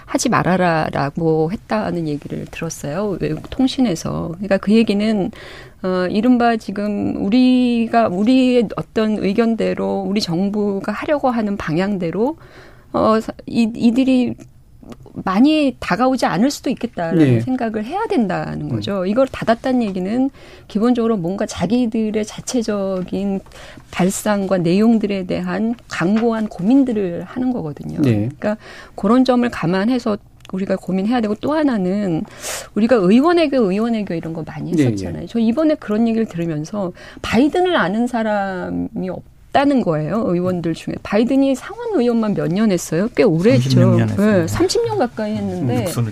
하지 0.06 0.30
말아라라고 0.30 1.52
했다는 1.52 2.08
얘기를 2.08 2.46
들었어요. 2.52 3.18
외국 3.22 3.50
통신에서. 3.50 4.30
그러니까 4.34 4.58
그 4.58 4.74
얘기는 4.74 5.32
어 5.84 6.08
이른바 6.10 6.58
지금 6.58 7.26
우리가 7.26 8.08
우리의 8.10 8.70
어떤 8.76 9.18
의견대로 9.18 10.02
우리 10.08 10.22
정부가 10.22 10.92
하려고 10.92 11.30
하는 11.30 11.58
방향대로 11.58 12.38
어 12.94 13.20
이, 13.48 13.72
이들이 13.74 14.36
많이 15.14 15.76
다가오지 15.80 16.26
않을 16.26 16.50
수도 16.50 16.70
있겠다라는 16.70 17.18
네. 17.18 17.40
생각을 17.42 17.86
해야 17.86 18.06
된다는 18.08 18.62
음. 18.62 18.70
거죠. 18.70 19.02
음. 19.02 19.08
이걸 19.08 19.28
닫았다는 19.28 19.84
얘기는 19.84 20.30
기본적으로 20.68 21.18
뭔가 21.18 21.46
자기들의 21.46 22.26
자체적인 22.26 23.42
발상과 23.92 24.60
내용들에 24.60 25.26
대한 25.26 25.76
강고한 25.88 26.48
고민들을 26.48 27.24
하는 27.24 27.52
거거든요. 27.52 28.02
네. 28.02 28.12
그러니까 28.12 28.58
그런 28.96 29.26
점을 29.26 29.48
감안해서 29.48 30.18
우리가 30.54 30.76
고민해야 30.76 31.22
되고 31.22 31.36
또 31.36 31.54
하나는 31.54 32.24
우리가 32.76 32.98
의원외교 32.98 33.72
의원외교 33.72 34.14
이런 34.14 34.34
거 34.34 34.44
많이 34.44 34.72
네, 34.72 34.86
했었잖아요. 34.86 35.14
네, 35.14 35.20
네. 35.22 35.28
저 35.28 35.40
이번에 35.40 35.76
그런 35.76 36.08
얘기를 36.08 36.26
들으면서 36.26 36.92
바이든을 37.22 37.76
아는 37.76 38.08
사람이 38.08 39.10
없 39.10 39.31
없다는 39.52 39.82
거예요. 39.82 40.24
의원들 40.26 40.74
중에. 40.74 40.96
바이든이 41.04 41.56
상원 41.56 42.00
의원만 42.00 42.34
몇 42.34 42.52
년 42.52 42.72
했어요? 42.72 43.08
꽤 43.16 43.24
오래 43.24 43.54
했죠. 43.54 43.80
네, 44.06 44.46
30년 44.46 44.98
가까이 44.98 45.36
했는데 45.36 45.86
음, 45.98 46.06
네. 46.06 46.12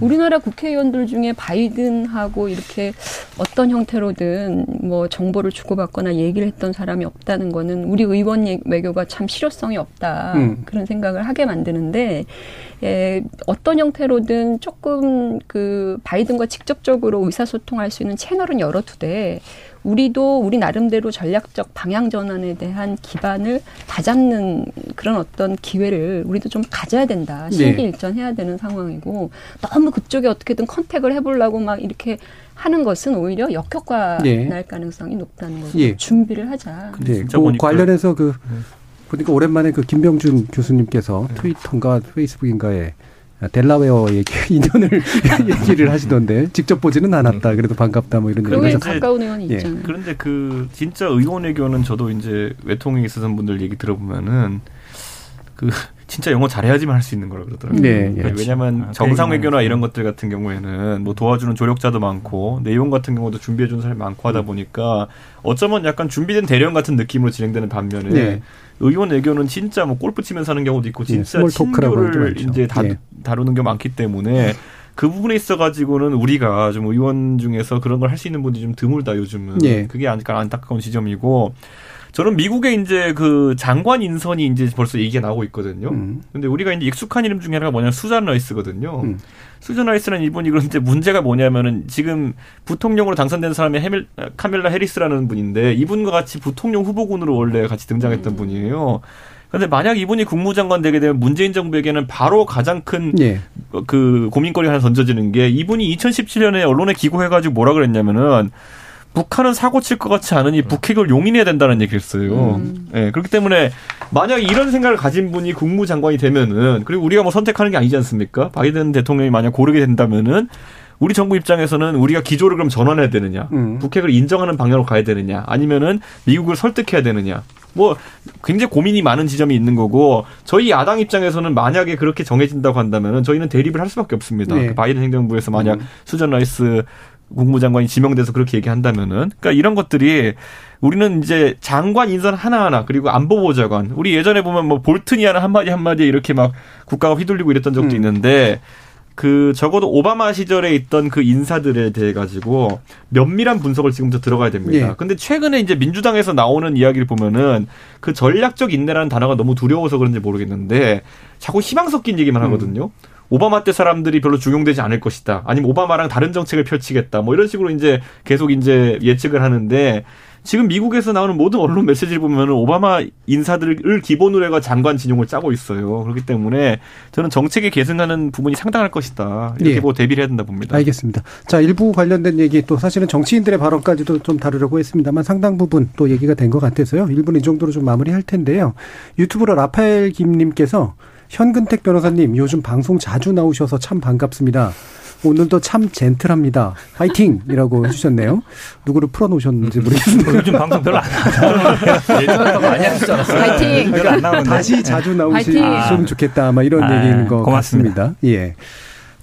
우리나라 0.00 0.38
국회의원들 0.38 1.06
중에 1.06 1.32
바이든하고 1.34 2.48
이렇게 2.48 2.92
어떤 3.38 3.70
형태로든 3.70 4.64
뭐 4.82 5.06
정보를 5.08 5.50
주고받거나 5.50 6.14
얘기를 6.14 6.46
했던 6.48 6.72
사람이 6.72 7.04
없다는 7.04 7.52
거는 7.52 7.84
우리 7.84 8.04
의원 8.04 8.46
외교가 8.64 9.04
참 9.06 9.26
실효성이 9.28 9.76
없다. 9.76 10.34
음. 10.36 10.62
그런 10.64 10.86
생각을 10.86 11.26
하게 11.26 11.44
만드는데 11.44 12.24
예, 12.82 13.22
어떤 13.46 13.78
형태로든 13.78 14.60
조금 14.60 15.38
그 15.46 15.98
바이든과 16.04 16.46
직접적으로 16.46 17.24
의사소통할 17.24 17.90
수 17.90 18.02
있는 18.02 18.16
채널은 18.16 18.60
열어두되 18.60 19.40
우리도 19.86 20.40
우리 20.40 20.58
나름대로 20.58 21.12
전략적 21.12 21.70
방향 21.72 22.10
전환에 22.10 22.54
대한 22.54 22.96
기반을 23.00 23.62
다잡는 23.86 24.66
그런 24.96 25.16
어떤 25.16 25.54
기회를 25.54 26.24
우리도 26.26 26.48
좀 26.48 26.62
가져야 26.68 27.06
된다. 27.06 27.48
신기일전해야 27.50 28.30
네. 28.30 28.34
되는 28.34 28.58
상황이고 28.58 29.30
너무 29.60 29.90
그쪽에 29.92 30.26
어떻게든 30.26 30.66
컨택을 30.66 31.14
해보려고 31.14 31.60
막 31.60 31.80
이렇게 31.80 32.18
하는 32.54 32.82
것은 32.82 33.14
오히려 33.14 33.52
역효과 33.52 34.18
네. 34.24 34.46
날 34.46 34.66
가능성이 34.66 35.14
높다는 35.14 35.60
거죠. 35.60 35.78
예. 35.78 35.96
준비를 35.96 36.50
하자. 36.50 36.92
네. 37.04 37.24
그 37.24 37.56
관련해서 37.56 38.16
그 38.16 38.32
네. 38.50 38.56
보니까 39.08 39.32
오랜만에 39.32 39.70
그 39.70 39.82
김병준 39.82 40.48
교수님께서 40.48 41.28
네. 41.28 41.34
트위터인가 41.34 42.00
페이스북인가에 42.14 42.94
델라웨어 43.52 44.06
얘기 44.12 44.32
인연을 44.54 44.90
얘기를 45.68 45.90
하시던데 45.90 46.48
직접 46.52 46.80
보지는 46.80 47.12
않았다. 47.12 47.54
그래도 47.54 47.74
반갑다 47.74 48.20
뭐 48.20 48.30
이런 48.30 48.44
얘기를 48.44 48.80
가까운 48.80 49.20
의원이 49.22 49.50
예. 49.50 49.56
있잖아요. 49.56 49.80
그런데 49.84 50.14
그 50.16 50.68
진짜 50.72 51.06
의원 51.06 51.44
외교는 51.44 51.84
저도 51.84 52.10
이제 52.10 52.54
외통에 52.64 53.04
있었던 53.04 53.36
분들 53.36 53.60
얘기 53.60 53.76
들어보면은 53.76 54.60
그 55.54 55.68
진짜 56.06 56.30
영어 56.30 56.46
잘해야지만 56.46 56.94
할 56.94 57.02
수 57.02 57.14
있는 57.14 57.28
거라 57.28 57.44
그러더라고요. 57.44 57.82
네, 57.82 58.12
그러니까 58.14 58.38
왜냐하면 58.38 58.82
아, 58.88 58.92
정상 58.92 59.30
외교나 59.30 59.62
이런 59.62 59.80
것들 59.80 60.04
같은 60.04 60.28
경우에는 60.28 61.02
뭐 61.02 61.14
도와주는 61.14 61.54
조력자도 61.54 61.98
많고 62.00 62.60
내용 62.62 62.90
같은 62.90 63.14
경우도 63.16 63.38
준비해 63.38 63.68
주는 63.68 63.82
사람이 63.82 63.98
많고 63.98 64.28
하다 64.28 64.40
음. 64.40 64.46
보니까 64.46 65.08
어쩌면 65.42 65.84
약간 65.84 66.08
준비된 66.08 66.46
대령 66.46 66.74
같은 66.74 66.94
느낌으로 66.96 67.30
진행되는 67.30 67.68
반면에 67.68 68.08
네. 68.10 68.42
의원 68.80 69.10
외교는 69.10 69.48
진짜 69.48 69.84
뭐 69.84 69.98
골프 69.98 70.22
치면서 70.22 70.52
하는 70.52 70.62
경우도 70.64 70.86
있고 70.88 71.04
네, 71.04 71.22
진짜 71.22 71.40
네, 71.40 71.48
친교를 71.48 72.34
이제 72.38 72.66
다, 72.66 72.82
네. 72.82 72.96
다루는 73.24 73.54
게 73.54 73.62
많기 73.62 73.88
때문에 73.90 74.52
그 74.94 75.10
부분에 75.10 75.34
있어가지고는 75.34 76.12
우리가 76.14 76.72
좀 76.72 76.86
의원 76.86 77.36
중에서 77.38 77.80
그런 77.80 78.00
걸 78.00 78.10
할 78.10 78.16
수 78.16 78.28
있는 78.28 78.42
분들이 78.42 78.62
좀 78.62 78.74
드물다 78.74 79.16
요즘은 79.16 79.58
네. 79.58 79.86
그게 79.86 80.06
약간 80.06 80.36
안타까운 80.36 80.80
지점이고 80.80 81.52
저는 82.16 82.34
미국의 82.36 82.80
이제 82.80 83.12
그 83.12 83.54
장관 83.58 84.00
인선이 84.00 84.46
이제 84.46 84.70
벌써 84.74 84.98
얘기가 84.98 85.20
나오고 85.20 85.44
있거든요. 85.44 85.90
음. 85.90 86.22
근데 86.32 86.46
우리가 86.46 86.72
이제 86.72 86.86
익숙한 86.86 87.26
이름 87.26 87.40
중에 87.40 87.52
하나가 87.52 87.70
뭐냐면 87.70 87.92
수잔 87.92 88.24
라이스거든요. 88.24 89.02
음. 89.02 89.18
수잔 89.60 89.84
라이스라는 89.84 90.24
이분이 90.24 90.48
그런데 90.48 90.78
문제가 90.78 91.20
뭐냐면은 91.20 91.84
지금 91.88 92.32
부통령으로 92.64 93.16
당선된 93.16 93.52
사람이 93.52 93.80
헤밀, 93.80 94.06
카멜라 94.34 94.70
해리스라는 94.70 95.28
분인데 95.28 95.74
이분과 95.74 96.10
같이 96.10 96.40
부통령 96.40 96.84
후보군으로 96.84 97.36
원래 97.36 97.66
같이 97.66 97.86
등장했던 97.86 98.32
음. 98.32 98.36
분이에요. 98.38 99.02
그런데 99.48 99.66
만약 99.66 99.98
이분이 99.98 100.24
국무장관 100.24 100.80
되게 100.80 101.00
되면 101.00 101.20
문재인 101.20 101.52
정부에게는 101.52 102.06
바로 102.06 102.46
가장 102.46 102.80
큰 102.80 103.03
그 103.03 103.20
예. 103.20 103.40
고민거리 104.30 104.68
하나 104.68 104.78
던져지는 104.78 105.32
게 105.32 105.50
이분이 105.50 105.94
2017년에 105.94 106.66
언론에 106.66 106.94
기고해가지고 106.94 107.52
뭐라 107.52 107.74
그랬냐면은 107.74 108.50
북한은 109.16 109.54
사고 109.54 109.80
칠 109.80 109.96
것 109.96 110.10
같지 110.10 110.34
않으니 110.34 110.60
북핵을 110.60 111.08
용인해야 111.08 111.44
된다는 111.44 111.80
얘기를 111.80 111.98
했어요. 111.98 112.56
음. 112.56 112.86
네, 112.92 113.10
그렇기 113.10 113.30
때문에 113.30 113.70
만약 114.10 114.42
이런 114.42 114.70
생각을 114.70 114.98
가진 114.98 115.32
분이 115.32 115.54
국무장관이 115.54 116.18
되면은 116.18 116.82
그리고 116.84 117.02
우리가 117.02 117.22
뭐 117.22 117.32
선택하는 117.32 117.70
게 117.72 117.78
아니지 117.78 117.96
않습니까? 117.96 118.50
바이든 118.50 118.92
대통령이 118.92 119.30
만약 119.30 119.54
고르게 119.54 119.80
된다면은 119.80 120.48
우리 120.98 121.14
정부 121.14 121.34
입장에서는 121.36 121.94
우리가 121.96 122.20
기조를 122.22 122.56
그럼 122.56 122.68
전환해야 122.68 123.08
되느냐, 123.10 123.48
음. 123.52 123.78
북핵을 123.78 124.10
인정하는 124.10 124.56
방향으로 124.56 124.84
가야 124.84 125.02
되느냐, 125.02 125.44
아니면은 125.46 126.00
미국을 126.24 126.56
설득해야 126.56 127.02
되느냐. 127.02 127.42
뭐 127.74 127.96
굉장히 128.42 128.70
고민이 128.70 129.02
많은 129.02 129.26
지점이 129.26 129.54
있는 129.54 129.74
거고 129.74 130.24
저희 130.44 130.70
야당 130.70 130.98
입장에서는 130.98 131.52
만약에 131.54 131.96
그렇게 131.96 132.24
정해진다고 132.24 132.78
한다면은 132.78 133.22
저희는 133.22 133.50
대립을 133.50 133.80
할 133.80 133.90
수밖에 133.90 134.14
없습니다. 134.16 134.54
네. 134.54 134.68
그 134.68 134.74
바이든 134.74 135.02
행정부에서 135.02 135.50
만약 135.50 135.74
음. 135.74 135.86
수전 136.06 136.30
라이스 136.30 136.82
국무장관이 137.34 137.88
지명돼서 137.88 138.32
그렇게 138.32 138.56
얘기한다면은 138.58 139.30
그러니까 139.38 139.52
이런 139.52 139.74
것들이 139.74 140.34
우리는 140.80 141.22
이제 141.22 141.56
장관 141.60 142.10
인선 142.10 142.34
하나하나 142.34 142.84
그리고 142.84 143.10
안보보좌관 143.10 143.92
우리 143.96 144.14
예전에 144.14 144.42
보면 144.42 144.66
뭐 144.66 144.80
볼튼이 144.80 145.24
하는 145.24 145.40
한마디 145.40 145.70
한마디에 145.70 146.06
이렇게 146.06 146.32
막 146.32 146.52
국가가 146.84 147.14
휘둘리고 147.14 147.50
이랬던 147.50 147.72
적도 147.72 147.90
음. 147.90 147.96
있는데 147.96 148.60
그 149.16 149.54
적어도 149.56 149.90
오바마 149.90 150.34
시절에 150.34 150.74
있던 150.74 151.08
그 151.08 151.22
인사들에 151.22 151.90
대해 151.90 152.12
가지고 152.12 152.80
면밀한 153.08 153.60
분석을 153.60 153.90
지금부터 153.90 154.20
들어가야 154.20 154.50
됩니다. 154.50 154.88
예. 154.90 154.94
근데 154.96 155.16
최근에 155.16 155.58
이제 155.58 155.74
민주당에서 155.74 156.34
나오는 156.34 156.76
이야기를 156.76 157.06
보면은 157.06 157.66
그 158.00 158.12
전략적 158.12 158.74
인내라는 158.74 159.08
단어가 159.08 159.34
너무 159.34 159.54
두려워서 159.54 159.96
그런지 159.96 160.20
모르겠는데 160.20 161.00
자꾸 161.38 161.60
희망 161.60 161.88
섞인 161.88 162.18
얘기만 162.18 162.42
하거든요. 162.42 162.84
음. 162.84 163.15
오바마 163.30 163.64
때 163.64 163.72
사람들이 163.72 164.20
별로 164.20 164.38
중용되지 164.38 164.80
않을 164.80 165.00
것이다. 165.00 165.42
아니면 165.46 165.70
오바마랑 165.70 166.08
다른 166.08 166.32
정책을 166.32 166.64
펼치겠다. 166.64 167.22
뭐 167.22 167.34
이런 167.34 167.48
식으로 167.48 167.70
이제 167.70 168.00
계속 168.24 168.50
이제 168.52 168.98
예측을 169.02 169.42
하는데 169.42 170.04
지금 170.44 170.68
미국에서 170.68 171.12
나오는 171.12 171.36
모든 171.36 171.58
언론 171.58 171.86
메시지를 171.86 172.20
보면은 172.20 172.52
오바마 172.54 173.00
인사들을 173.26 174.00
기본으로 174.00 174.44
해가 174.46 174.60
장관 174.60 174.96
진용을 174.96 175.26
짜고 175.26 175.50
있어요. 175.50 176.04
그렇기 176.04 176.24
때문에 176.24 176.78
저는 177.10 177.30
정책에 177.30 177.68
계승하는 177.68 178.30
부분이 178.30 178.54
상당할 178.54 178.92
것이다. 178.92 179.56
이렇게 179.58 179.76
예. 179.76 179.80
뭐 179.80 179.92
대비를 179.92 180.22
해야 180.22 180.28
된다 180.28 180.44
봅니다. 180.44 180.76
알겠습니다. 180.76 181.22
자, 181.48 181.60
일부 181.60 181.90
관련된 181.90 182.38
얘기 182.38 182.62
또 182.62 182.76
사실은 182.76 183.08
정치인들의 183.08 183.58
발언까지도 183.58 184.20
좀 184.20 184.38
다루려고 184.38 184.78
했습니다만 184.78 185.24
상당 185.24 185.58
부분 185.58 185.90
또 185.96 186.10
얘기가 186.10 186.34
된 186.34 186.46
것 186.46 186.60
같아서요. 186.60 187.08
일부는 187.10 187.40
이 187.40 187.42
정도로 187.42 187.72
좀 187.72 187.84
마무리할 187.84 188.22
텐데요. 188.22 188.74
유튜브로 189.18 189.56
라파엘 189.56 190.10
김님께서 190.10 190.94
현근택 191.28 191.82
변호사님 191.82 192.36
요즘 192.36 192.62
방송 192.62 192.98
자주 192.98 193.32
나오셔서 193.32 193.78
참 193.78 194.00
반갑습니다. 194.00 194.72
오늘도 195.24 195.60
참 195.60 195.88
젠틀합니다. 195.90 196.74
파이팅 196.96 197.40
이라고 197.48 197.86
해주셨네요. 197.86 198.42
누구를 198.84 199.08
풀어놓으셨는지 199.08 199.80
모르겠는데. 199.80 200.34
요즘 200.38 200.52
방송 200.52 200.82
별로 200.82 200.98
안 200.98 201.04
나와요. 201.10 201.76
예전에 202.22 202.52
더 202.52 202.60
많이 202.60 202.86
않았어요? 202.86 203.24
파이팅! 203.24 203.90
별로 203.92 204.10
안 204.10 204.20
나오는데. 204.20 204.50
다시 204.50 204.82
자주 204.82 205.14
나오시면 205.14 206.06
좋겠다. 206.06 206.48
아마 206.48 206.62
이런 206.62 206.82
아, 206.84 206.96
얘기인 206.98 207.26
것 207.28 207.42
고맙습니다. 207.42 208.02
같습니다. 208.02 208.18
예. 208.24 208.54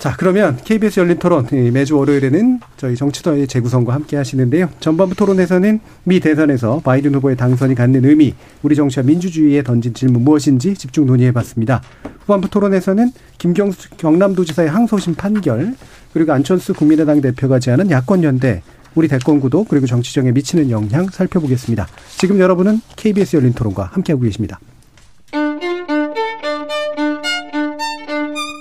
자, 0.04 0.14
그러면 0.18 0.58
KBS 0.58 0.99
열린 0.99 1.18
토론 1.18 1.47
매주 1.72 1.97
월요일에는 1.97 2.60
저희 2.76 2.97
정치도의 2.97 3.47
재구성과 3.47 3.93
함께 3.93 4.18
하시는데요. 4.18 4.70
전반부 4.82 5.16
토론에서는 5.16 5.80
미 6.04 6.20
대선에서 6.20 6.82
바이든 6.84 7.16
후보의 7.16 7.38
당선이 7.38 7.74
갖는 7.74 8.04
의미, 8.04 8.36
우리 8.64 8.76
정치와 8.76 9.06
민주주의에 9.06 9.64
던진 9.64 9.93
질문 9.93 10.26
무엇인지 10.26 10.74
집중 10.74 11.06
논의해 11.06 11.32
봤습니다. 11.32 11.82
후반부 12.20 12.49
토론에서는 12.49 13.14
김경수 13.38 13.91
경남도지사의 13.91 14.68
항소심 14.68 15.16
판결, 15.16 15.74
그리고 16.12 16.34
안철수 16.34 16.74
국민의당 16.74 17.22
대표가 17.22 17.60
제안한 17.60 17.89
야권연대, 17.89 18.62
우리 18.95 19.08
대권 19.08 19.39
구도 19.39 19.64
그리고 19.64 19.88
정치정에 19.88 20.34
미치는 20.34 20.70
영향 20.70 21.08
살펴보겠습니다. 21.08 21.88
지금 22.18 22.39
여러분은 22.39 22.82
KBS 22.97 23.38
열린 23.38 23.54
토론과 23.54 23.91
함께하고 23.93 24.24
계십니다. 24.24 24.60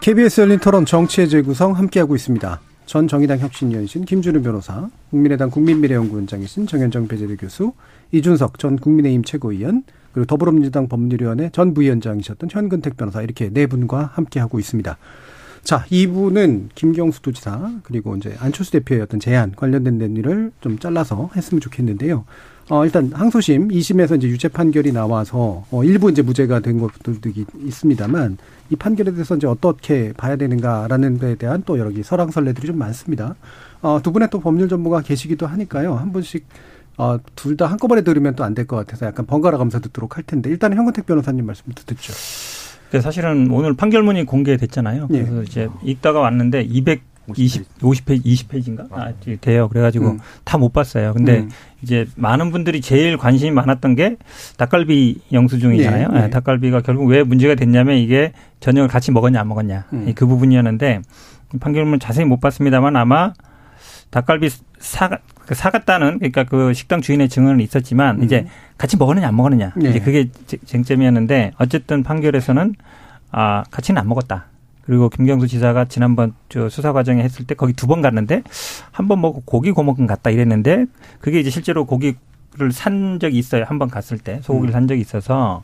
KBS 0.00 0.40
열린 0.40 0.58
토론 0.58 0.86
정치의 0.86 1.28
재구성 1.28 1.76
함께하고 1.76 2.16
있습니다. 2.16 2.60
전 2.86 3.06
정의당 3.06 3.38
혁신위원이신 3.38 4.06
김준우 4.06 4.42
변호사, 4.42 4.88
국민의당 5.10 5.50
국민미래연구원장이신 5.50 6.66
정현정 6.66 7.06
배재대 7.06 7.36
교수, 7.36 7.74
이준석 8.10 8.58
전 8.58 8.76
국민의힘 8.76 9.22
최고위원, 9.22 9.84
그리고 10.12 10.26
더불어민주당 10.26 10.88
법률위원회 10.88 11.50
전 11.52 11.74
부위원장이셨던 11.74 12.50
현근택 12.50 12.96
변호사 12.96 13.22
이렇게 13.22 13.50
네 13.50 13.66
분과 13.66 14.10
함께하고 14.14 14.58
있습니다. 14.58 14.98
자, 15.62 15.84
이분은 15.90 16.70
김경수 16.74 17.22
도지사 17.22 17.70
그리고 17.82 18.16
이제 18.16 18.34
안철수 18.40 18.72
대표의 18.72 19.02
어떤 19.02 19.20
제안 19.20 19.52
관련된 19.54 19.98
내용을 19.98 20.52
좀 20.60 20.78
잘라서 20.78 21.30
했으면 21.36 21.60
좋겠는데요. 21.60 22.24
어, 22.72 22.84
일단 22.84 23.10
항소심 23.12 23.68
2심에서 23.68 24.16
이제 24.16 24.28
유죄 24.28 24.46
판결이 24.46 24.92
나와서 24.92 25.64
어, 25.72 25.82
일부 25.82 26.08
이제 26.08 26.22
무죄가 26.22 26.60
된 26.60 26.78
것들도 26.78 27.30
있습니다만 27.66 28.38
이 28.70 28.76
판결에 28.76 29.10
대해서 29.12 29.34
이제 29.36 29.48
어떻게 29.48 30.12
봐야 30.12 30.36
되는가라는 30.36 31.18
데에 31.18 31.34
대한 31.34 31.64
또 31.66 31.78
여러 31.80 31.90
개 31.90 32.02
설왕설래들이 32.04 32.68
좀 32.68 32.78
많습니다. 32.78 33.34
어, 33.82 33.98
두 34.00 34.12
분의 34.12 34.28
또 34.30 34.38
법률 34.38 34.68
전문가 34.68 35.00
계시기도 35.00 35.48
하니까요. 35.48 35.94
한 35.96 36.12
분씩 36.12 36.46
어, 36.96 37.18
둘 37.34 37.56
다 37.56 37.66
한꺼번에 37.66 38.02
들으면 38.02 38.36
또 38.36 38.44
안 38.44 38.54
될 38.54 38.66
것 38.68 38.76
같아서 38.76 39.06
약간 39.06 39.26
번갈아 39.26 39.58
가면서 39.58 39.80
듣도록 39.80 40.16
할 40.16 40.22
텐데 40.22 40.48
일단은 40.50 40.76
현근택 40.76 41.06
변호사님 41.06 41.44
말씀부터 41.46 41.82
듣죠. 41.86 42.12
사실은 43.00 43.50
오늘 43.50 43.74
판결문이 43.74 44.26
공개됐잖아요. 44.26 45.08
예. 45.12 45.22
그래서 45.22 45.38
예. 45.38 45.42
이제 45.42 45.68
읽다가 45.82 46.20
왔는데 46.20 46.62
200 46.62 47.02
20, 47.36 47.78
50페이지, 47.78 48.24
20페이지인가? 48.24 48.86
아, 48.92 49.12
돼요. 49.40 49.68
그래 49.68 49.80
가지고 49.80 50.12
음. 50.12 50.18
다못 50.44 50.72
봤어요. 50.72 51.12
근데 51.14 51.40
음. 51.40 51.50
이제 51.82 52.06
많은 52.16 52.50
분들이 52.50 52.80
제일 52.80 53.16
관심이 53.16 53.50
많았던 53.50 53.94
게 53.94 54.16
닭갈비 54.56 55.22
영수증이잖아요. 55.32 56.08
네, 56.08 56.20
네. 56.22 56.30
닭갈비가 56.30 56.82
결국 56.82 57.06
왜 57.06 57.22
문제가 57.22 57.54
됐냐면 57.54 57.96
이게 57.96 58.32
저녁을 58.60 58.88
같이 58.88 59.10
먹었냐 59.12 59.40
안 59.40 59.48
먹었냐 59.48 59.86
음. 59.92 60.12
그 60.14 60.26
부분이었는데 60.26 61.02
판결문 61.58 61.98
자세히 61.98 62.26
못 62.26 62.40
봤습니다만 62.40 62.96
아마 62.96 63.32
닭갈비 64.10 64.50
사, 64.78 65.08
그 65.46 65.54
사갔다는 65.54 66.18
그러니까 66.18 66.44
그 66.44 66.74
식당 66.74 67.00
주인의 67.00 67.28
증언은 67.28 67.60
있었지만 67.60 68.20
음. 68.20 68.24
이제 68.24 68.46
같이 68.78 68.96
먹었느냐 68.96 69.26
안 69.28 69.36
먹었느냐 69.36 69.72
네. 69.76 69.90
이제 69.90 70.00
그게 70.00 70.30
쟁점이었는데 70.64 71.52
어쨌든 71.58 72.02
판결에서는 72.02 72.74
아 73.32 73.64
같이는 73.70 74.00
안 74.00 74.08
먹었다. 74.08 74.46
그리고 74.82 75.08
김경수 75.08 75.46
지사가 75.46 75.84
지난번 75.86 76.34
저 76.48 76.68
수사 76.68 76.92
과정에 76.92 77.22
했을 77.22 77.46
때 77.46 77.54
거기 77.54 77.72
두 77.72 77.86
번 77.86 78.00
갔는데 78.02 78.42
한 78.92 79.08
번 79.08 79.20
먹고 79.20 79.42
고기 79.44 79.70
고먹은 79.72 80.06
갔다 80.06 80.30
이랬는데 80.30 80.86
그게 81.20 81.40
이제 81.40 81.50
실제로 81.50 81.84
고기를 81.86 82.16
산 82.72 83.18
적이 83.20 83.38
있어요. 83.38 83.64
한 83.66 83.78
번 83.78 83.88
갔을 83.90 84.18
때 84.18 84.40
소고기를 84.42 84.70
음. 84.70 84.72
산 84.72 84.88
적이 84.88 85.00
있어서 85.00 85.62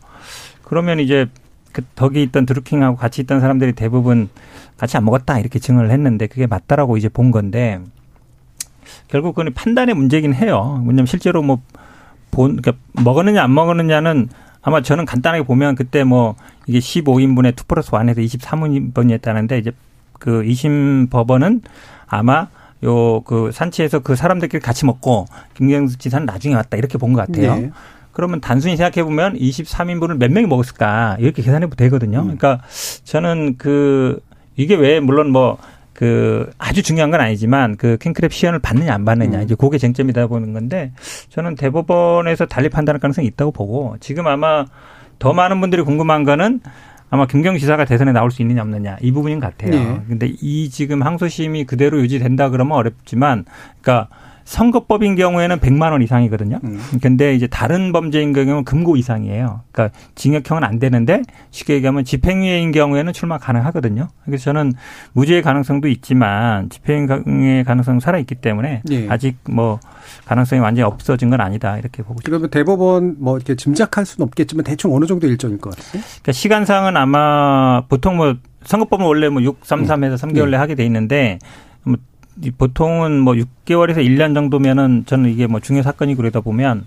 그러면 0.63 1.01
이제 1.01 1.27
그 1.73 1.83
덕이 1.95 2.23
있던 2.25 2.47
드루킹하고 2.47 2.97
같이 2.97 3.21
있던 3.23 3.41
사람들이 3.41 3.73
대부분 3.73 4.29
같이 4.79 4.97
안 4.97 5.05
먹었다 5.05 5.39
이렇게 5.39 5.59
증언을 5.59 5.91
했는데 5.91 6.27
그게 6.27 6.47
맞다라고 6.47 6.97
이제 6.97 7.09
본 7.09 7.31
건데 7.31 7.81
결국 9.09 9.35
그건 9.35 9.53
판단의 9.53 9.95
문제긴 9.95 10.35
해요. 10.35 10.79
왜냐면 10.87 11.07
실제로 11.07 11.43
뭐 11.43 11.61
본, 12.31 12.57
그러니까 12.57 12.73
먹었느냐 13.05 13.43
안 13.43 13.53
먹었느냐는 13.55 14.29
아마 14.67 14.83
저는 14.83 15.05
간단하게 15.05 15.45
보면 15.45 15.77
그때 15.77 16.03
뭐 16.03 16.35
이게 16.67 16.81
15인분의 16.81 17.53
2 17.53 17.65
플러스 17.69 17.93
1에서 17.93 18.19
23인분이었다는데 18.19 19.61
이제 19.61 19.71
그 20.19 20.43
2심 20.43 21.09
법원은 21.09 21.63
아마 22.07 22.49
요 22.85 23.23
그 23.25 23.51
산치에서 23.53 24.01
그 24.01 24.17
사람들끼리 24.17 24.61
같이 24.61 24.85
먹고 24.85 25.27
김경수 25.55 25.99
지사는 25.99 26.27
나중에 26.27 26.55
왔다 26.57 26.77
이렇게 26.77 26.99
본 26.99 27.13
것 27.15 27.27
같아요. 27.27 27.55
네. 27.55 27.71
그러면 28.11 28.41
단순히 28.41 28.77
생각해 28.77 29.05
보면 29.05 29.39
23인분을 29.39 30.17
몇 30.19 30.33
명이 30.33 30.47
먹었을까 30.49 31.17
이렇게 31.21 31.43
계산해 31.43 31.67
보면 31.67 31.77
되거든요. 31.77 32.19
음. 32.21 32.25
그러니까 32.37 32.61
저는 33.05 33.55
그 33.57 34.21
이게 34.57 34.75
왜 34.75 34.99
물론 34.99 35.31
뭐 35.31 35.59
그 35.97 36.51
아주 36.59 36.83
중요한 36.83 37.11
건 37.11 37.23
아니지만 37.23 37.79
그 37.79 37.97
킹크랩 37.97 38.31
시연을 38.31 38.59
받느냐 38.59 38.93
안 38.93 39.07
받느냐 39.07 39.39
음. 39.39 39.43
이제 39.43 39.55
그게 39.55 39.79
쟁점이다 39.79 40.27
보는 40.27 40.53
건데 40.53 40.93
저는 41.31 41.55
대법원에서 41.55 42.45
달리 42.45 42.69
판단할 42.69 43.01
가능성이 43.01 43.27
있다고 43.29 43.51
보고 43.51 43.97
지금 43.99 44.27
아마 44.27 44.67
더 45.19 45.33
많은 45.33 45.59
분들이 45.59 45.81
궁금한 45.81 46.25
거는 46.25 46.61
아마 47.09 47.27
김경 47.27 47.57
지사가 47.57 47.87
대선에 47.87 48.13
나올 48.13 48.31
수 48.31 48.43
있느냐 48.43 48.61
없느냐 48.61 48.99
이 49.01 49.11
부분인 49.11 49.41
것 49.41 49.57
같아요. 49.57 49.71
네. 49.71 50.01
근데 50.07 50.33
이 50.43 50.69
지금 50.69 51.03
항소심이 51.03 51.65
그대로 51.65 51.99
유지된다 52.03 52.51
그러면 52.51 52.77
어렵지만 52.77 53.47
그러니까 53.81 54.11
선거법인 54.47 55.17
경우에는 55.17 55.59
100만 55.59 55.91
원 55.91 56.03
이상이거든요. 56.03 56.61
음. 56.63 56.81
근데 57.03 57.35
이제 57.35 57.49
다른 57.49 57.93
범죄인 57.93 58.33
경우는 58.33 58.65
금고 58.65 58.97
이상이에요. 58.97 59.63
그러니까 59.73 59.99
징역형은 60.15 60.63
안 60.63 60.79
되는데 60.79 61.23
쉽게 61.51 61.75
얘기하면 61.75 62.05
집행유예인 62.05 62.71
경우에는 62.71 63.13
출마 63.13 63.39
가능하거든요. 63.39 64.09
그래서 64.25 64.45
저는 64.45 64.73
무죄의 65.15 65.43
가능성도 65.43 65.89
있지만 65.89 66.71
집행의 66.71 67.65
가능성은 67.65 67.99
살아 67.99 68.19
있기 68.19 68.37
때문에 68.37 68.83
예. 68.91 69.09
아직 69.09 69.37
뭐 69.51 69.81
가능성이 70.27 70.61
완전히 70.61 70.87
없어진 70.87 71.29
건 71.29 71.41
아니다 71.41 71.77
이렇게 71.77 72.05
보고 72.05 72.21
싶습니다. 72.21 72.31
그러면 72.31 72.51
대법원 72.51 73.17
뭐 73.19 73.37
이렇게 73.37 73.57
짐작할 73.57 74.07
수는 74.07 74.29
없겠지만 74.29 74.63
대충 74.63 74.95
어느 74.95 75.07
정도 75.07 75.27
일정일 75.27 75.59
것 75.59 75.77
같아요? 75.77 76.03
그러니까 76.03 76.33
시간상은 76.33 76.97
아마 76.97 77.83
보통 77.89 78.17
뭐 78.17 78.37
선거법은 78.65 79.05
원래 79.05 79.29
뭐 79.29 79.43
6, 79.43 79.59
3, 79.65 79.85
3에서 79.87 80.17
3개월 80.19 80.51
내 80.51 80.57
하게 80.57 80.77
돼 80.77 80.85
있는데 80.87 81.41
뭐 81.76 81.76
보통은 82.59 83.21
뭐 83.21 83.35
6개월에서 83.35 83.99
1년 83.99 84.35
정도면은 84.35 85.05
저는 85.07 85.31
이게 85.31 85.47
뭐 85.47 85.61
중요 85.61 85.83
사건이 85.83 86.15
그러다 86.15 86.41
보면 86.41 86.85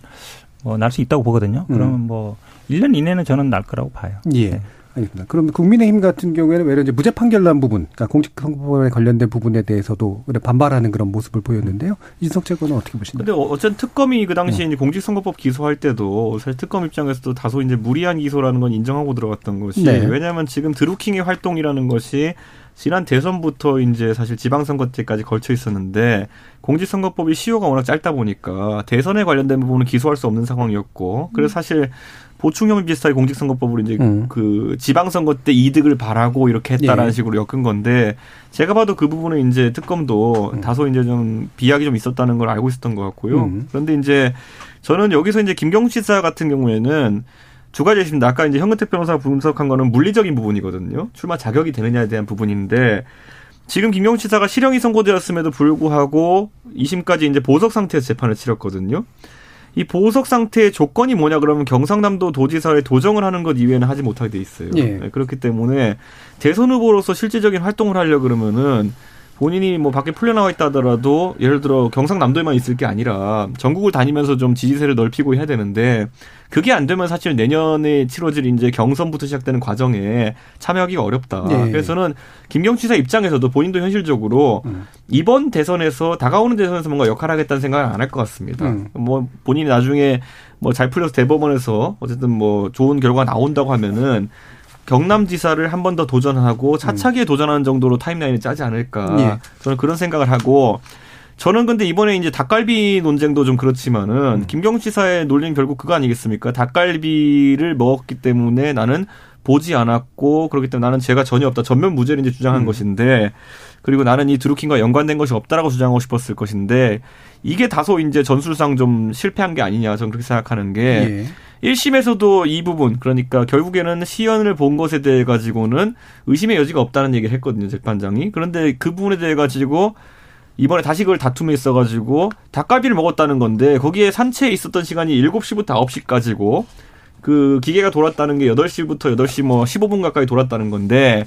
뭐 0.64 0.78
날 0.78 0.92
수 0.92 1.02
있다고 1.02 1.24
보거든요. 1.24 1.66
음. 1.70 1.74
그러면 1.74 2.00
뭐 2.08 2.38
1년 2.70 2.96
이내는 2.96 3.24
저는 3.26 3.50
날 3.50 3.64
거라고 3.64 3.90
봐요. 3.92 4.14
예. 4.34 4.50
네. 4.52 4.62
알겠습니다. 4.96 5.26
그럼 5.28 5.48
국민의힘 5.52 6.02
같은 6.02 6.34
경우에는 6.34 6.66
외려 6.66 6.82
이제 6.82 6.92
무죄 6.92 7.12
판결 7.12 7.44
난 7.44 7.60
부분, 7.60 7.86
그러니까 7.94 8.08
공직선거법에 8.08 8.90
관련된 8.90 9.30
부분에 9.30 9.62
대해서도 9.62 10.26
반발하는 10.44 10.90
그런 10.92 11.12
모습을 11.12 11.42
보였는데요. 11.42 11.96
이석 12.20 12.44
최고는 12.44 12.76
어떻게 12.76 12.98
보시나요? 12.98 13.24
근데 13.24 13.32
어쨌든 13.32 13.78
특검이 13.78 14.26
그 14.26 14.34
당시에 14.34 14.68
네. 14.68 14.76
공직선거법 14.76 15.38
기소할 15.38 15.76
때도 15.76 16.40
사실 16.40 16.58
특검 16.58 16.86
입장에서도 16.86 17.34
다소 17.36 17.62
이제 17.62 17.76
무리한 17.76 18.18
기소라는 18.18 18.60
건 18.60 18.74
인정하고 18.74 19.14
들어갔던 19.14 19.60
것이 19.60 19.84
네. 19.84 20.06
왜냐하면 20.06 20.48
지금 20.48 20.74
드루킹의 20.74 21.22
활동이라는 21.22 21.88
것이 21.88 22.34
지난 22.80 23.04
대선부터 23.04 23.82
이제 23.82 24.14
사실 24.14 24.38
지방선거 24.38 24.92
때까지 24.92 25.24
걸쳐 25.24 25.52
있었는데 25.52 26.30
공직선거법이 26.62 27.36
시효가 27.36 27.68
워낙 27.68 27.84
짧다 27.84 28.14
보니까 28.14 28.84
대선에 28.86 29.26
관련된 29.26 29.60
부분은 29.60 29.86
기소할 29.86 30.16
수 30.16 30.28
없는 30.28 30.46
상황이었고 30.46 31.32
그래서 31.34 31.52
사실 31.52 31.90
보충형 32.38 32.86
비슷하게 32.86 33.16
공직선거법으로 33.16 33.82
이제 33.82 33.98
음. 34.00 34.28
그 34.30 34.78
지방선거 34.80 35.40
때 35.44 35.52
이득을 35.52 35.98
바라고 35.98 36.48
이렇게 36.48 36.76
했다라는 36.76 37.08
예. 37.10 37.12
식으로 37.12 37.38
엮은 37.38 37.64
건데 37.64 38.16
제가 38.52 38.74
봐도 38.74 38.96
그 38.96 39.10
부분은 39.10 39.50
이제 39.50 39.74
특검도 39.74 40.52
음. 40.54 40.62
다소 40.62 40.88
이제 40.88 41.04
좀 41.04 41.50
비약이 41.58 41.84
좀 41.84 41.98
있었다는 41.98 42.38
걸 42.38 42.48
알고 42.48 42.70
있었던 42.70 42.96
것 42.96 43.04
같고요. 43.04 43.44
음. 43.44 43.68
그런데 43.68 43.94
이제 43.96 44.34
저는 44.84 45.12
여기서 45.12 45.42
이제 45.42 45.54
김경수 45.54 46.00
지사 46.00 46.22
같은 46.22 46.48
경우에는 46.48 47.26
두 47.72 47.84
가지 47.84 48.02
있습니다. 48.02 48.28
아까 48.28 48.46
이제 48.46 48.60
현근택 48.60 48.90
변호사가 48.90 49.20
분석한 49.20 49.68
거는 49.68 49.92
물리적인 49.92 50.36
부분이거든요. 50.36 51.10
출마 51.14 51.38
자격이 51.38 51.72
되느냐에 51.72 52.08
대한 52.08 52.26
부분인데 52.26 53.06
지금 53.68 53.92
김경수 53.92 54.24
지사가 54.24 54.48
실형이 54.48 54.80
선고되었음에도 54.80 55.52
불구하고 55.52 56.52
2심까지 56.76 57.30
이제 57.30 57.40
보석 57.40 57.72
상태에서 57.72 58.08
재판을 58.08 58.36
치렀거든요. 58.36 59.06
이 59.76 59.84
보석 59.84 60.26
상태의 60.26 60.72
조건이 60.72 61.14
뭐냐 61.14 61.40
그러면 61.40 61.64
경상남도 61.66 62.32
도지사에 62.32 62.82
도정을 62.82 63.24
하는 63.24 63.44
것 63.44 63.58
이외에는 63.60 63.88
하지 63.88 64.02
못하게 64.02 64.32
돼 64.32 64.40
있어요. 64.40 64.72
예. 64.76 64.84
네, 64.98 65.10
그렇기 65.10 65.36
때문에 65.36 65.98
대선 66.40 66.72
후보로서 66.72 67.14
실질적인 67.14 67.62
활동을 67.62 67.96
하려 67.96 68.20
그러면은 68.20 68.92
본인이 69.40 69.78
뭐 69.78 69.90
밖에 69.90 70.12
풀려나와 70.12 70.52
있다 70.52 70.66
하더라도 70.66 71.34
예를 71.40 71.62
들어 71.62 71.88
경상남도에만 71.88 72.56
있을 72.56 72.76
게 72.76 72.86
아니라 72.86 73.48
전국을 73.58 73.94
다니면서 73.94 74.36
좀 74.36 74.54
지지세를 74.54 74.96
넓히고 74.96 75.34
해야 75.36 75.46
되는데 75.46 76.08
그게 76.50 76.74
안 76.74 76.86
되면 76.88 77.08
사실 77.08 77.38
내년에 77.38 78.08
치러질 78.08 78.46
이제 78.48 78.70
경선부터 78.70 79.28
시작되는 79.28 79.62
과정에 79.62 80.36
참여하기가 80.58 81.02
어렵다. 81.02 81.46
네. 81.48 81.72
그래서는 81.72 82.16
김경치사 82.50 82.96
입장에서도 82.96 83.48
본인도 83.50 83.80
현실적으로 83.80 84.62
음. 84.66 84.86
이번 85.08 85.52
대선에서 85.52 86.18
다가오는 86.18 86.58
대선에서 86.58 86.90
뭔가 86.90 87.08
역할 87.08 87.32
하겠다는 87.32 87.62
생각을 87.62 87.86
안 87.86 88.02
할 88.02 88.10
것 88.10 88.20
같습니다. 88.22 88.66
음. 88.68 88.90
뭐 88.94 89.28
본인이 89.46 89.70
나중에 89.70 90.20
뭐 90.60 90.74
잘 90.74 90.90
풀려서 90.90 91.14
대법원에서 91.14 91.96
어쨌든 92.02 92.30
뭐 92.30 92.70
좋은 92.74 93.00
결과가 93.00 93.24
나온다고 93.32 93.72
하면은 93.72 94.30
경남지사를 94.90 95.72
한 95.72 95.84
번 95.84 95.96
더 95.96 96.06
도전하고 96.06 96.78
차차기에 96.78 97.24
음. 97.24 97.26
도전하는 97.26 97.64
정도로 97.64 97.98
타임라인을 97.98 98.40
짜지 98.40 98.64
않을까. 98.64 99.16
예. 99.20 99.40
저는 99.62 99.78
그런 99.78 99.96
생각을 99.96 100.30
하고 100.32 100.82
저는 101.38 101.66
근데 101.66 101.86
이번에 101.86 102.16
이제 102.18 102.32
닭갈비 102.32 103.02
논쟁도 103.02 103.46
좀 103.46 103.56
그렇지만은 103.56 104.16
음. 104.42 104.44
김경 104.48 104.78
지사의 104.80 105.26
논리는 105.26 105.54
결국 105.54 105.78
그거 105.78 105.94
아니겠습니까? 105.94 106.52
닭갈비를 106.52 107.76
먹었기 107.76 108.16
때문에 108.16 108.74
나는 108.74 109.06
보지 109.44 109.74
않았고 109.74 110.50
그렇기 110.50 110.70
때문에 110.70 110.86
나는 110.86 111.00
죄가 111.00 111.24
전혀 111.24 111.48
없다. 111.48 111.64
전면 111.64 111.96
무죄를 111.96 112.22
이제 112.26 112.32
주장한 112.36 112.62
음. 112.62 112.66
것인데 112.66 113.32
그리고 113.82 114.04
나는 114.04 114.28
이 114.30 114.38
드루킹과 114.38 114.80
연관된 114.80 115.18
것이 115.18 115.34
없다라고 115.34 115.70
주장하고 115.70 116.00
싶었을 116.02 116.36
것인데 116.36 117.00
이게 117.44 117.70
다소 117.70 118.00
이제 118.02 118.22
전술상 118.22 118.76
좀 118.76 119.14
실패한 119.14 119.56
게 119.56 119.62
아니냐 119.62 119.96
저는 119.96 120.12
그렇게 120.12 120.26
생각하는 120.28 120.74
게 120.74 120.82
예. 120.82 121.26
1심에서도 121.64 122.48
이 122.48 122.64
부분 122.64 122.98
그러니까 123.00 123.46
결국에는 123.46 124.06
시연을 124.06 124.56
본 124.56 124.78
것에 124.78 125.02
대해 125.02 125.24
가지고는 125.26 125.96
의심의 126.28 126.58
여지가 126.58 126.80
없다는 126.80 127.14
얘기를 127.16 127.34
했거든요 127.36 127.68
재판장이 127.68 128.32
그런데 128.32 128.74
그 128.78 128.96
부분에 128.96 129.18
대해 129.18 129.36
가지고 129.36 129.96
이번에 130.58 130.82
다시 130.82 131.04
그걸 131.04 131.18
다툼이 131.18 131.54
있어가지고 131.54 132.32
닭갈비를 132.52 132.96
먹었다는 132.96 133.40
건데 133.40 133.78
거기에 133.78 134.12
산채에 134.12 134.50
있었던 134.52 134.84
시간이 134.84 135.22
7시부터 135.22 135.68
9시까지고 135.88 136.66
그 137.22 137.60
기계가 137.64 137.92
돌았다는 137.92 138.40
게 138.40 138.46
8시부터 138.48 139.16
8시 139.18 139.44
뭐 139.44 139.64
15분 139.64 140.02
가까이 140.02 140.26
돌았다는 140.26 140.70
건데 140.70 141.26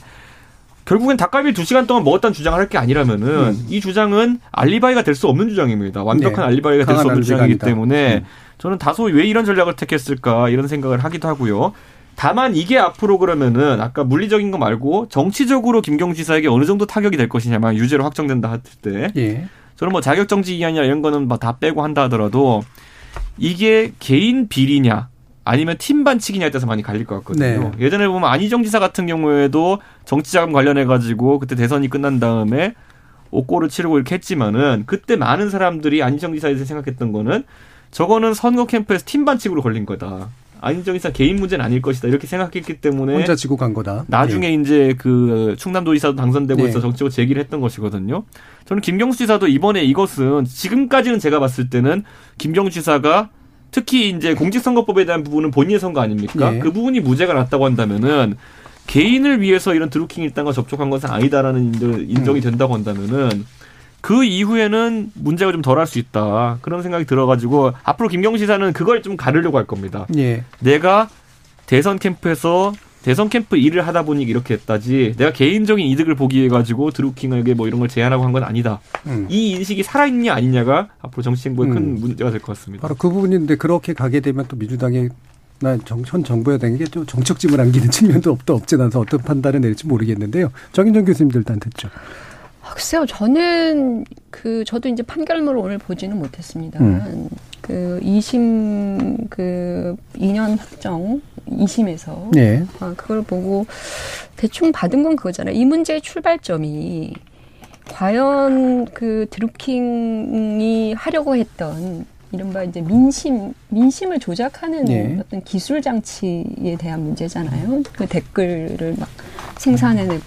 결국엔 0.84 1.16
닭갈비 1.16 1.52
2시간 1.52 1.86
동안 1.86 2.02
먹었다는 2.04 2.34
주장을 2.34 2.58
할 2.58 2.68
게 2.68 2.76
아니라면은 2.76 3.28
음. 3.28 3.66
이 3.68 3.80
주장은 3.80 4.40
알리바이가 4.50 5.02
될 5.02 5.14
수 5.14 5.28
없는 5.28 5.48
주장입니다. 5.48 6.02
완벽한 6.02 6.40
네. 6.40 6.46
알리바이가 6.48 6.84
될 6.86 6.96
수 6.96 7.06
없는 7.06 7.22
주장이기 7.22 7.58
때문에 7.58 8.16
음. 8.16 8.24
저는 8.62 8.78
다소 8.78 9.06
왜 9.06 9.24
이런 9.24 9.44
전략을 9.44 9.74
택했을까 9.74 10.48
이런 10.48 10.68
생각을 10.68 11.02
하기도 11.02 11.26
하고요. 11.26 11.72
다만 12.14 12.54
이게 12.54 12.78
앞으로 12.78 13.18
그러면은 13.18 13.80
아까 13.80 14.04
물리적인 14.04 14.52
거 14.52 14.58
말고 14.58 15.08
정치적으로 15.08 15.80
김경 15.80 16.14
지사에게 16.14 16.46
어느 16.46 16.64
정도 16.64 16.86
타격이 16.86 17.16
될 17.16 17.28
것이냐만 17.28 17.74
유죄로 17.74 18.04
확정된다 18.04 18.52
할 18.52 18.60
때. 18.80 19.10
예. 19.16 19.48
저는 19.74 19.90
뭐 19.90 20.00
자격정지 20.00 20.56
이하냐 20.58 20.84
이런 20.84 21.02
거는 21.02 21.26
뭐다 21.26 21.58
빼고 21.58 21.82
한다 21.82 22.02
하더라도 22.02 22.62
이게 23.36 23.94
개인 23.98 24.46
비리냐 24.46 25.08
아니면 25.42 25.76
팀 25.80 26.04
반칙이냐에 26.04 26.50
따라서 26.50 26.68
많이 26.68 26.84
갈릴 26.84 27.04
것 27.04 27.16
같거든요. 27.16 27.72
네. 27.76 27.84
예전에 27.84 28.06
보면 28.06 28.30
안희정 28.30 28.62
지사 28.62 28.78
같은 28.78 29.08
경우에도 29.08 29.80
정치자금 30.04 30.52
관련해 30.52 30.84
가지고 30.84 31.40
그때 31.40 31.56
대선이 31.56 31.88
끝난 31.88 32.20
다음에 32.20 32.74
옥고를 33.32 33.68
치르고 33.68 33.96
이렇게 33.96 34.14
했지만은 34.14 34.84
그때 34.86 35.16
많은 35.16 35.50
사람들이 35.50 36.00
안희정 36.04 36.32
지사에 36.34 36.52
대해서 36.52 36.64
생각했던 36.64 37.10
거는 37.10 37.42
저거는 37.93 38.34
선거 38.34 38.66
캠프에서 38.66 39.05
팀 39.07 39.24
반칙으로 39.24 39.62
걸린 39.62 39.86
거다. 39.86 40.30
안희정 40.61 40.95
지사 40.95 41.11
개인 41.11 41.36
문제는 41.36 41.64
아닐 41.64 41.82
것이다 41.82 42.09
이렇게 42.09 42.26
생각했기 42.26 42.80
때문에 42.80 43.14
혼자 43.14 43.34
지고 43.34 43.57
간 43.57 43.74
거다. 43.74 44.05
나중에 44.07 44.49
네. 44.49 44.55
이제 44.55 44.95
그 44.97 45.57
충남도지사도 45.59 46.16
당선되고 46.16 46.62
네. 46.62 46.68
있어 46.68 46.80
정치적으로 46.80 47.11
제기를 47.11 47.43
했던 47.43 47.61
것이거든요. 47.61 48.24
저는 48.64 48.80
김경수 48.80 49.18
지사도 49.18 49.49
이번에 49.49 49.82
이것은 49.84 50.45
지금까지는 50.45 51.18
제가 51.18 51.40
봤을 51.40 51.68
때는 51.68 52.05
김경수 52.38 52.70
지사가 52.70 53.30
특히 53.72 54.11
이제 54.11 54.34
공직선거법에 54.34 55.05
대한 55.05 55.24
부분은 55.24 55.51
본인의 55.51 55.80
선거 55.80 56.01
아닙니까? 56.01 56.51
네. 56.53 56.59
그 56.61 56.72
부분이 56.72 57.01
무죄가 57.01 57.34
났다고 57.34 57.64
한다면은 57.64 58.36
개인을 58.86 59.40
위해서 59.40 59.74
이런 59.74 59.90
드루킹 59.90 60.22
일당과 60.22 60.53
접촉한 60.53 60.90
것은 60.90 61.11
아니다라는 61.11 61.74
인정이 62.09 62.38
음. 62.38 62.40
된다고 62.40 62.74
한다면은 62.74 63.45
그 64.03 64.24
이후에는 64.24 65.12
문제가 65.14 65.53
좀 65.53 65.62
덜할 65.62 65.86
수 65.86 65.98
있다. 65.98 66.59
그런 66.61 66.82
생각이 66.82 67.07
들어가지고 67.07 67.72
앞으로 67.84 68.09
김경 68.11 68.36
시사는 68.36 68.72
그걸 68.74 69.00
좀 69.00 69.16
가르려고 69.16 69.57
할 69.57 69.64
겁니다. 69.64 70.07
예. 70.16 70.44
내가 70.61 71.09
대선 71.66 71.98
캠프에서 71.98 72.72
대선 73.03 73.28
캠프 73.28 73.57
일을 73.57 73.86
하다 73.86 74.03
보니 74.05 74.22
이렇게 74.24 74.55
했다지 74.55 75.14
내가 75.16 75.32
개인적인 75.32 75.84
이득을 75.86 76.14
보기 76.16 76.38
위해 76.38 76.48
가지고 76.48 76.90
드루킹에게 76.90 77.55
뭐 77.55 77.66
이런 77.66 77.80
걸 77.80 77.88
제안하고 77.88 78.24
한 78.24 78.32
건 78.32 78.44
아니다. 78.44 78.80
음. 79.07 79.26
이 79.30 79.53
인식이 79.53 79.82
살아있냐 79.82 80.34
아니냐가 80.34 80.88
앞으로 81.00 81.22
정치 81.22 81.48
행보에 81.48 81.68
음. 81.68 81.74
큰 81.74 81.94
문제가 82.00 82.30
될 82.30 82.40
것 82.40 82.57
같습니다. 82.57 82.82
바로 82.82 82.94
그 82.96 83.09
부분인데 83.09 83.57
그렇게 83.57 83.92
가게 83.92 84.20
되면 84.20 84.44
또 84.48 84.57
민주당의 84.57 85.11
현 86.07 86.24
정부에 86.24 86.59
대한 86.59 86.76
게 86.76 86.84
좀 86.86 87.07
정책집을 87.07 87.61
안기는 87.61 87.88
측면도 87.90 88.32
없다 88.32 88.55
없지 88.55 88.74
않아서 88.74 88.98
어떤 89.00 89.20
판단을 89.20 89.61
내릴지 89.61 89.86
모르겠는데요. 89.86 90.50
정인정 90.72 91.05
교수님들 91.05 91.40
일단 91.40 91.61
듣죠. 91.61 91.88
글쎄요, 92.72 93.04
저는 93.04 94.04
그 94.30 94.64
저도 94.64 94.88
이제 94.88 95.02
판결문을 95.02 95.58
오늘 95.58 95.76
보지는 95.76 96.18
못했습니다만 96.18 97.06
음. 97.06 97.28
그 97.60 98.00
2심 98.02 99.28
그 99.28 99.94
2년 100.14 100.58
확정 100.58 101.20
2심에서 101.50 102.30
네. 102.32 102.64
아, 102.80 102.94
그걸 102.96 103.22
보고 103.22 103.66
대충 104.36 104.72
받은 104.72 105.02
건 105.02 105.16
그거잖아요. 105.16 105.54
이 105.54 105.64
문제의 105.66 106.00
출발점이 106.00 107.12
과연 107.90 108.86
그 108.86 109.26
드루킹이 109.30 110.94
하려고 110.94 111.36
했던 111.36 112.06
이른바 112.32 112.62
이제 112.64 112.80
민심 112.80 113.52
민심을 113.68 114.18
조작하는 114.18 114.86
네. 114.86 115.18
어떤 115.20 115.42
기술 115.44 115.82
장치에 115.82 116.76
대한 116.78 117.02
문제잖아요. 117.04 117.82
그 117.92 118.06
댓글을 118.06 118.94
막 118.98 119.10
생산해내고. 119.58 120.22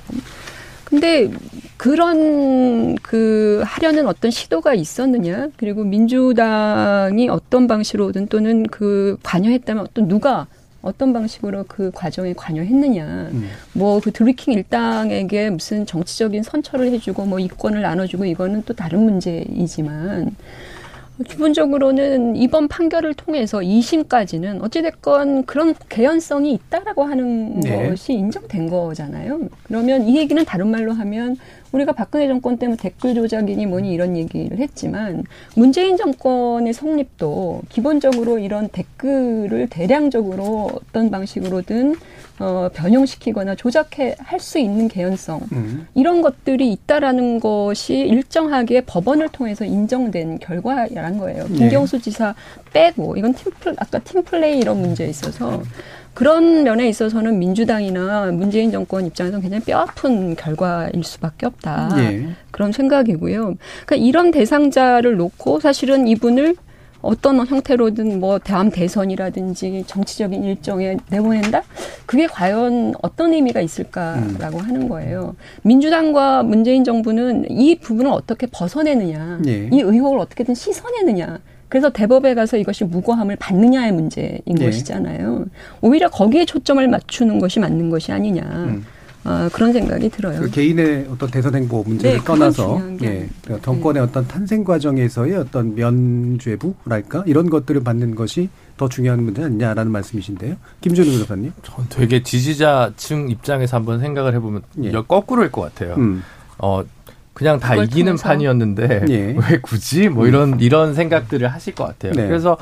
근데 0.84 1.32
그런 1.78 2.96
그 2.96 3.62
하려는 3.66 4.08
어떤 4.08 4.32
시도가 4.32 4.74
있었느냐 4.74 5.50
그리고 5.58 5.84
민주당이 5.84 7.30
어떤 7.30 7.68
방식으로든 7.68 8.28
또는 8.28 8.64
그 8.64 9.18
관여했다면 9.24 9.84
어떤 9.84 10.08
누가 10.08 10.48
어떤 10.86 11.14
방식으로 11.14 11.66
그 11.68 11.90
과정에 11.92 12.34
관여했느냐. 12.34 13.30
음. 13.32 13.50
뭐그 13.74 14.12
드루킹 14.12 14.54
일당에게 14.54 15.50
무슨 15.50 15.86
정치적인 15.88 16.44
선처를 16.44 16.92
해주고 16.92 17.26
뭐 17.26 17.40
이권을 17.40 17.82
나눠주고 17.82 18.24
이거는 18.26 18.62
또 18.68 18.76
다른 18.76 19.04
문제이지만 19.04 20.36
기본적으로는 21.28 22.36
이번 22.36 22.68
판결을 22.68 23.14
통해서 23.14 23.60
2심까지는 23.60 24.62
어찌됐건 24.64 25.46
그런 25.46 25.74
개연성이 25.88 26.54
있다라고 26.54 27.04
하는 27.04 27.62
네. 27.62 27.90
것이 27.90 28.14
인정된 28.14 28.70
거잖아요. 28.70 29.40
그러면 29.64 30.08
이 30.08 30.18
얘기는 30.18 30.44
다른 30.44 30.68
말로 30.68 30.94
하면 30.94 31.38
우리가 31.76 31.92
박근혜 31.92 32.28
정권 32.28 32.58
때문에 32.58 32.78
댓글 32.78 33.14
조작이니 33.16 33.66
뭐니 33.66 33.92
이런 33.92 34.16
얘기를 34.16 34.58
했지만 34.58 35.24
문재인 35.56 35.98
정권의 35.98 36.74
성립도 36.74 37.62
기본적으로 37.70 38.40
이런 38.40 38.70
댓글을 38.70 39.68
대량적으로 39.70 40.72
어떤 40.74 41.12
방식으로든 41.12 41.96
어, 42.38 42.70
변형시키거나 42.74 43.56
조작해 43.56 44.16
할 44.20 44.40
수 44.46 44.60
있는 44.60 44.88
개연성 44.90 45.42
음. 45.54 45.88
이런 45.96 46.22
것들이 46.22 46.72
있다라는 46.72 47.40
것이 47.40 47.98
일정하게 47.98 48.82
법원을 48.82 49.30
통해서 49.30 49.66
인정된 49.66 50.38
결과라는 50.40 51.18
거예요. 51.18 51.48
네. 51.48 51.56
김경수 51.58 51.98
네. 51.98 52.04
지사 52.04 52.36
빼고 52.74 53.16
이건 53.18 53.34
팀플 53.34 53.76
아까 53.78 53.98
팀플레이 54.00 54.60
이런 54.60 54.82
문제에 54.82 55.08
있어서 55.08 55.64
그런 56.16 56.64
면에 56.64 56.88
있어서는 56.88 57.38
민주당이나 57.40 58.32
문재인 58.32 58.72
정권 58.72 59.06
입장에서는 59.06 59.42
굉장히 59.42 59.64
뼈아픈 59.66 60.36
결과일 60.36 61.04
수밖에 61.04 61.46
없다. 61.46 61.94
네. 61.98 62.30
그런 62.52 62.72
생각이고요. 62.72 63.56
그러니까 63.86 63.96
이런 63.98 64.32
대상자를 64.32 65.18
놓고 65.18 65.60
사실은 65.60 66.08
이분을 66.08 66.56
어떤 67.02 67.46
형태로든 67.46 68.20
뭐 68.20 68.40
다음 68.40 68.72
대선이라든지 68.72 69.84
정치적인 69.86 70.44
일정에 70.44 70.98
내보낸다? 71.10 71.64
그게 72.06 72.28
과연 72.28 72.96
어떤 73.02 73.34
의미가 73.34 73.60
있을까라고 73.60 74.58
음. 74.58 74.64
하는 74.64 74.90
거예요. 74.90 75.36
민주당과 75.64 76.44
문재인 76.44 76.86
정부는 76.86 77.46
이 77.52 77.76
부분을 77.76 78.10
어떻게 78.10 78.48
벗어내느냐, 78.48 79.40
네. 79.44 79.70
이 79.72 79.82
의혹을 79.82 80.18
어떻게든 80.18 80.56
씻어내느냐. 80.56 81.40
그래서 81.70 81.90
대법에 81.90 82.36
가서 82.36 82.58
이것이 82.58 82.84
무고함을 82.84 83.36
받느냐의 83.38 83.92
문제인 83.92 84.40
네. 84.46 84.66
것이잖아요. 84.66 85.46
오히려 85.82 86.10
거기에 86.10 86.46
초점을 86.46 86.88
맞추는 86.88 87.40
것이 87.40 87.60
맞는 87.60 87.90
것이 87.90 88.12
아니냐. 88.12 88.42
음. 88.44 88.86
어, 89.26 89.50
그런 89.52 89.74
생각이 89.74 90.08
들어요. 90.10 90.40
그 90.40 90.52
개인의 90.52 91.08
어떤 91.10 91.32
대선 91.32 91.56
행보 91.56 91.84
문제를 91.84 92.20
네, 92.20 92.24
떠나서 92.24 92.80
예, 93.02 93.28
그러니까 93.42 93.66
정권의 93.66 94.04
네. 94.04 94.08
어떤 94.08 94.28
탄생 94.28 94.64
과정에서의 94.64 95.36
어떤 95.38 95.74
면죄부랄까 95.74 97.24
이런 97.26 97.50
것들을 97.50 97.84
받는 97.84 98.14
것이 98.14 98.50
더 98.78 98.88
중요한 98.88 99.24
문제 99.24 99.44
아니냐라는 99.44 99.92
말씀이신데요. 99.92 100.58
김준우 100.82 101.10
변호사님. 101.10 101.54
전 101.64 101.86
되게 101.90 102.22
지지자층 102.22 103.32
입장에서 103.32 103.78
한번 103.78 104.00
생각을 104.00 104.36
해보면 104.36 104.62
예. 104.84 104.92
거꾸로일 104.92 105.52
것 105.52 105.62
같아요. 105.62 105.96
음. 105.96 106.22
어 106.60 106.84
그냥 107.36 107.60
다 107.60 107.76
이기는 107.76 108.14
통해서. 108.14 108.24
판이었는데 108.24 109.06
예. 109.10 109.36
왜 109.38 109.60
굳이 109.62 110.10
뭐 110.10 110.26
이런 110.26 110.54
음. 110.54 110.60
이런 110.60 110.96
생각들을 110.96 111.48
하실 111.48 111.76
것 111.76 111.86
같아요. 111.86 112.14
네. 112.14 112.26
그래서 112.28 112.58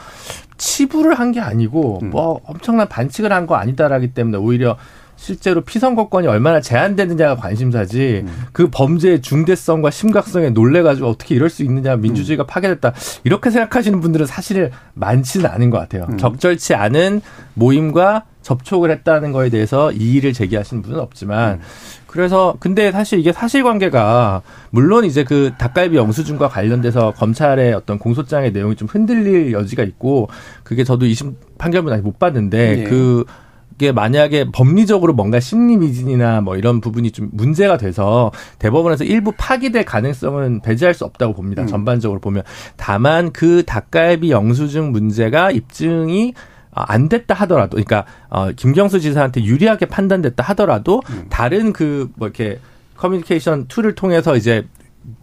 치부를 0.58 1.14
한 1.20 1.32
게 1.32 1.40
아니고 1.40 2.00
음. 2.04 2.10
뭐 2.10 2.42
엄청난 2.46 2.88
반칙을 2.90 3.32
한 3.32 3.48
거 3.48 3.56
아니다라기 3.56 4.14
때문에 4.14 4.38
오히려 4.38 4.78
실제로 5.16 5.62
피선거권이 5.62 6.28
얼마나 6.28 6.60
제한되느냐가 6.60 7.36
관심사지 7.36 8.24
음. 8.26 8.44
그 8.52 8.70
범죄의 8.70 9.22
중대성과 9.22 9.92
심각성에 9.92 10.50
놀래가지고 10.50 11.08
어떻게 11.08 11.36
이럴 11.36 11.50
수 11.50 11.64
있느냐 11.64 11.96
민주주의가 11.96 12.44
음. 12.44 12.48
파괴됐다 12.48 12.94
이렇게 13.24 13.50
생각하시는 13.50 14.02
분들은 14.02 14.26
사실 14.26 14.72
많지는 14.94 15.50
않은 15.50 15.70
것 15.70 15.78
같아요. 15.80 16.08
음. 16.10 16.18
적절치 16.18 16.76
않은 16.76 17.22
모임과 17.54 18.26
접촉을 18.42 18.92
했다는 18.92 19.32
거에 19.32 19.50
대해서 19.50 19.92
이의를 19.92 20.34
제기하시는 20.34 20.84
분은 20.84 21.00
없지만 21.00 21.54
음. 21.54 21.60
그래서 22.06 22.56
근데 22.60 22.92
사실 22.92 23.20
이게 23.20 23.32
사실관계가 23.32 24.44
물론 24.70 25.06
이제 25.06 25.24
그 25.24 25.52
닭갈비 25.58 25.96
영수증과 25.96 26.50
관련돼서 26.50 27.12
검찰의 27.12 27.74
어떤 27.74 27.98
공소장의 27.98 28.52
내용이 28.52 28.76
좀 28.76 28.88
흔들릴 28.88 29.52
여지가 29.52 29.84
있고 29.84 30.30
그게 30.64 30.84
저도 30.84 31.08
이심 31.08 31.38
판결문 31.58 31.92
아직 31.92 32.04
못 32.04 32.20
봤는데 32.20 32.76
네. 32.76 32.84
그 32.84 33.24
이게 33.84 33.92
만약에 33.92 34.50
법리적으로 34.54 35.12
뭔가 35.12 35.42
심리 35.42 35.76
미진이나 35.76 36.40
뭐 36.40 36.56
이런 36.56 36.80
부분이 36.80 37.12
좀 37.12 37.28
문제가 37.34 37.76
돼서 37.76 38.32
대법원에서 38.60 39.04
일부 39.04 39.34
파기될 39.38 39.84
가능성은 39.84 40.62
배제할 40.62 40.94
수 40.94 41.04
없다고 41.04 41.34
봅니다. 41.34 41.64
음. 41.64 41.68
전반적으로 41.68 42.22
보면 42.22 42.44
다만 42.78 43.34
그 43.34 43.64
닭갈비 43.66 44.32
영수증 44.32 44.94
문제가 44.94 45.52
입증이 45.52 46.34
안 46.72 47.10
됐다 47.10 47.36
하더라도, 47.36 47.72
그러니까 47.72 48.06
어 48.30 48.52
김경수 48.54 49.02
지사한테 49.02 49.44
유리하게 49.44 49.88
판단됐다 49.88 50.42
하더라도 50.46 51.02
음. 51.10 51.26
다른 51.30 51.74
그 51.74 52.10
뭐 52.16 52.30
이렇게 52.30 52.60
커뮤니케이션 52.96 53.68
툴을 53.68 53.96
통해서 53.96 54.38
이제 54.38 54.66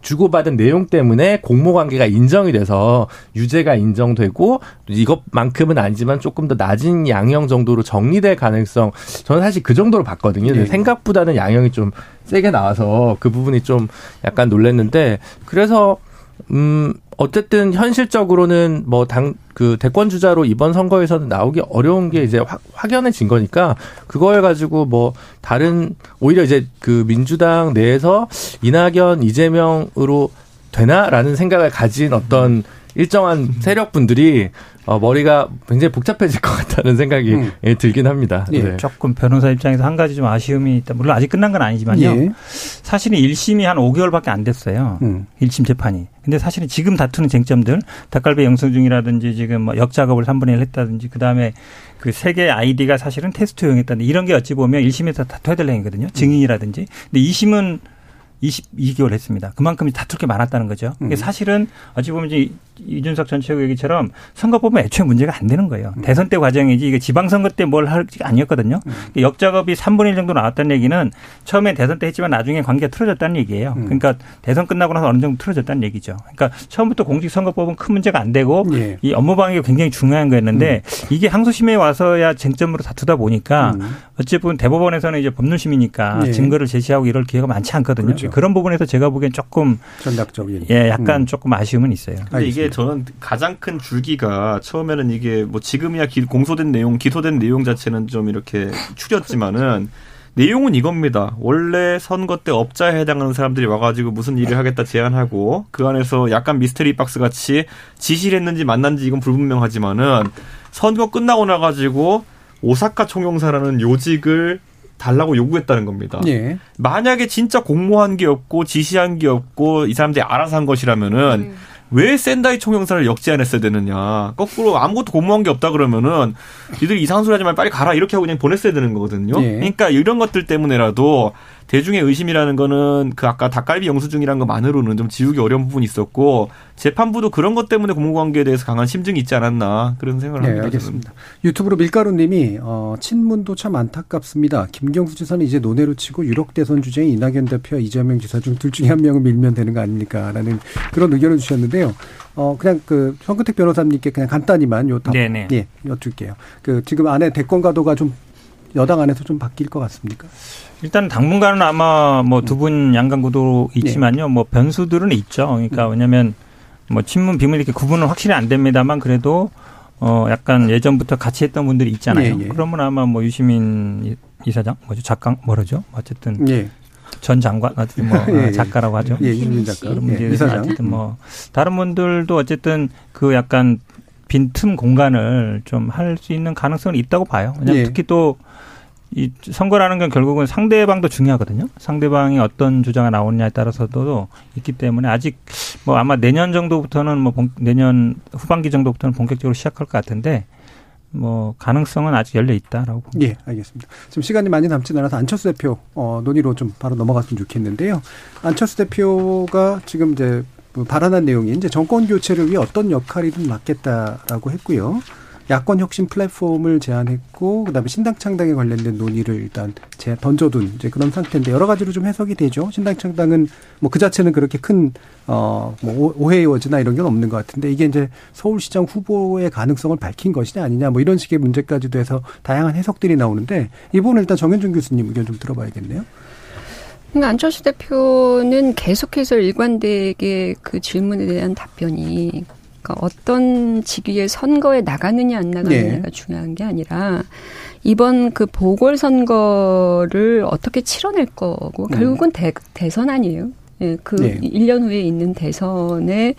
주고받은 0.01 0.57
내용 0.57 0.87
때문에 0.87 1.39
공모 1.41 1.73
관계가 1.73 2.05
인정이 2.05 2.51
돼서 2.51 3.07
유죄가 3.35 3.75
인정되고 3.75 4.61
이것만큼은 4.87 5.77
아니지만 5.77 6.19
조금 6.19 6.47
더 6.47 6.55
낮은 6.55 7.07
양형 7.07 7.47
정도로 7.47 7.83
정리될 7.83 8.35
가능성 8.35 8.91
저는 9.23 9.41
사실 9.41 9.63
그 9.63 9.73
정도로 9.73 10.03
봤거든요. 10.03 10.53
네. 10.53 10.65
생각보다는 10.65 11.35
양형이 11.35 11.71
좀 11.71 11.91
세게 12.25 12.51
나와서 12.51 13.17
그 13.19 13.29
부분이 13.29 13.61
좀 13.61 13.87
약간 14.23 14.49
놀랬는데 14.49 15.19
그래서 15.45 15.97
음 16.51 16.93
어쨌든 17.17 17.73
현실적으로는 17.73 18.83
뭐 18.87 19.05
당 19.05 19.35
그 19.53 19.77
대권 19.79 20.09
주자로 20.09 20.45
이번 20.45 20.73
선거에서는 20.73 21.27
나오기 21.27 21.61
어려운 21.69 22.09
게 22.09 22.23
이제 22.23 22.39
확, 22.39 22.61
확연해진 22.73 23.27
거니까 23.27 23.75
그걸 24.07 24.41
가지고 24.41 24.85
뭐 24.85 25.13
다른 25.41 25.95
오히려 26.19 26.43
이제 26.43 26.67
그 26.79 27.03
민주당 27.05 27.73
내에서 27.73 28.27
이낙연 28.61 29.23
이재명으로 29.23 30.31
되나라는 30.71 31.35
생각을 31.35 31.69
가진 31.69 32.13
어떤 32.13 32.63
일정한 32.95 33.53
세력분들이 33.59 34.49
어, 34.85 34.99
머리가 34.99 35.47
굉장히 35.67 35.91
복잡해질 35.91 36.41
것 36.41 36.51
같다는 36.51 36.97
생각이 36.97 37.33
음. 37.33 37.51
예, 37.63 37.75
들긴 37.75 38.07
합니다. 38.07 38.45
예. 38.51 38.61
네. 38.61 38.77
조금 38.77 39.13
변호사 39.13 39.49
입장에서 39.49 39.83
한 39.83 39.95
가지 39.95 40.15
좀 40.15 40.25
아쉬움이 40.25 40.77
있다. 40.77 40.95
물론 40.95 41.15
아직 41.15 41.27
끝난 41.27 41.51
건 41.51 41.61
아니지만요. 41.61 42.03
예. 42.03 42.29
사실은 42.81 43.17
1심이 43.19 43.63
한 43.63 43.77
5개월밖에 43.77 44.29
안 44.29 44.43
됐어요. 44.43 44.97
음. 45.03 45.27
1심 45.41 45.65
재판이. 45.67 46.07
근데 46.23 46.39
사실은 46.39 46.67
지금 46.67 46.97
다투는 46.97 47.29
쟁점들, 47.29 47.81
닭갈비 48.09 48.43
영수증이라든지 48.43 49.35
지금 49.35 49.61
뭐 49.61 49.77
역작업을 49.77 50.23
3분의 50.23 50.53
1 50.53 50.61
했다든지 50.61 51.09
그다음에 51.09 51.53
그 51.99 52.11
세개 52.11 52.49
아이디가 52.49 52.97
사실은 52.97 53.31
테스트용이었다든지 53.31 54.05
이런 54.05 54.25
게 54.25 54.33
어찌 54.33 54.55
보면 54.55 54.81
1심에서 54.83 55.27
다투어야 55.27 55.55
될 55.55 55.69
행위거든요. 55.69 56.09
증인이라든지. 56.09 56.87
근데 57.11 57.19
2심은 57.19 57.79
22개월 58.41 59.13
했습니다. 59.13 59.53
그만큼 59.55 59.89
다툴 59.91 60.17
게 60.17 60.25
많았다는 60.25 60.67
거죠. 60.67 60.93
음. 61.01 61.15
사실은 61.15 61.67
어찌 61.93 62.11
보면 62.11 62.31
이제 62.31 62.51
이준석 62.79 63.27
전 63.27 63.41
최고 63.41 63.61
얘기처럼 63.63 64.09
선거법은 64.33 64.81
애초에 64.85 65.05
문제가 65.05 65.33
안 65.39 65.47
되는 65.47 65.67
거예요. 65.67 65.93
음. 65.97 66.01
대선 66.01 66.29
때 66.29 66.37
과정이지 66.37 66.87
이게 66.87 66.99
지방선거 66.99 67.49
때 67.49 67.65
뭘 67.65 67.85
할지가 67.87 68.27
아니었거든요. 68.27 68.79
음. 68.85 68.93
역작업이 69.21 69.73
3분의 69.75 70.09
1 70.09 70.15
정도 70.15 70.33
나왔다는 70.33 70.75
얘기는 70.75 71.11
처음에 71.45 71.73
대선 71.73 71.99
때 71.99 72.07
했지만 72.07 72.31
나중에 72.31 72.61
관계가 72.61 72.89
틀어졌다는 72.89 73.35
얘기예요. 73.37 73.75
음. 73.77 73.85
그러니까 73.85 74.15
대선 74.41 74.67
끝나고 74.67 74.93
나서 74.93 75.07
어느 75.07 75.19
정도 75.21 75.37
틀어졌다는 75.37 75.83
얘기죠. 75.83 76.17
그러니까 76.33 76.49
처음부터 76.69 77.03
공직선거법은 77.03 77.75
큰 77.75 77.93
문제가 77.93 78.19
안 78.19 78.31
되고 78.31 78.65
예. 78.73 78.97
이 79.01 79.13
업무 79.13 79.35
방해가 79.35 79.61
굉장히 79.61 79.91
중요한 79.91 80.27
거였는데 80.29 80.81
음. 80.83 81.07
이게 81.11 81.27
항소심에 81.27 81.75
와서야 81.75 82.33
쟁점으로 82.33 82.83
다투다 82.83 83.15
보니까 83.15 83.73
음. 83.79 83.95
어찌 84.19 84.37
보면 84.37 84.57
대법원에서는 84.57 85.19
이제 85.19 85.29
법률심이니까 85.29 86.23
예. 86.27 86.31
증거를 86.31 86.67
제시하고 86.67 87.05
이럴 87.05 87.23
기회가 87.23 87.47
많지 87.47 87.75
않거든요. 87.77 88.07
그렇죠. 88.07 88.29
그런 88.31 88.53
부분에서 88.53 88.85
제가 88.85 89.09
보기엔 89.09 89.31
조금 89.31 89.79
전략적인 90.01 90.65
예, 90.69 90.89
약간 90.89 91.21
음. 91.21 91.25
조금 91.25 91.53
아쉬움은 91.53 91.91
있어요. 91.91 92.17
근데 92.29 92.47
이게 92.47 92.60
저는 92.69 93.05
가장 93.19 93.57
큰 93.59 93.79
줄기가 93.79 94.59
처음에는 94.61 95.09
이게 95.11 95.43
뭐 95.43 95.59
지금이야 95.59 96.07
공소된 96.29 96.71
내용, 96.71 96.97
기소된 96.97 97.39
내용 97.39 97.63
자체는 97.63 98.07
좀 98.07 98.29
이렇게 98.29 98.69
추렸지만은 98.95 99.89
내용은 100.33 100.75
이겁니다. 100.75 101.35
원래 101.39 101.99
선거 101.99 102.37
때 102.37 102.51
업자에 102.51 102.97
해당하는 102.99 103.33
사람들이 103.33 103.65
와가지고 103.65 104.11
무슨 104.11 104.37
일을 104.37 104.57
하겠다 104.57 104.83
제안하고 104.83 105.65
그 105.71 105.85
안에서 105.85 106.31
약간 106.31 106.59
미스터리 106.59 106.95
박스 106.95 107.19
같이 107.19 107.65
지시를 107.97 108.39
했는지 108.39 108.63
만난지 108.63 109.05
이건 109.05 109.19
불분명하지만은 109.19 110.23
선거 110.71 111.11
끝나고 111.11 111.45
나가지고 111.45 112.23
오사카 112.61 113.07
총영사라는 113.07 113.81
요직을 113.81 114.61
달라고 114.97 115.35
요구했다는 115.35 115.85
겁니다. 115.85 116.21
예. 116.27 116.59
만약에 116.77 117.25
진짜 117.25 117.61
공모한 117.63 118.17
게 118.17 118.27
없고 118.27 118.65
지시한 118.65 119.17
게 119.17 119.27
없고 119.27 119.87
이 119.87 119.93
사람들이 119.95 120.21
알아서 120.21 120.55
한 120.55 120.67
것이라면은 120.67 121.41
음. 121.41 121.55
왜 121.91 122.15
샌다이 122.17 122.57
총영사를 122.59 123.05
역제안했어야 123.05 123.59
되느냐. 123.61 124.33
거꾸로 124.37 124.77
아무것도 124.77 125.11
공모한 125.11 125.43
게 125.43 125.49
없다 125.49 125.71
그러면은 125.71 126.35
니들 126.81 126.97
이상한 126.97 127.25
소리 127.25 127.33
하지 127.33 127.43
말고 127.43 127.55
빨리 127.57 127.69
가라 127.69 127.93
이렇게 127.93 128.15
하고 128.15 128.21
그냥 128.21 128.37
보냈어야 128.37 128.73
되는 128.73 128.93
거거든요. 128.93 129.33
예. 129.41 129.55
그러니까 129.55 129.89
이런 129.89 130.17
것들 130.17 130.45
때문에라도 130.45 131.33
대중의 131.71 132.01
의심이라는 132.01 132.57
거는 132.57 133.13
그 133.15 133.27
아까 133.27 133.49
닭갈비 133.49 133.87
영수증이라는 133.87 134.39
것만으로는 134.39 134.97
좀 134.97 135.07
지우기 135.07 135.39
어려운 135.39 135.67
부분이 135.67 135.85
있었고 135.85 136.49
재판부도 136.75 137.29
그런 137.29 137.55
것 137.55 137.69
때문에 137.69 137.93
공무관계에 137.93 138.43
대해서 138.43 138.65
강한 138.65 138.85
심증이 138.85 139.17
있지 139.21 139.35
않았나 139.35 139.95
그런 139.97 140.19
생각을 140.19 140.41
네, 140.41 140.47
합니다. 140.47 140.65
알겠습니다. 140.65 141.13
유튜브로 141.45 141.77
밀가루님이 141.77 142.57
어, 142.61 142.95
친문도 142.99 143.55
참 143.55 143.77
안타깝습니다. 143.77 144.67
김경수 144.69 145.15
지사는 145.15 145.45
이제 145.45 145.59
논외로 145.59 145.93
치고 145.93 146.25
유력 146.25 146.53
대선 146.53 146.81
주제인 146.81 147.07
이낙연 147.13 147.45
대표와 147.45 147.79
이재명 147.79 148.19
지사 148.19 148.41
중 148.41 148.55
둘 148.55 148.71
중에 148.71 148.89
한 148.89 149.01
명을 149.01 149.21
밀면 149.21 149.53
되는 149.53 149.73
거 149.73 149.79
아닙니까라는 149.79 150.59
그런 150.91 151.13
의견을 151.13 151.37
주셨는데요. 151.37 151.95
어 152.35 152.57
그냥 152.59 152.81
그 152.85 153.15
성근택 153.23 153.55
변호사님께 153.55 154.09
그냥 154.09 154.27
간단히만 154.27 154.89
요 154.89 154.99
답, 154.99 155.15
예, 155.15 155.67
여쭐게요. 155.85 156.35
그 156.61 156.83
지금 156.83 157.07
안에 157.07 157.31
대권 157.31 157.61
가도가 157.61 157.95
좀 157.95 158.13
여당 158.75 158.99
안에서 159.01 159.23
좀 159.23 159.37
바뀔 159.39 159.67
것 159.69 159.79
같습니까? 159.79 160.27
일단 160.81 161.07
당분간은 161.07 161.61
아마 161.61 162.23
뭐 162.23 162.41
두 162.41 162.55
분 162.57 162.95
양강 162.95 163.21
구도 163.21 163.69
있지만요. 163.75 164.27
네. 164.27 164.33
뭐 164.33 164.45
변수들은 164.49 165.11
있죠. 165.13 165.47
그러니까 165.47 165.85
음. 165.87 165.91
왜냐하면 165.91 166.33
뭐 166.89 167.01
친문 167.01 167.37
비문 167.37 167.57
이렇게 167.57 167.71
구분은 167.71 168.07
확실히 168.07 168.33
안 168.35 168.49
됩니다만 168.49 168.99
그래도 168.99 169.49
어 169.99 170.25
약간 170.29 170.69
예전부터 170.69 171.15
같이 171.17 171.43
했던 171.43 171.65
분들이 171.65 171.91
있잖아요. 171.91 172.35
예, 172.39 172.43
예. 172.45 172.47
그러면 172.47 172.79
아마 172.81 173.05
뭐 173.05 173.23
유시민 173.23 174.17
이사장 174.45 174.75
뭐죠 174.87 175.01
작가 175.03 175.35
뭐라죠? 175.45 175.83
어쨌든 175.91 176.47
예. 176.49 176.69
전 177.19 177.39
장관 177.39 177.73
어쨌든 177.75 178.09
뭐 178.09 178.17
예, 178.29 178.47
예, 178.47 178.51
작가라고 178.51 178.97
하죠. 178.97 179.17
예, 179.21 179.27
유시민 179.27 179.63
작가. 179.63 179.89
그런 179.89 180.07
분들 180.07 180.29
예, 180.29 180.33
이사장. 180.33 180.59
어쨌든 180.61 180.89
뭐 180.89 181.17
다른 181.51 181.75
분들도 181.77 182.35
어쨌든 182.35 182.89
그 183.11 183.33
약간 183.35 183.79
빈틈 184.31 184.77
공간을 184.77 185.61
좀 185.65 185.89
할 185.89 186.15
수 186.17 186.31
있는 186.31 186.53
가능성은 186.53 186.97
있다고 186.97 187.25
봐요. 187.25 187.53
왜냐하면 187.59 187.81
예. 187.81 187.83
특히 187.83 188.03
또 188.03 188.37
이 189.13 189.29
선거라는 189.41 189.97
건 189.99 190.09
결국은 190.09 190.45
상대방도 190.45 191.09
중요하거든요. 191.09 191.67
상대방이 191.77 192.39
어떤 192.39 192.81
주장이 192.81 193.11
나오느냐에 193.11 193.49
따라서도 193.49 194.29
있기 194.55 194.71
때문에 194.71 195.09
아직 195.09 195.37
뭐 195.83 195.97
아마 195.97 196.15
내년 196.15 196.53
정도부터는 196.53 197.17
뭐 197.17 197.33
본, 197.33 197.51
내년 197.59 198.15
후반기 198.31 198.71
정도부터는 198.71 199.13
본격적으로 199.13 199.53
시작할 199.53 199.85
것 199.87 199.91
같은데 199.91 200.45
뭐 201.09 201.55
가능성은 201.57 202.15
아직 202.15 202.35
열려 202.35 202.53
있다라고 202.53 203.01
봅니다. 203.01 203.33
예, 203.33 203.35
알겠습니다. 203.51 203.89
지금 204.07 204.21
시간이 204.23 204.47
많이 204.47 204.69
남지 204.69 204.97
않아서 204.97 205.17
안철수 205.17 205.51
대표 205.51 205.77
어, 205.93 206.21
논의로 206.23 206.55
좀 206.55 206.73
바로 206.79 206.95
넘어갔으면 206.95 207.37
좋겠는데요. 207.37 208.01
안철수 208.43 208.77
대표가 208.77 209.81
지금 209.85 210.13
이제 210.13 210.25
뭐 210.35 210.60
발언한 210.87 211.25
내용이 211.25 211.51
이제 211.51 211.69
정권 211.69 212.07
교체를 212.07 212.47
위해 212.47 212.57
어떤 212.57 212.91
역할이든 212.91 213.47
맡겠다라고 213.47 214.51
했고요. 214.51 215.01
야권 215.49 215.79
혁신 215.81 216.07
플랫폼을 216.07 216.79
제안했고 216.79 217.65
그다음에 217.65 217.89
신당 217.89 218.15
창당에 218.15 218.53
관련된 218.53 218.97
논의를 218.97 219.35
일단 219.35 219.73
제 219.97 220.15
던져둔 220.15 220.73
이제 220.75 220.89
그런 220.89 221.11
상태인데 221.11 221.51
여러 221.51 221.67
가지로 221.67 221.91
좀 221.91 222.05
해석이 222.05 222.35
되죠. 222.35 222.69
신당 222.71 222.95
창당은 222.95 223.47
뭐 223.79 223.91
그 223.91 223.99
자체는 223.99 224.31
그렇게 224.31 224.57
큰 224.57 224.93
어뭐 225.27 226.13
오해의 226.17 226.45
여지나 226.45 226.79
이런 226.79 226.95
게 226.95 227.01
없는 227.01 227.27
것 227.27 227.35
같은데 227.35 227.69
이게 227.69 227.83
이제 227.83 228.09
서울시장 228.31 228.85
후보의 228.85 229.49
가능성을 229.49 229.97
밝힌 229.97 230.31
것이냐 230.31 230.63
아니냐 230.63 230.89
뭐 230.91 231.01
이런 231.01 231.17
식의 231.17 231.39
문제까지도 231.39 231.99
해서 231.99 232.21
다양한 232.43 232.75
해석들이 232.75 233.17
나오는데 233.17 233.69
이 233.91 233.99
부분을 233.99 234.21
일단 234.21 234.37
정현준 234.37 234.71
교수님 234.71 235.07
의견 235.07 235.25
좀 235.25 235.37
들어봐야겠네요. 235.37 236.05
그러니까 237.11 237.29
안철수 237.29 237.63
대표는 237.63 238.75
계속해서 238.75 239.37
일관되게 239.37 240.55
그 240.61 240.79
질문에 240.79 241.25
대한 241.25 241.53
답변이 241.53 242.45
그러니까 242.81 243.05
어떤 243.05 243.83
직위의 243.83 244.27
선거에 244.27 244.81
나가느냐 244.81 245.37
안 245.37 245.51
나가느냐가 245.51 246.03
네. 246.03 246.09
중요한 246.11 246.55
게 246.55 246.63
아니라 246.63 247.23
이번 247.83 248.31
그 248.31 248.45
보궐 248.45 248.97
선거를 248.97 250.45
어떻게 250.49 250.81
치러낼 250.81 251.25
거고 251.27 251.87
네. 251.89 251.97
결국은 251.97 252.31
대, 252.31 252.51
대선 252.73 253.09
아니에요. 253.09 253.49
예, 253.81 253.97
그 254.03 254.15
네. 254.15 254.39
1년 254.39 254.83
후에 254.83 255.01
있는 255.01 255.33
대선에 255.33 256.35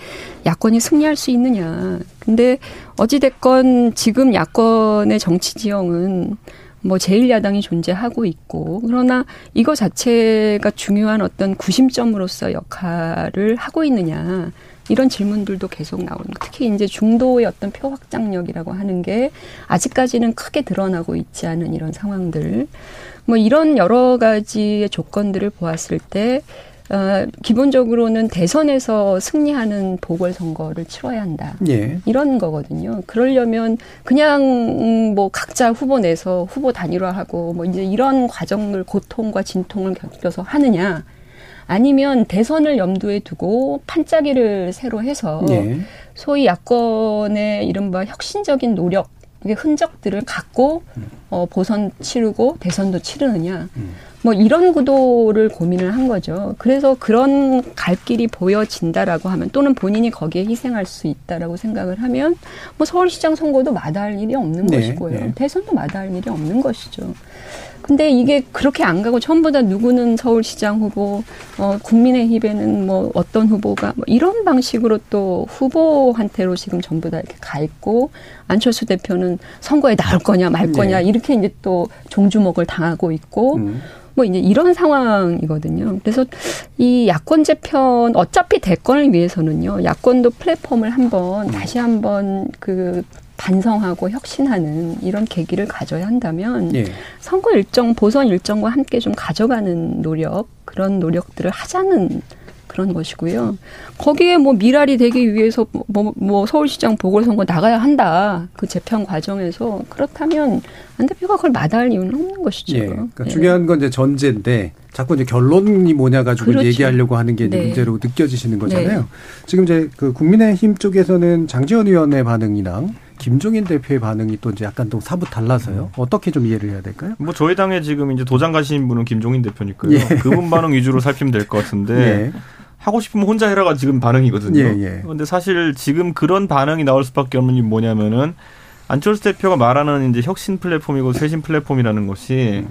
야권이 0.46 0.78
승리할 0.78 1.16
수 1.16 1.32
있느냐. 1.32 1.98
근데 2.20 2.58
어찌됐건 2.96 3.94
지금 3.94 4.32
야권의 4.32 5.18
정치 5.18 5.54
지형은 5.54 6.36
뭐 6.82 6.98
제1야당이 6.98 7.62
존재하고 7.62 8.24
있고 8.24 8.80
그러나 8.84 9.24
이거 9.54 9.74
자체가 9.74 10.72
중요한 10.72 11.22
어떤 11.22 11.54
구심점으로서 11.54 12.52
역할을 12.52 13.56
하고 13.56 13.84
있느냐 13.84 14.50
이런 14.88 15.08
질문들도 15.08 15.68
계속 15.68 16.02
나오는 16.04 16.26
특히 16.40 16.66
이제 16.66 16.86
중도의 16.86 17.46
어떤 17.46 17.70
표 17.70 17.88
확장력이라고 17.88 18.72
하는 18.72 19.02
게 19.02 19.30
아직까지는 19.68 20.34
크게 20.34 20.62
드러나고 20.62 21.16
있지 21.16 21.46
않은 21.46 21.72
이런 21.72 21.92
상황들. 21.92 22.66
뭐 23.24 23.36
이런 23.36 23.78
여러 23.78 24.18
가지의 24.18 24.90
조건들을 24.90 25.50
보았을 25.50 26.00
때 26.10 26.42
어, 26.92 27.26
기본적으로는 27.42 28.28
대선에서 28.28 29.18
승리하는 29.18 29.96
보궐선거를 30.02 30.84
치러야 30.84 31.22
한다. 31.22 31.54
예. 31.66 31.98
이런 32.04 32.36
거거든요. 32.36 33.00
그러려면 33.06 33.78
그냥 34.04 34.42
음, 34.42 35.14
뭐 35.14 35.30
각자 35.32 35.72
후보 35.72 35.98
내서 35.98 36.44
후보 36.44 36.70
단일화하고 36.70 37.54
뭐 37.54 37.64
이제 37.64 37.82
이런 37.82 38.28
과정을 38.28 38.84
고통과 38.84 39.42
진통을 39.42 39.94
겪어서 39.94 40.42
하느냐. 40.42 41.04
아니면 41.66 42.26
대선을 42.26 42.76
염두에 42.76 43.20
두고 43.20 43.80
판짜기를 43.86 44.74
새로 44.74 45.02
해서 45.02 45.42
예. 45.48 45.78
소위 46.14 46.44
야권의 46.44 47.66
이른바 47.66 48.04
혁신적인 48.04 48.74
노력, 48.74 49.08
흔적들을 49.50 50.22
갖고 50.24 50.82
어, 51.30 51.46
보선 51.46 51.90
치르고 52.00 52.58
대선도 52.60 53.00
치르느냐. 53.00 53.68
음. 53.76 53.94
뭐 54.22 54.32
이런 54.32 54.72
구도를 54.72 55.48
고민을 55.48 55.92
한 55.92 56.06
거죠. 56.06 56.54
그래서 56.58 56.96
그런 56.98 57.74
갈 57.74 57.96
길이 57.96 58.28
보여진다라고 58.28 59.28
하면 59.28 59.50
또는 59.50 59.74
본인이 59.74 60.10
거기에 60.10 60.44
희생할 60.44 60.86
수 60.86 61.08
있다라고 61.08 61.56
생각을 61.56 62.00
하면 62.02 62.36
뭐 62.78 62.84
서울시장 62.84 63.34
선거도 63.34 63.72
마다할 63.72 64.20
일이 64.20 64.34
없는 64.36 64.66
네, 64.66 64.76
것이고요. 64.76 65.18
네. 65.18 65.32
대선도 65.34 65.74
마다할 65.74 66.14
일이 66.14 66.30
없는 66.30 66.60
것이죠. 66.60 67.14
근데 67.82 68.08
이게 68.10 68.42
그렇게 68.52 68.84
안 68.84 69.02
가고 69.02 69.20
전부 69.20 69.50
다 69.50 69.60
누구는 69.60 70.16
서울시장 70.16 70.80
후보, 70.80 71.22
어, 71.58 71.78
국민의힘에는 71.82 72.86
뭐 72.86 73.10
어떤 73.14 73.48
후보가 73.48 73.94
뭐 73.96 74.04
이런 74.06 74.44
방식으로 74.44 74.98
또 75.10 75.46
후보한테로 75.50 76.56
지금 76.56 76.80
전부 76.80 77.10
다 77.10 77.18
이렇게 77.18 77.34
가 77.40 77.58
있고 77.60 78.10
안철수 78.46 78.86
대표는 78.86 79.38
선거에 79.60 79.96
나올 79.96 80.18
거냐 80.18 80.50
말 80.50 80.72
거냐 80.72 81.00
네. 81.00 81.04
이렇게 81.04 81.34
이제 81.34 81.52
또 81.62 81.88
종주목을 82.08 82.66
당하고 82.66 83.12
있고 83.12 83.56
음. 83.56 83.82
뭐 84.14 84.24
이제 84.24 84.38
이런 84.38 84.74
상황이거든요. 84.74 85.98
그래서 86.02 86.24
이 86.78 87.08
야권 87.08 87.44
재편 87.44 88.14
어차피 88.14 88.60
대권을 88.60 89.12
위해서는요. 89.12 89.84
야권도 89.84 90.30
플랫폼을 90.30 90.90
한번 90.90 91.50
다시 91.50 91.78
한번 91.78 92.48
그 92.58 93.02
반성하고 93.42 94.10
혁신하는 94.10 95.02
이런 95.02 95.24
계기를 95.24 95.66
가져야 95.66 96.06
한다면 96.06 96.72
예. 96.76 96.84
선거 97.18 97.50
일정 97.50 97.92
보선 97.92 98.28
일정과 98.28 98.68
함께 98.68 99.00
좀 99.00 99.12
가져가는 99.16 100.00
노력 100.00 100.46
그런 100.64 101.00
노력들을 101.00 101.50
하자는 101.50 102.22
그런 102.68 102.94
것이고요. 102.94 103.58
거기에 103.98 104.38
뭐 104.38 104.52
미랄이 104.54 104.96
되기 104.96 105.34
위해서 105.34 105.66
뭐, 105.88 106.12
뭐 106.16 106.46
서울시장 106.46 106.96
보궐선거 106.96 107.44
나가야 107.46 107.78
한다. 107.78 108.48
그 108.54 108.66
재편 108.66 109.04
과정에서 109.04 109.82
그렇다면 109.88 110.62
안 110.96 111.06
대표가 111.06 111.36
그걸 111.36 111.50
마다할 111.50 111.92
이유는 111.92 112.14
없는 112.14 112.42
것이죠. 112.42 112.76
예, 112.76 112.86
그러니까 112.86 113.24
네. 113.24 113.30
중요한 113.30 113.66
건 113.66 113.78
이제 113.78 113.90
전제인데 113.90 114.72
자꾸 114.92 115.16
이제 115.16 115.24
결론이 115.24 115.92
뭐냐 115.92 116.22
가지고 116.22 116.52
그렇죠. 116.52 116.66
얘기하려고 116.66 117.16
하는 117.16 117.34
게 117.34 117.50
네. 117.50 117.60
문제로 117.60 117.98
느껴지시는 118.02 118.58
거잖아요. 118.60 119.00
네. 119.00 119.06
지금 119.46 119.64
이제 119.64 119.90
그 119.96 120.12
국민의힘 120.12 120.76
쪽에서는 120.76 121.48
장지원 121.48 121.88
의원의 121.88 122.24
반응이랑 122.24 122.94
김종인 123.22 123.64
대표의 123.64 124.00
반응이 124.00 124.38
또 124.40 124.50
이제 124.50 124.64
약간 124.64 124.90
또 124.90 124.98
사뭇 125.00 125.26
달라서요. 125.30 125.90
어떻게 125.96 126.32
좀 126.32 126.44
이해를 126.44 126.70
해야 126.70 126.80
될까요? 126.82 127.14
뭐 127.18 127.32
저희 127.32 127.54
당에 127.54 127.80
지금 127.80 128.10
이제 128.10 128.24
도장 128.24 128.50
가신 128.50 128.88
분은 128.88 129.04
김종인 129.04 129.42
대표니까요. 129.42 129.92
예. 129.94 129.98
그분 130.16 130.50
반응 130.50 130.72
위주로 130.72 130.98
살피면 131.00 131.30
될 131.32 131.46
것 131.46 131.58
같은데 131.64 131.94
예. 131.94 132.32
하고 132.78 133.00
싶으면 133.00 133.26
혼자 133.28 133.48
해라가 133.48 133.74
지금 133.74 134.00
반응이거든요. 134.00 134.58
예, 134.60 134.76
예. 134.78 134.98
그런데 135.02 135.24
사실 135.24 135.72
지금 135.76 136.14
그런 136.14 136.48
반응이 136.48 136.82
나올 136.82 137.04
수밖에 137.04 137.38
없는 137.38 137.54
게 137.54 137.62
뭐냐면은 137.62 138.34
안철수 138.88 139.22
대표가 139.22 139.56
말하는 139.56 140.10
이제 140.10 140.20
혁신 140.22 140.58
플랫폼이고 140.58 141.12
쇄신 141.12 141.42
플랫폼이라는 141.42 142.06
것이 142.08 142.66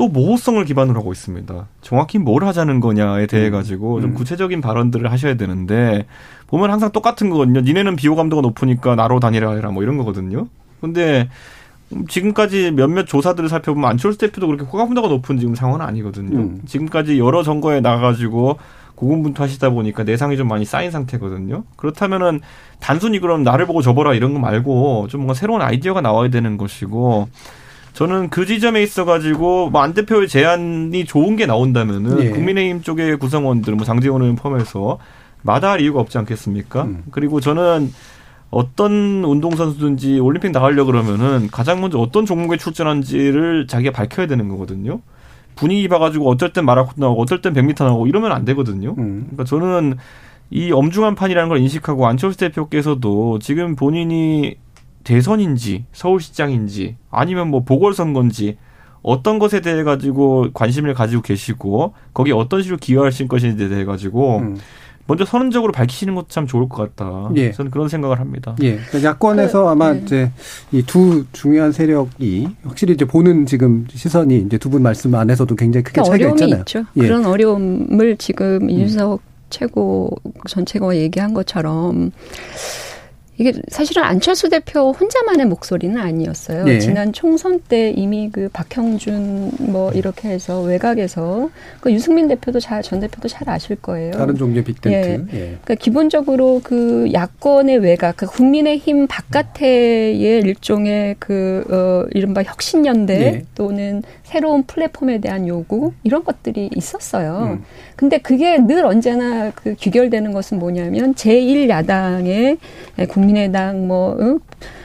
또 0.00 0.08
모호성을 0.08 0.64
기반으로 0.64 0.98
하고 0.98 1.12
있습니다. 1.12 1.66
정확히 1.82 2.16
뭘 2.16 2.44
하자는 2.44 2.80
거냐에 2.80 3.26
대해 3.26 3.48
음. 3.48 3.52
가지고 3.52 4.00
좀 4.00 4.12
음. 4.12 4.14
구체적인 4.14 4.62
발언들을 4.62 5.12
하셔야 5.12 5.34
되는데 5.34 6.06
보면 6.46 6.70
항상 6.70 6.90
똑같은 6.90 7.28
거거든요. 7.28 7.60
니네는 7.60 7.96
비호 7.96 8.16
감도가 8.16 8.40
높으니까 8.40 8.94
나로 8.94 9.20
다니라 9.20 9.52
해라 9.52 9.70
뭐 9.72 9.82
이런 9.82 9.98
거거든요. 9.98 10.46
근데 10.80 11.28
지금까지 12.08 12.70
몇몇 12.70 13.04
조사들을 13.04 13.50
살펴보면 13.50 13.90
안철수 13.90 14.16
대표도 14.16 14.46
그렇게 14.46 14.64
호감도가 14.64 15.08
높은 15.08 15.38
지금 15.38 15.54
상황은 15.54 15.84
아니거든요. 15.84 16.38
음. 16.38 16.62
지금까지 16.64 17.18
여러 17.18 17.42
선거에 17.42 17.82
나가가지고 17.82 18.56
고군분투하시다 18.94 19.68
보니까 19.68 20.04
내상이 20.04 20.38
좀 20.38 20.48
많이 20.48 20.64
쌓인 20.64 20.90
상태거든요. 20.90 21.64
그렇다면은 21.76 22.40
단순히 22.78 23.18
그럼 23.18 23.42
나를 23.42 23.66
보고 23.66 23.82
접어라 23.82 24.14
이런 24.14 24.32
거 24.32 24.38
말고 24.38 25.08
좀 25.10 25.20
뭔가 25.20 25.34
새로운 25.34 25.60
아이디어가 25.60 26.00
나와야 26.00 26.30
되는 26.30 26.56
것이고 26.56 27.28
저는 27.92 28.30
그 28.30 28.46
지점에 28.46 28.82
있어가지고 28.82 29.70
뭐 29.70 29.80
안 29.82 29.94
대표의 29.94 30.28
제안이 30.28 31.04
좋은 31.04 31.36
게 31.36 31.46
나온다면은 31.46 32.22
예. 32.22 32.30
국민의힘 32.30 32.82
쪽의 32.82 33.18
구성원들 33.18 33.74
뭐 33.74 33.84
장재원 33.84 34.22
의원 34.22 34.36
포함해서 34.36 34.98
마다할 35.42 35.80
이유가 35.80 36.00
없지 36.00 36.18
않겠습니까? 36.18 36.84
음. 36.84 37.04
그리고 37.10 37.40
저는 37.40 37.92
어떤 38.50 39.24
운동선수든지 39.24 40.18
올림픽 40.18 40.50
나가려 40.50 40.84
그러면은 40.84 41.48
가장 41.50 41.80
먼저 41.80 41.98
어떤 41.98 42.26
종목에 42.26 42.56
출전한지를 42.56 43.66
자기가 43.66 43.92
밝혀야 43.92 44.26
되는 44.26 44.48
거거든요. 44.48 45.00
분위기 45.56 45.88
봐가지고 45.88 46.28
어쩔 46.28 46.52
땐 46.52 46.64
마라톤 46.64 46.94
나오고 46.96 47.22
어쩔 47.22 47.40
땐 47.42 47.52
100m 47.54 47.84
나오고 47.84 48.06
이러면 48.06 48.32
안 48.32 48.44
되거든요. 48.44 48.94
음. 48.98 49.28
그러니까 49.30 49.44
저는 49.44 49.96
이 50.50 50.72
엄중한 50.72 51.14
판이라는 51.14 51.48
걸 51.48 51.58
인식하고 51.58 52.06
안철수 52.06 52.38
대표께서도 52.38 53.38
지금 53.38 53.76
본인이 53.76 54.56
대선인지 55.04 55.84
서울시장인지 55.92 56.96
아니면 57.10 57.48
뭐 57.48 57.64
보궐선거인지 57.64 58.58
어떤 59.02 59.38
것에 59.38 59.60
대해 59.60 59.82
가지고 59.82 60.48
관심을 60.52 60.92
가지고 60.94 61.22
계시고 61.22 61.94
거기에 62.12 62.34
어떤 62.34 62.62
식으로 62.62 62.76
기여하실 62.78 63.28
것인지에 63.28 63.68
대해 63.68 63.84
가지고 63.84 64.38
음. 64.38 64.56
먼저 65.06 65.24
선언적으로 65.24 65.72
밝히시는 65.72 66.14
것도 66.14 66.28
참 66.28 66.46
좋을 66.46 66.68
것 66.68 66.94
같다. 66.94 67.30
예. 67.34 67.50
저는 67.50 67.72
그런 67.72 67.88
생각을 67.88 68.20
합니다. 68.20 68.54
예. 68.62 68.76
그러니까 68.76 69.02
야권에서 69.10 69.64
그, 69.64 69.68
아마 69.70 69.92
네. 69.92 70.02
이제 70.04 70.30
이 70.70 70.82
두 70.84 71.24
중요한 71.32 71.72
세력이 71.72 72.48
확실히 72.62 72.94
이제 72.94 73.04
보는 73.04 73.46
지금 73.46 73.86
시선이 73.90 74.38
이제 74.46 74.56
두 74.58 74.68
분 74.70 74.82
말씀 74.82 75.12
안에서도 75.12 75.52
굉장히 75.56 75.82
크게 75.82 76.02
차이가 76.02 76.14
어려움이 76.14 76.34
있잖아요. 76.34 76.60
있죠. 76.60 76.84
예. 76.96 77.00
그런 77.00 77.26
어려움을 77.26 78.18
지금 78.18 78.58
음. 78.62 78.70
이준석 78.70 79.20
최고 79.48 80.10
전 80.46 80.64
최고가 80.64 80.94
얘기한 80.96 81.34
것처럼 81.34 82.12
이게 83.40 83.54
사실은 83.68 84.02
안철수 84.02 84.50
대표 84.50 84.92
혼자만의 84.92 85.46
목소리는 85.46 85.96
아니었어요. 85.96 86.64
네. 86.64 86.78
지난 86.78 87.14
총선 87.14 87.58
때 87.60 87.90
이미 87.90 88.28
그 88.30 88.50
박형준 88.52 89.52
뭐 89.60 89.90
이렇게 89.92 90.28
해서 90.28 90.60
외곽에서 90.60 91.48
그 91.80 91.90
유승민 91.90 92.28
대표도 92.28 92.60
잘 92.60 92.82
전 92.82 92.98
대표도 93.00 93.28
잘 93.28 93.48
아실 93.48 93.76
거예요. 93.76 94.12
다른 94.12 94.34
종류의 94.34 94.64
빅텐트. 94.64 94.96
예. 94.96 95.38
예. 95.38 95.38
그러니까 95.62 95.74
기본적으로 95.76 96.60
그 96.64 97.08
야권의 97.12 97.78
외곽, 97.78 98.16
그 98.16 98.26
국민의힘 98.26 99.06
바깥의 99.06 100.18
일종의 100.18 101.16
그 101.18 101.64
어, 101.70 102.08
이른바 102.12 102.42
혁신연대 102.42 103.18
네. 103.18 103.44
또는 103.54 104.02
새로운 104.30 104.62
플랫폼에 104.62 105.18
대한 105.18 105.48
요구 105.48 105.92
이런 106.04 106.22
것들이 106.22 106.70
있었어요. 106.76 107.56
음. 107.58 107.64
근데 107.96 108.18
그게 108.18 108.58
늘 108.58 108.84
언제나 108.84 109.50
그 109.50 109.74
귀결되는 109.74 110.30
것은 110.30 110.60
뭐냐면 110.60 111.14
제1야당의 111.14 112.58
국민의당 113.08 113.88
뭐 113.88 114.16
응? 114.20 114.38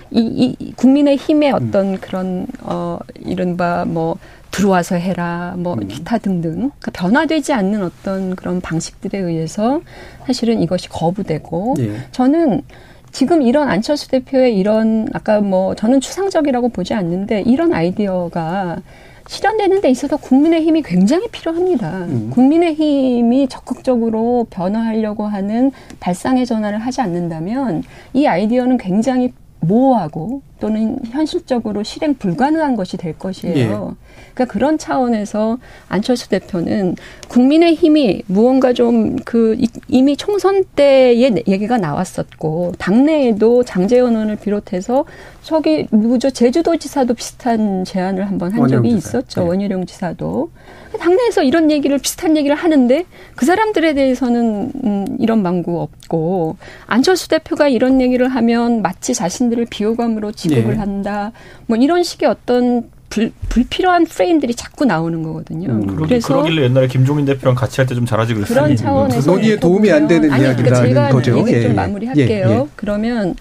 이, 0.10 0.56
이 0.60 0.74
국민의 0.74 1.18
힘의 1.18 1.52
음. 1.52 1.54
어떤 1.54 1.86
음. 1.93 1.98
그런 2.02 2.48
어 2.64 2.98
이른바 3.24 3.86
뭐 3.86 4.18
들어와서 4.50 4.96
해라 4.96 5.54
뭐 5.60 5.76
음. 5.76 5.88
기타 5.89 6.18
등등 6.18 6.72
그러니까 6.80 6.91
변화되지 6.93 7.54
않는 7.54 7.84
어떤 7.84 8.36
그런 8.36 8.62
방식들에 8.62 9.16
의해서 9.20 9.82
사실은 10.26 10.60
이것이 10.60 10.89
거부되고 10.89 11.76
예. 11.80 11.98
저는 12.12 12.64
지금 13.12 13.43
이런 13.43 13.70
안철수 13.70 14.10
대표의 14.10 14.58
이런 14.58 15.08
아까 15.14 15.39
뭐 15.39 15.76
저는 15.76 16.02
추상적이라고 16.02 16.70
보지 16.70 16.96
않는데 16.96 17.43
이런 17.46 17.74
아이디어가 17.74 18.82
실현되는 19.28 19.82
데 19.82 19.89
있어서 19.89 20.17
국민의 20.17 20.61
힘이 20.61 20.82
굉장히 20.84 21.28
필요합니다. 21.30 22.05
음. 22.05 22.30
국민의 22.32 22.76
힘이 22.76 23.47
적극적으로 23.47 24.45
변화하려고 24.49 25.26
하는 25.26 25.71
발상의 25.99 26.45
전환을 26.45 26.80
하지 26.80 27.01
않는다면 27.01 27.84
이 28.13 28.28
아이디어는 28.28 28.78
굉장히 28.78 29.34
모호하고 29.68 30.41
또는 30.59 30.99
현실적으로 31.11 31.84
실행 31.84 32.16
불가능한 32.16 32.76
것이 32.76 32.97
될 32.97 33.18
것이에요. 33.18 33.95
예. 33.97 34.05
그러니까 34.34 34.45
그런 34.51 34.78
차원에서 34.78 35.57
안철수 35.89 36.30
대표는 36.30 36.95
국민의 37.28 37.76
힘이 37.76 38.24
무언가 38.28 38.74
좀 38.74 39.16
그 39.26 39.57
이미 39.88 40.16
총선 40.16 40.63
때의 40.76 41.43
얘기가 41.47 41.78
나왔었고 41.78 42.74
당내에도 42.78 43.63
장재원 43.63 44.13
의원을 44.13 44.38
비롯해서 44.38 45.05
저기 45.41 45.88
누구죠 45.91 46.30
제주도지사도 46.30 47.13
비슷한 47.13 47.84
제안을 47.84 48.28
한번 48.28 48.51
한 48.51 48.68
적이 48.68 48.89
있었죠 48.89 49.41
네. 49.41 49.47
원희룡 49.47 49.86
지사도 49.86 50.51
당내에서 50.98 51.43
이런 51.43 51.72
얘기를 51.72 51.98
비슷한 51.98 52.36
얘기를 52.38 52.56
하는데 52.56 53.06
그 53.36 53.46
사람들에 53.46 53.93
대해서는 53.93 54.72
음, 54.84 55.06
이런 55.20 55.41
망구 55.41 55.82
없고 55.82 56.58
안철수 56.88 57.28
대표가 57.30 57.68
이런 57.68 58.02
얘기를 58.02 58.28
하면 58.28 58.82
마치 58.82 59.14
자신들을 59.14 59.66
비호감으로 59.70 60.32
지급을 60.32 60.74
네. 60.74 60.78
한다 60.78 61.32
뭐 61.68 61.78
이런 61.78 62.04
식의 62.04 62.30
어떤 62.30 62.89
불, 63.10 63.32
불필요한 63.50 64.06
프레임들이 64.06 64.56
자꾸 64.56 64.84
나오는 64.84 65.22
거거든요. 65.24 65.70
음, 65.70 65.96
그래서 65.96 66.28
그러길래 66.28 66.64
옛날에 66.64 66.88
김종인 66.88 67.24
대표랑 67.26 67.56
같이 67.56 67.80
할 67.80 67.88
때 67.88 67.96
좀 67.96 68.06
잘하지 68.06 68.34
그랬어요. 68.34 68.56
그런 68.64 68.76
차원에서 68.76 69.32
논의에 69.32 69.58
도움이 69.58 69.89
안 69.91 70.08
되는 70.08 70.30
아니, 70.32 70.43
이야기라는 70.43 70.64
그러니까 70.74 70.88
제가 70.88 71.10
거죠. 71.10 71.38
얘기 71.38 71.52
좀 71.52 71.62
예, 71.62 71.70
예. 71.70 71.74
마무리할게요. 71.74 72.48
예, 72.50 72.54
예. 72.56 72.68
그러면 72.76 73.36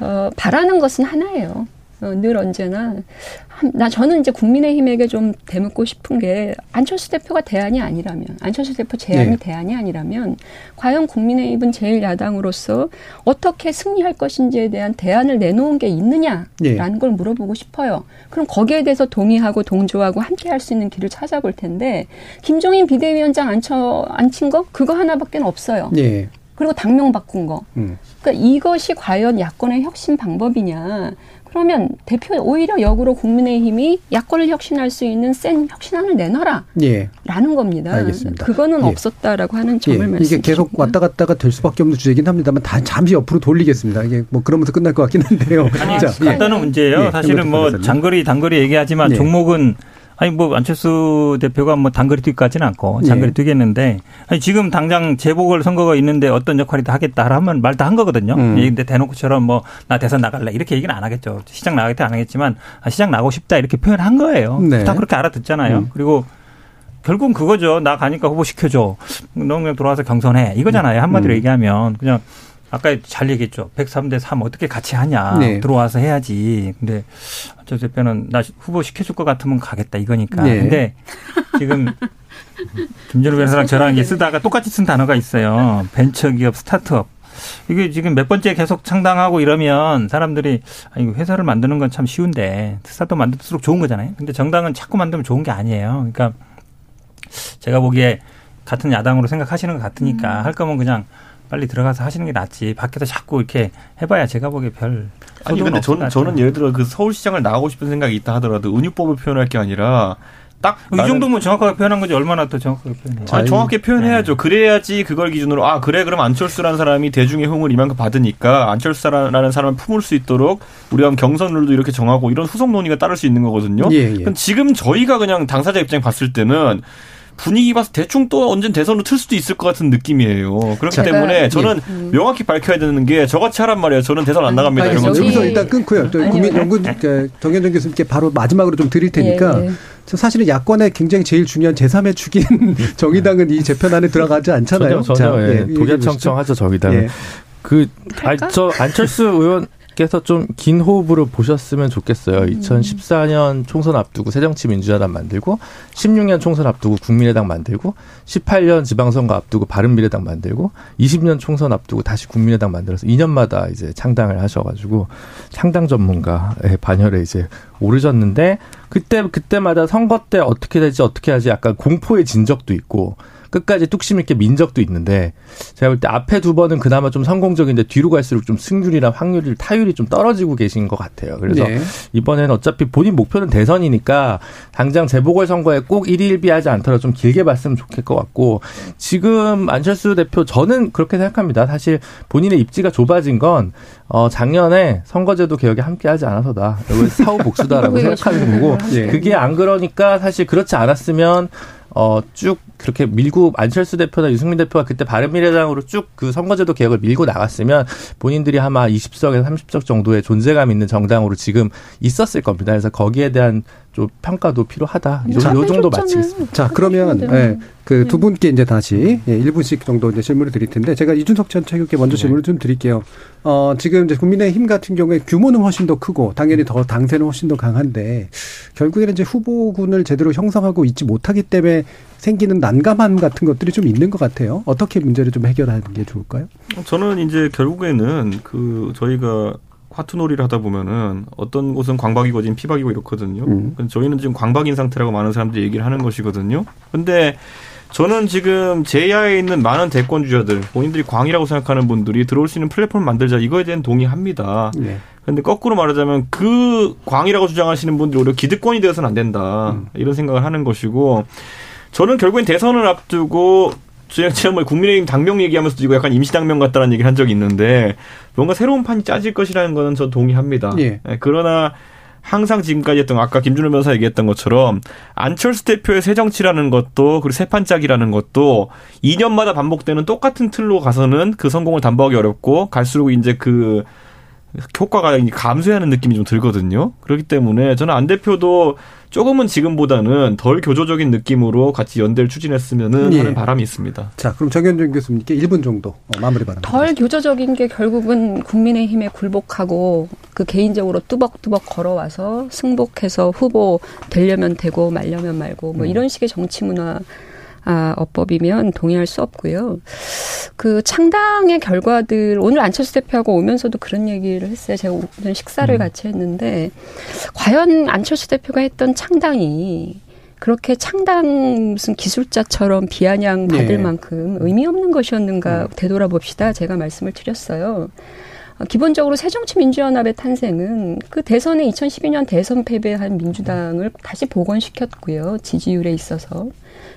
어, 0.00 0.30
바라는 0.36 0.78
것은 0.78 1.04
하나예요. 1.04 1.66
어, 2.00 2.14
늘 2.14 2.36
언제나 2.36 2.94
나 3.74 3.90
저는 3.90 4.20
이제 4.20 4.30
국민의힘에게 4.30 5.06
좀 5.06 5.34
대묻고 5.46 5.84
싶은 5.84 6.18
게 6.18 6.54
안철수 6.72 7.10
대표가 7.10 7.42
대안이 7.42 7.80
아니라면 7.80 8.38
안철수 8.40 8.74
대표 8.74 8.96
제안이 8.96 9.30
네. 9.30 9.36
대안이 9.36 9.76
아니라면 9.76 10.36
과연 10.76 11.06
국민의힘은 11.06 11.70
제일 11.72 12.02
야당으로서 12.02 12.88
어떻게 13.24 13.70
승리할 13.70 14.14
것인지에 14.14 14.68
대한 14.70 14.94
대안을 14.94 15.38
내놓은 15.38 15.78
게 15.78 15.88
있느냐라는 15.88 16.46
네. 16.60 16.98
걸 16.98 17.10
물어보고 17.10 17.52
싶어요. 17.54 18.04
그럼 18.30 18.46
거기에 18.48 18.82
대해서 18.82 19.04
동의하고 19.04 19.62
동조하고 19.62 20.20
함께 20.20 20.48
할 20.48 20.60
수 20.60 20.74
있는 20.74 20.90
길을 20.90 21.08
찾아볼 21.08 21.54
텐데 21.54 22.06
김종인 22.42 22.86
비대위원장 22.86 23.48
앉혀 23.48 24.06
앉힌 24.10 24.50
거 24.50 24.66
그거 24.72 24.92
하나밖에 24.94 25.38
없어요. 25.38 25.88
네. 25.92 26.28
그리고 26.54 26.74
당명 26.74 27.10
바꾼 27.10 27.46
거. 27.46 27.62
음. 27.78 27.96
그러니까 28.20 28.44
이것이 28.46 28.92
과연 28.94 29.40
야권의 29.40 29.82
혁신 29.82 30.18
방법이냐. 30.18 31.12
그러면 31.50 31.88
대표 32.06 32.36
오히려 32.40 32.80
역으로 32.80 33.14
국민의힘이 33.14 34.00
야권을 34.12 34.48
혁신할 34.48 34.88
수 34.90 35.04
있는 35.04 35.32
센 35.32 35.68
혁신안을 35.68 36.16
내놔라. 36.16 36.64
예. 36.82 37.10
라는 37.24 37.56
겁니다. 37.56 37.92
알겠습니다. 37.94 38.46
그거는 38.46 38.82
예. 38.82 38.86
없었다라고 38.86 39.56
하는 39.56 39.80
점을 39.80 39.98
예. 40.00 40.06
말씀 40.06 40.24
이게 40.24 40.40
계속 40.40 40.70
왔다 40.78 41.00
갔다가 41.00 41.34
될 41.34 41.50
수밖에 41.50 41.82
없는 41.82 41.98
주제긴 41.98 42.26
합니다만 42.26 42.62
다 42.62 42.80
잠시 42.82 43.14
옆으로 43.14 43.40
돌리겠습니다. 43.40 44.04
이게 44.04 44.22
뭐 44.30 44.42
그러면서 44.42 44.70
끝날 44.72 44.94
것 44.94 45.02
같긴 45.02 45.22
한데요. 45.22 45.68
아니, 45.80 45.98
자, 45.98 46.06
간단한 46.06 46.58
예. 46.58 46.60
문제예요. 46.60 47.06
예. 47.06 47.10
사실은 47.10 47.50
뭐 47.50 47.80
장거리 47.80 48.22
단거리 48.22 48.58
얘기하지만 48.58 49.10
예. 49.10 49.16
종목은 49.16 49.74
아니 50.22 50.30
뭐 50.32 50.54
안철수 50.54 51.38
대표가 51.40 51.76
뭐 51.76 51.90
단거리 51.90 52.20
뛰기까지는 52.20 52.66
않고 52.66 53.00
장거리 53.02 53.30
예. 53.30 53.32
뛰겠는데 53.32 54.00
아니 54.28 54.38
지금 54.38 54.68
당장 54.70 55.16
재보궐 55.16 55.62
선거가 55.62 55.94
있는데 55.94 56.28
어떤 56.28 56.58
역할이다 56.58 56.92
하겠다 56.92 57.24
하면 57.36 57.62
말 57.62 57.74
다 57.74 57.86
한 57.86 57.96
거거든요. 57.96 58.34
음. 58.34 58.54
근데 58.56 58.84
대놓고처럼 58.84 59.42
뭐 59.44 59.62
나 59.88 59.96
대선 59.98 60.20
나갈래 60.20 60.52
이렇게 60.52 60.76
얘기는 60.76 60.94
안 60.94 61.02
하겠죠. 61.02 61.40
시장 61.46 61.74
나가겠다 61.74 62.04
안 62.04 62.12
하겠지만 62.12 62.56
아, 62.82 62.90
시장 62.90 63.10
나고 63.10 63.30
싶다 63.30 63.56
이렇게 63.56 63.78
표현한 63.78 64.18
거예요. 64.18 64.58
네. 64.60 64.84
다 64.84 64.92
그렇게 64.92 65.16
알아듣잖아요. 65.16 65.78
음. 65.78 65.90
그리고 65.94 66.26
결국은 67.02 67.32
그거죠. 67.32 67.80
나 67.80 67.96
가니까 67.96 68.28
후보 68.28 68.44
시켜줘. 68.44 68.96
너 69.32 69.56
그냥 69.56 69.74
돌아와서 69.74 70.02
경선해. 70.02 70.52
이거잖아요. 70.58 71.00
한마디로 71.00 71.32
음. 71.32 71.36
얘기하면 71.38 71.96
그냥 71.96 72.20
아까 72.70 72.96
잘 73.02 73.28
얘기했죠. 73.30 73.70
103대 73.76 74.18
3 74.18 74.42
어떻게 74.42 74.66
같이 74.68 74.94
하냐. 74.96 75.38
네. 75.38 75.60
들어와서 75.60 75.98
해야지. 75.98 76.72
근데 76.78 77.04
저 77.66 77.76
대표는 77.76 78.28
나 78.30 78.42
후보 78.58 78.82
시켜줄 78.82 79.14
것 79.16 79.24
같으면 79.24 79.58
가겠다 79.58 79.98
이거니까. 79.98 80.42
네. 80.42 80.58
근데 80.60 80.94
지금 81.58 81.86
김준호 83.10 83.36
변호사랑 83.36 83.66
저랑 83.66 84.02
쓰다가 84.02 84.38
똑같이 84.38 84.70
쓴 84.70 84.84
단어가 84.84 85.14
있어요. 85.16 85.86
벤처기업 85.94 86.54
스타트업. 86.56 87.08
이게 87.68 87.90
지금 87.90 88.14
몇 88.14 88.28
번째 88.28 88.54
계속 88.54 88.84
창당하고 88.84 89.40
이러면 89.40 90.08
사람들이 90.08 90.62
아 90.94 91.00
이거 91.00 91.12
회사를 91.12 91.42
만드는 91.42 91.78
건 91.78 91.90
참 91.90 92.06
쉬운데 92.06 92.78
스타트업 92.84 93.18
만들수록 93.18 93.62
좋은 93.62 93.80
거잖아요. 93.80 94.12
근데 94.16 94.32
정당은 94.32 94.74
자꾸 94.74 94.96
만들면 94.96 95.24
좋은 95.24 95.42
게 95.42 95.50
아니에요. 95.50 96.08
그러니까 96.12 96.32
제가 97.60 97.80
보기에 97.80 98.20
같은 98.64 98.92
야당으로 98.92 99.26
생각하시는 99.26 99.74
것 99.74 99.82
같으니까 99.82 100.40
음. 100.40 100.44
할 100.44 100.52
거면 100.52 100.76
그냥 100.76 101.06
빨리 101.50 101.66
들어가서 101.66 102.04
하시는 102.04 102.24
게 102.24 102.32
낫지. 102.32 102.74
밖에서 102.74 103.04
자꾸 103.04 103.38
이렇게 103.38 103.70
해봐야 104.00 104.26
제가 104.26 104.48
보기에 104.50 104.70
별. 104.70 105.08
아니 105.44 105.60
근데 105.60 105.80
저는 105.80 106.08
저는 106.08 106.38
예를 106.38 106.52
들어 106.52 106.72
그 106.72 106.84
서울시장을 106.84 107.42
나가고 107.42 107.68
싶은 107.68 107.88
생각이 107.88 108.14
있다 108.16 108.34
하더라도 108.36 108.74
은유법을 108.76 109.16
표현할 109.16 109.46
게 109.46 109.58
아니라 109.58 110.16
딱 110.62 110.76
이 110.92 110.96
정도면 110.98 111.40
정확하게 111.40 111.76
표현한 111.76 112.00
거지 112.00 112.12
얼마나 112.12 112.46
더 112.46 112.58
정확하게 112.58 112.94
표현해? 112.94 113.24
아, 113.32 113.44
정확하게 113.44 113.78
표현해야죠. 113.80 114.32
네. 114.32 114.36
그래야지 114.36 115.04
그걸 115.04 115.30
기준으로 115.30 115.66
아 115.66 115.80
그래 115.80 116.04
그럼 116.04 116.20
안철수라는 116.20 116.76
사람이 116.76 117.10
대중의 117.10 117.46
흥을 117.46 117.72
이만큼 117.72 117.96
받으니까 117.96 118.70
안철수라는 118.70 119.50
사람을 119.50 119.76
품을 119.76 120.02
수 120.02 120.14
있도록 120.14 120.60
우리가 120.90 121.10
경선 121.12 121.54
룰도 121.54 121.72
이렇게 121.72 121.90
정하고 121.90 122.30
이런 122.30 122.46
후속 122.46 122.70
논의가 122.70 122.96
따를 122.96 123.16
수 123.16 123.26
있는 123.26 123.42
거거든요. 123.42 123.88
예, 123.92 124.14
예. 124.20 124.32
지금 124.34 124.74
저희가 124.74 125.16
그냥 125.18 125.46
당사자 125.46 125.80
입장 125.80 126.00
봤을 126.02 126.32
때는 126.34 126.82
분위기 127.42 127.72
봐서 127.72 127.90
대충 127.92 128.28
또 128.28 128.50
언젠 128.50 128.72
대선으로 128.72 129.02
틀 129.02 129.18
수도 129.18 129.34
있을 129.34 129.54
것 129.54 129.66
같은 129.66 129.88
느낌이에요. 129.90 130.76
그렇기 130.78 130.94
자, 130.94 131.02
때문에 131.02 131.44
예. 131.44 131.48
저는 131.48 131.80
예. 131.88 132.10
명확히 132.10 132.44
밝혀야 132.44 132.78
되는 132.78 133.06
게 133.06 133.26
저같이 133.26 133.62
하란 133.62 133.80
말이에요. 133.80 134.02
저는 134.02 134.24
대선 134.24 134.44
안 134.44 134.54
나갑니다. 134.54 134.84
아니, 134.84 134.92
이런 134.92 135.12
거. 135.12 135.18
여기서 135.18 135.44
일단 135.44 135.68
끊고요. 135.68 136.10
또 136.10 136.18
국민 136.28 136.54
연구 136.54 136.80
정현정 136.82 137.72
교수님께 137.72 138.04
바로 138.04 138.30
마지막으로 138.30 138.76
좀 138.76 138.90
드릴 138.90 139.10
테니까 139.10 139.62
예, 139.62 139.66
예. 139.66 139.70
사실은 140.06 140.48
야권의 140.48 140.90
굉장히 140.90 141.24
제일 141.24 141.46
중요한 141.46 141.74
제3의 141.74 142.14
축인 142.16 142.44
정의당은 142.96 143.50
이 143.50 143.62
재편 143.62 143.94
안에 143.94 144.08
들어가지 144.08 144.50
않잖아요. 144.50 145.02
전혀, 145.02 145.14
전혀 145.14 145.46
자, 145.46 145.52
예. 145.52 145.74
독야청청하죠 145.74 146.54
정의당은. 146.54 147.08
그, 147.62 147.86
아, 148.22 148.36
저 148.48 148.72
안철수 148.78 149.24
의원 149.24 149.66
의원님께서 150.00 150.22
좀 150.22 150.46
긴 150.56 150.80
호흡으로 150.80 151.26
보셨으면 151.26 151.90
좋겠어요. 151.90 152.46
2014년 152.46 153.66
총선 153.66 153.96
앞두고 153.96 154.30
새정치민주연합 154.30 155.10
만들고 155.10 155.58
16년 155.94 156.40
총선 156.40 156.66
앞두고 156.66 156.96
국민의당 157.00 157.46
만들고 157.46 157.94
18년 158.24 158.84
지방선거 158.84 159.34
앞두고 159.34 159.66
바른미래당 159.66 160.24
만들고 160.24 160.70
20년 160.98 161.38
총선 161.38 161.72
앞두고 161.72 162.02
다시 162.02 162.26
국민의당 162.28 162.72
만들어서 162.72 163.06
2년마다 163.06 163.70
이제 163.70 163.92
창당을 163.92 164.40
하셔가지고 164.40 165.06
창당 165.50 165.86
전문가의 165.86 166.78
반열에 166.80 167.22
이제 167.22 167.48
오르셨는데 167.80 168.58
그때 168.88 169.22
그때마다 169.22 169.86
선거 169.86 170.20
때 170.28 170.38
어떻게 170.38 170.80
될지 170.80 171.02
어떻게 171.02 171.32
하지 171.32 171.48
약간 171.48 171.76
공포의 171.76 172.24
진적도 172.24 172.74
있고 172.74 173.16
끝까지 173.50 173.86
뚝심 173.88 174.20
있게 174.20 174.34
민 174.34 174.56
적도 174.56 174.80
있는데 174.80 175.32
제가 175.74 175.90
볼 175.90 176.00
때 176.00 176.08
앞에 176.08 176.40
두 176.40 176.54
번은 176.54 176.78
그나마 176.78 177.10
좀 177.10 177.24
성공적인데 177.24 177.84
뒤로 177.84 178.10
갈수록 178.10 178.46
좀 178.46 178.56
승률이나 178.56 179.10
확률이 179.10 179.54
타율이 179.58 179.94
좀 179.94 180.06
떨어지고 180.06 180.56
계신 180.56 180.88
것 180.88 180.96
같아요. 180.96 181.36
그래서 181.38 181.64
네. 181.64 181.78
이번에는 182.12 182.50
어차피 182.52 182.86
본인 182.86 183.16
목표는 183.16 183.48
대선이니까 183.50 184.38
당장 184.72 185.06
재보궐 185.06 185.46
선거에 185.46 185.80
꼭 185.80 186.06
1위 186.06 186.40
1비하지 186.40 186.68
않더라도 186.68 187.00
좀 187.00 187.12
길게 187.12 187.44
봤으면 187.44 187.76
좋겠을 187.76 188.04
것 188.04 188.14
같고 188.16 188.60
지금 188.96 189.68
안철수 189.68 190.14
대표 190.14 190.44
저는 190.44 190.92
그렇게 190.92 191.18
생각합니다. 191.18 191.66
사실 191.66 192.00
본인의 192.28 192.58
입지가 192.60 192.90
좁아진 192.90 193.38
건 193.38 193.72
어, 194.08 194.28
작년에 194.28 195.02
선거제도 195.04 195.56
개혁에 195.56 195.82
함께하지 195.82 196.26
않아서다. 196.26 196.78
사후 197.10 197.38
복수다라고 197.38 197.98
생각하는 197.98 198.60
거고 198.60 198.78
예. 198.92 199.06
그게 199.06 199.34
안 199.34 199.54
그러니까 199.54 200.18
사실 200.18 200.46
그렇지 200.46 200.76
않았으면 200.76 201.48
어, 201.94 202.20
쭉 202.34 202.58
그렇게 202.76 203.06
밀고 203.06 203.52
안철수 203.56 203.96
대표나 203.96 204.30
유승민 204.30 204.56
대표가 204.56 204.84
그때 204.84 205.04
바른미래당으로 205.04 205.82
쭉 205.82 206.10
그 206.20 206.32
선거제도 206.32 206.74
개혁을 206.74 206.98
밀고 206.98 207.24
나갔으면 207.24 207.86
본인들이 208.18 208.60
아마 208.60 208.86
20석에서 208.88 209.42
30석 209.42 209.86
정도의 209.86 210.22
존재감 210.22 210.70
있는 210.70 210.86
정당으로 210.86 211.34
지금 211.34 211.70
있었을 212.00 212.42
겁니다. 212.42 212.72
그래서 212.72 212.90
거기에 212.90 213.32
대한 213.32 213.62
좀 213.92 214.08
평가도 214.20 214.64
필요하다. 214.64 215.24
이 215.30 215.32
정도, 215.38 215.64
정도 215.64 215.88
마치겠습니다. 215.88 216.52
자, 216.52 216.68
그러면 216.68 217.18
네, 217.18 217.58
그두 217.84 218.16
네. 218.16 218.20
분께 218.20 218.48
이제 218.50 218.64
다시 218.66 219.20
예, 219.26 219.38
1분씩 219.38 219.84
정도 219.84 220.10
이제 220.10 220.20
질문을 220.20 220.52
드릴 220.52 220.68
텐데 220.68 220.94
제가 220.94 221.14
이준석 221.14 221.48
전 221.48 221.64
최고께 221.64 221.96
먼저 221.96 222.16
네. 222.16 222.20
질문을 222.20 222.42
좀 222.42 222.58
드릴게요. 222.58 223.02
어, 223.42 223.74
지금 223.78 224.04
이제 224.04 224.16
국민의힘 224.16 224.66
같은 224.66 224.96
경우에 224.96 225.18
규모는 225.18 225.60
훨씬 225.60 225.86
더 225.86 225.98
크고 225.98 226.32
당연히 226.34 226.64
더 226.64 226.82
당세는 226.82 227.24
훨씬 227.24 227.48
더 227.48 227.56
강한데 227.56 228.28
결국에는 228.74 229.12
이제 229.12 229.22
후보군을 229.22 230.04
제대로 230.04 230.32
형성하고 230.32 230.84
있지 230.84 231.04
못하기 231.04 231.44
때문에 231.44 231.84
생기는 232.18 232.58
난감함 232.58 233.16
같은 233.16 233.46
것들이 233.46 233.72
좀 233.72 233.86
있는 233.86 234.10
것 234.10 234.18
같아요. 234.20 234.62
어떻게 234.66 235.00
문제를 235.00 235.32
좀 235.32 235.46
해결하는 235.46 235.82
게 235.94 236.04
좋을까요? 236.04 236.48
저는 236.84 237.18
이제 237.18 237.48
결국에는 237.52 238.40
그 238.42 238.92
저희가 238.94 239.54
화투놀이를 239.90 240.44
하다 240.44 240.58
보면은 240.58 241.26
어떤 241.36 241.74
곳은 241.74 241.96
광박이고 241.96 242.42
지금 242.42 242.54
피박이고 242.54 242.90
이렇거든요. 242.90 243.44
음. 243.44 243.74
저희는 243.88 244.18
지금 244.18 244.32
광박인 244.32 244.76
상태라고 244.76 245.10
많은 245.10 245.32
사람들이 245.32 245.64
얘기를 245.64 245.84
하는 245.84 245.98
것이거든요. 245.98 246.64
근데 246.92 247.36
저는 247.92 248.26
지금 248.28 248.84
제야에 248.84 249.38
있는 249.38 249.62
많은 249.62 249.90
대권 249.90 250.24
주자들, 250.24 250.60
본인들이 250.72 251.02
광이라고 251.02 251.46
생각하는 251.46 251.88
분들이 251.88 252.24
들어올 252.26 252.48
수 252.48 252.58
있는 252.58 252.68
플랫폼을 252.68 253.04
만들자 253.04 253.38
이거에 253.38 253.64
대한 253.64 253.82
동의합니다. 253.82 254.72
네. 254.76 254.98
근데 255.24 255.42
거꾸로 255.42 255.76
말하자면 255.76 256.28
그 256.30 256.96
광이라고 257.04 257.46
주장하시는 257.46 257.98
분들이 257.98 258.20
오히려 258.20 258.32
기득권이 258.32 258.80
되어서는 258.80 259.08
안 259.08 259.14
된다. 259.14 259.72
음. 259.72 259.86
이런 259.94 260.14
생각을 260.14 260.44
하는 260.44 260.64
것이고 260.64 261.24
저는 261.92 262.16
결국엔 262.16 262.44
대선을 262.44 262.86
앞두고 262.86 263.72
뭐 264.52 264.64
국민의힘 264.64 265.06
당명 265.06 265.40
얘기하면서도 265.40 265.84
이거 265.84 265.94
약간 265.94 266.12
임시당명 266.12 266.58
같다는 266.58 266.92
얘기를 266.92 267.06
한 267.06 267.14
적이 267.14 267.32
있는데 267.32 267.96
뭔가 268.34 268.54
새로운 268.54 268.82
판이 268.82 269.04
짜질 269.04 269.34
것이라는 269.34 269.74
거는 269.74 269.94
저 269.94 270.10
동의합니다. 270.10 270.72
예. 270.78 271.00
네, 271.04 271.16
그러나 271.20 271.74
항상 272.22 272.62
지금까지 272.62 273.00
했던 273.00 273.18
아까 273.18 273.40
김준호 273.40 273.70
변호사 273.70 273.92
얘기했던 273.92 274.26
것처럼 274.26 274.80
안철수 275.14 275.64
대표의 275.64 276.02
새 276.02 276.14
정치라는 276.14 276.70
것도 276.70 277.20
그리고 277.20 277.32
새 277.32 277.46
판짝이라는 277.46 278.10
것도 278.10 278.70
2년마다 279.02 279.54
반복되는 279.54 280.04
똑같은 280.04 280.50
틀로 280.50 280.80
가서는 280.80 281.34
그 281.36 281.48
성공을 281.48 281.80
담보하기 281.80 282.16
어렵고 282.16 282.70
갈수록 282.70 283.10
이제 283.10 283.36
그 283.36 283.84
효과가 284.78 285.18
감소하는 285.32 285.90
느낌이 285.90 286.14
좀 286.14 286.24
들거든요. 286.24 286.92
그렇기 287.00 287.24
때문에 287.24 287.76
저는 287.76 287.94
안 287.94 288.06
대표도 288.06 288.76
조금은 289.10 289.48
지금보다는 289.48 290.36
덜 290.36 290.60
교조적인 290.60 291.10
느낌으로 291.10 291.72
같이 291.72 292.00
연대를 292.00 292.28
추진했으면은 292.28 293.12
예. 293.12 293.18
하는 293.18 293.34
바람이 293.34 293.60
있습니다. 293.62 294.12
자, 294.16 294.32
그럼 294.34 294.50
정현준 294.50 294.92
교수님께 294.92 295.36
1분 295.36 295.64
정도 295.64 295.90
어, 295.90 296.20
마무리 296.20 296.44
바랍니다. 296.44 296.70
덜 296.70 296.94
교조적인 296.94 297.54
게 297.54 297.66
결국은 297.66 298.42
국민의힘에 298.42 299.08
굴복하고 299.08 300.08
그 300.32 300.44
개인적으로 300.44 301.00
뚜벅뚜벅 301.08 301.66
걸어와서 301.66 302.46
승복해서 302.50 303.30
후보 303.30 303.80
되려면 304.10 304.56
되고 304.56 304.90
말려면 304.90 305.38
말고 305.38 305.72
뭐 305.72 305.86
음. 305.86 305.90
이런 305.90 306.08
식의 306.08 306.28
정치 306.28 306.64
문화 306.64 307.00
아, 307.70 307.94
어법이면 307.96 308.72
동의할 308.72 309.06
수 309.06 309.22
없고요. 309.22 309.78
그 310.56 310.82
창당의 310.82 311.60
결과들 311.60 312.38
오늘 312.40 312.58
안철수 312.58 312.92
대표하고 312.94 313.36
오면서도 313.36 313.78
그런 313.78 314.08
얘기를 314.08 314.48
했어요. 314.48 314.76
제가 314.76 314.92
오늘 314.92 315.36
식사를 315.36 315.72
음. 315.72 315.78
같이 315.78 316.08
했는데 316.08 316.72
과연 317.32 317.88
안철수 317.88 318.26
대표가 318.26 318.60
했던 318.60 318.96
창당이 318.96 320.00
그렇게 320.40 320.74
창당 320.74 321.74
무슨 321.74 321.94
기술자처럼 321.94 322.86
비아냥 322.90 323.46
받을 323.46 323.68
네. 323.68 323.78
만큼 323.78 324.38
의미 324.40 324.66
없는 324.66 324.90
것이었는가 324.90 325.62
음. 325.62 325.68
되돌아봅시다. 325.76 326.52
제가 326.52 326.76
말씀을 326.76 327.12
드렸어요. 327.12 327.88
어, 328.60 328.64
기본적으로 328.64 329.16
새정치민주연합의 329.16 330.14
탄생은 330.14 330.98
그 331.08 331.22
대선에 331.22 331.66
2012년 331.70 332.28
대선 332.28 332.62
패배한 332.62 333.16
민주당을 333.16 333.90
다시 334.02 334.26
복원시켰고요. 334.26 335.38
지지율에 335.42 335.90
있어서. 335.92 336.48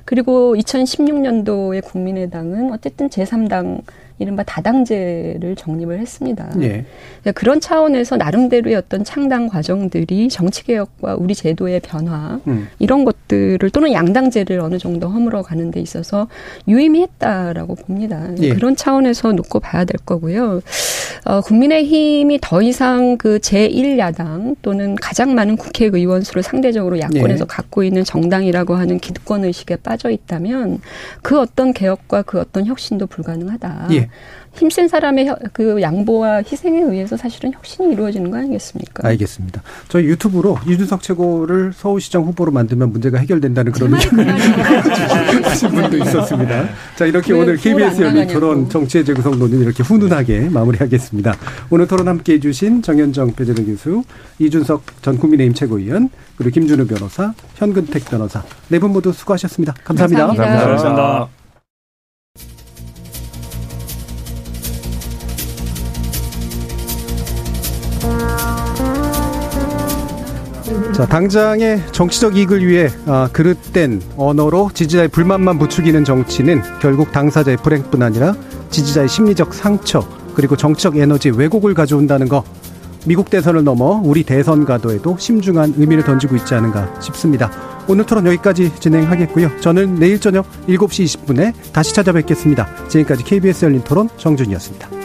그리고 0.03 0.55
2016년도에 0.55 1.81
국민의당은 1.85 2.73
어쨌든 2.73 3.09
제3당 3.09 3.81
이른바 4.23 4.43
다당제를 4.43 5.55
정립을 5.57 5.99
했습니다. 5.99 6.49
네. 6.55 6.85
그런 7.35 7.59
차원에서 7.59 8.17
나름대로의 8.17 8.75
어떤 8.75 9.03
창당 9.03 9.47
과정들이 9.47 10.29
정치개혁과 10.29 11.15
우리 11.15 11.35
제도의 11.35 11.81
변화 11.81 12.39
음. 12.47 12.67
이런 12.79 13.03
것들을 13.03 13.69
또는 13.69 13.91
양당제를 13.91 14.59
어느 14.61 14.77
정도 14.77 15.09
허물어 15.09 15.41
가는 15.41 15.71
데 15.71 15.79
있어서 15.81 16.27
유의미했다라고 16.67 17.75
봅니다. 17.75 18.29
예. 18.39 18.53
그런 18.53 18.75
차원에서 18.75 19.33
놓고 19.33 19.59
봐야 19.59 19.83
될 19.83 19.97
거고요. 20.05 20.61
어, 21.25 21.41
국민의힘이 21.41 22.39
더 22.41 22.61
이상 22.61 23.17
그 23.17 23.39
제1야당 23.39 24.55
또는 24.61 24.95
가장 24.95 25.35
많은 25.35 25.57
국회의원 25.57 26.21
수를 26.23 26.43
상대적으로 26.43 26.99
야권에서 26.99 27.43
예. 27.43 27.47
갖고 27.47 27.83
있는 27.83 28.03
정당이라고 28.03 28.75
하는 28.75 28.99
기득권 28.99 29.43
의식에 29.45 29.77
빠져 29.77 30.09
있다면 30.09 30.79
그 31.21 31.39
어떤 31.39 31.73
개혁과 31.73 32.23
그 32.23 32.39
어떤 32.39 32.65
혁신도 32.65 33.07
불가능하다. 33.07 33.87
예. 33.91 34.09
힘센 34.55 34.87
사람의 34.87 35.35
그 35.51 35.81
양보와 35.81 36.43
희생에 36.43 36.81
의해서 36.81 37.17
사실은 37.17 37.51
혁신이 37.53 37.91
이루어지는 37.93 38.29
거 38.29 38.37
아니겠습니까? 38.37 39.07
알겠습니다. 39.07 39.63
저희 39.89 40.05
유튜브로 40.05 40.59
이준석 40.67 41.01
최고를 41.01 41.73
서울시장 41.75 42.21
후보로 42.23 42.51
만들면 42.51 42.91
문제가 42.91 43.17
해결된다는 43.17 43.71
그런 43.71 43.95
의견을 43.95 45.43
하신 45.43 45.69
분도 45.73 45.97
있었습니다. 45.97 46.69
자 46.95 47.05
이렇게 47.05 47.33
오늘 47.33 47.57
KBS 47.57 48.01
열린 48.03 48.27
토론 48.27 48.69
정치의 48.69 49.03
재구성 49.05 49.39
논의 49.39 49.59
이렇게 49.59 49.81
훈훈하게 49.81 50.49
마무리하겠습니다. 50.51 51.35
오늘 51.71 51.87
토론 51.87 52.07
함께 52.07 52.33
해 52.33 52.39
주신 52.39 52.83
정현정 52.83 53.33
배재동 53.33 53.65
교수, 53.65 54.03
이준석 54.37 54.83
전 55.01 55.17
국민의힘 55.17 55.55
최고위원, 55.55 56.09
그리고 56.37 56.53
김준우 56.53 56.85
변호사, 56.85 57.33
현근택 57.55 58.05
변호사 58.05 58.43
네 58.67 58.77
분 58.77 58.91
모두 58.91 59.11
수고하셨습니다 59.11 59.73
감사합니다. 59.83 60.27
감사합니다. 60.27 60.43
감사합니다. 60.67 60.93
감사합니다. 60.93 61.42
자, 70.91 71.07
당장의 71.07 71.81
정치적 71.91 72.35
이익을 72.35 72.65
위해 72.67 72.89
아, 73.07 73.29
그릇된 73.31 74.01
언어로 74.17 74.71
지지자의 74.73 75.07
불만만 75.07 75.57
부추기는 75.57 76.03
정치는 76.03 76.61
결국 76.81 77.11
당사자의 77.11 77.57
불행뿐 77.57 78.03
아니라 78.03 78.35
지지자의 78.69 79.07
심리적 79.07 79.53
상처 79.53 80.07
그리고 80.35 80.55
정치적 80.55 80.97
에너지 80.97 81.29
왜곡을 81.29 81.73
가져온다는 81.73 82.27
거 82.27 82.43
미국 83.05 83.29
대선을 83.29 83.63
넘어 83.63 84.01
우리 84.03 84.23
대선 84.23 84.65
가도에도 84.65 85.17
심중한 85.17 85.73
의미를 85.77 86.03
던지고 86.03 86.35
있지 86.37 86.53
않은가 86.53 87.01
싶습니다. 87.01 87.51
오늘 87.87 88.05
토론 88.05 88.25
여기까지 88.27 88.71
진행하겠고요. 88.79 89.59
저는 89.59 89.95
내일 89.95 90.19
저녁 90.19 90.45
7시 90.67 91.25
20분에 91.25 91.53
다시 91.73 91.93
찾아뵙겠습니다. 91.93 92.87
지금까지 92.87 93.23
KBS 93.23 93.65
열린 93.65 93.83
토론 93.83 94.09
정준이었습니다. 94.17 95.02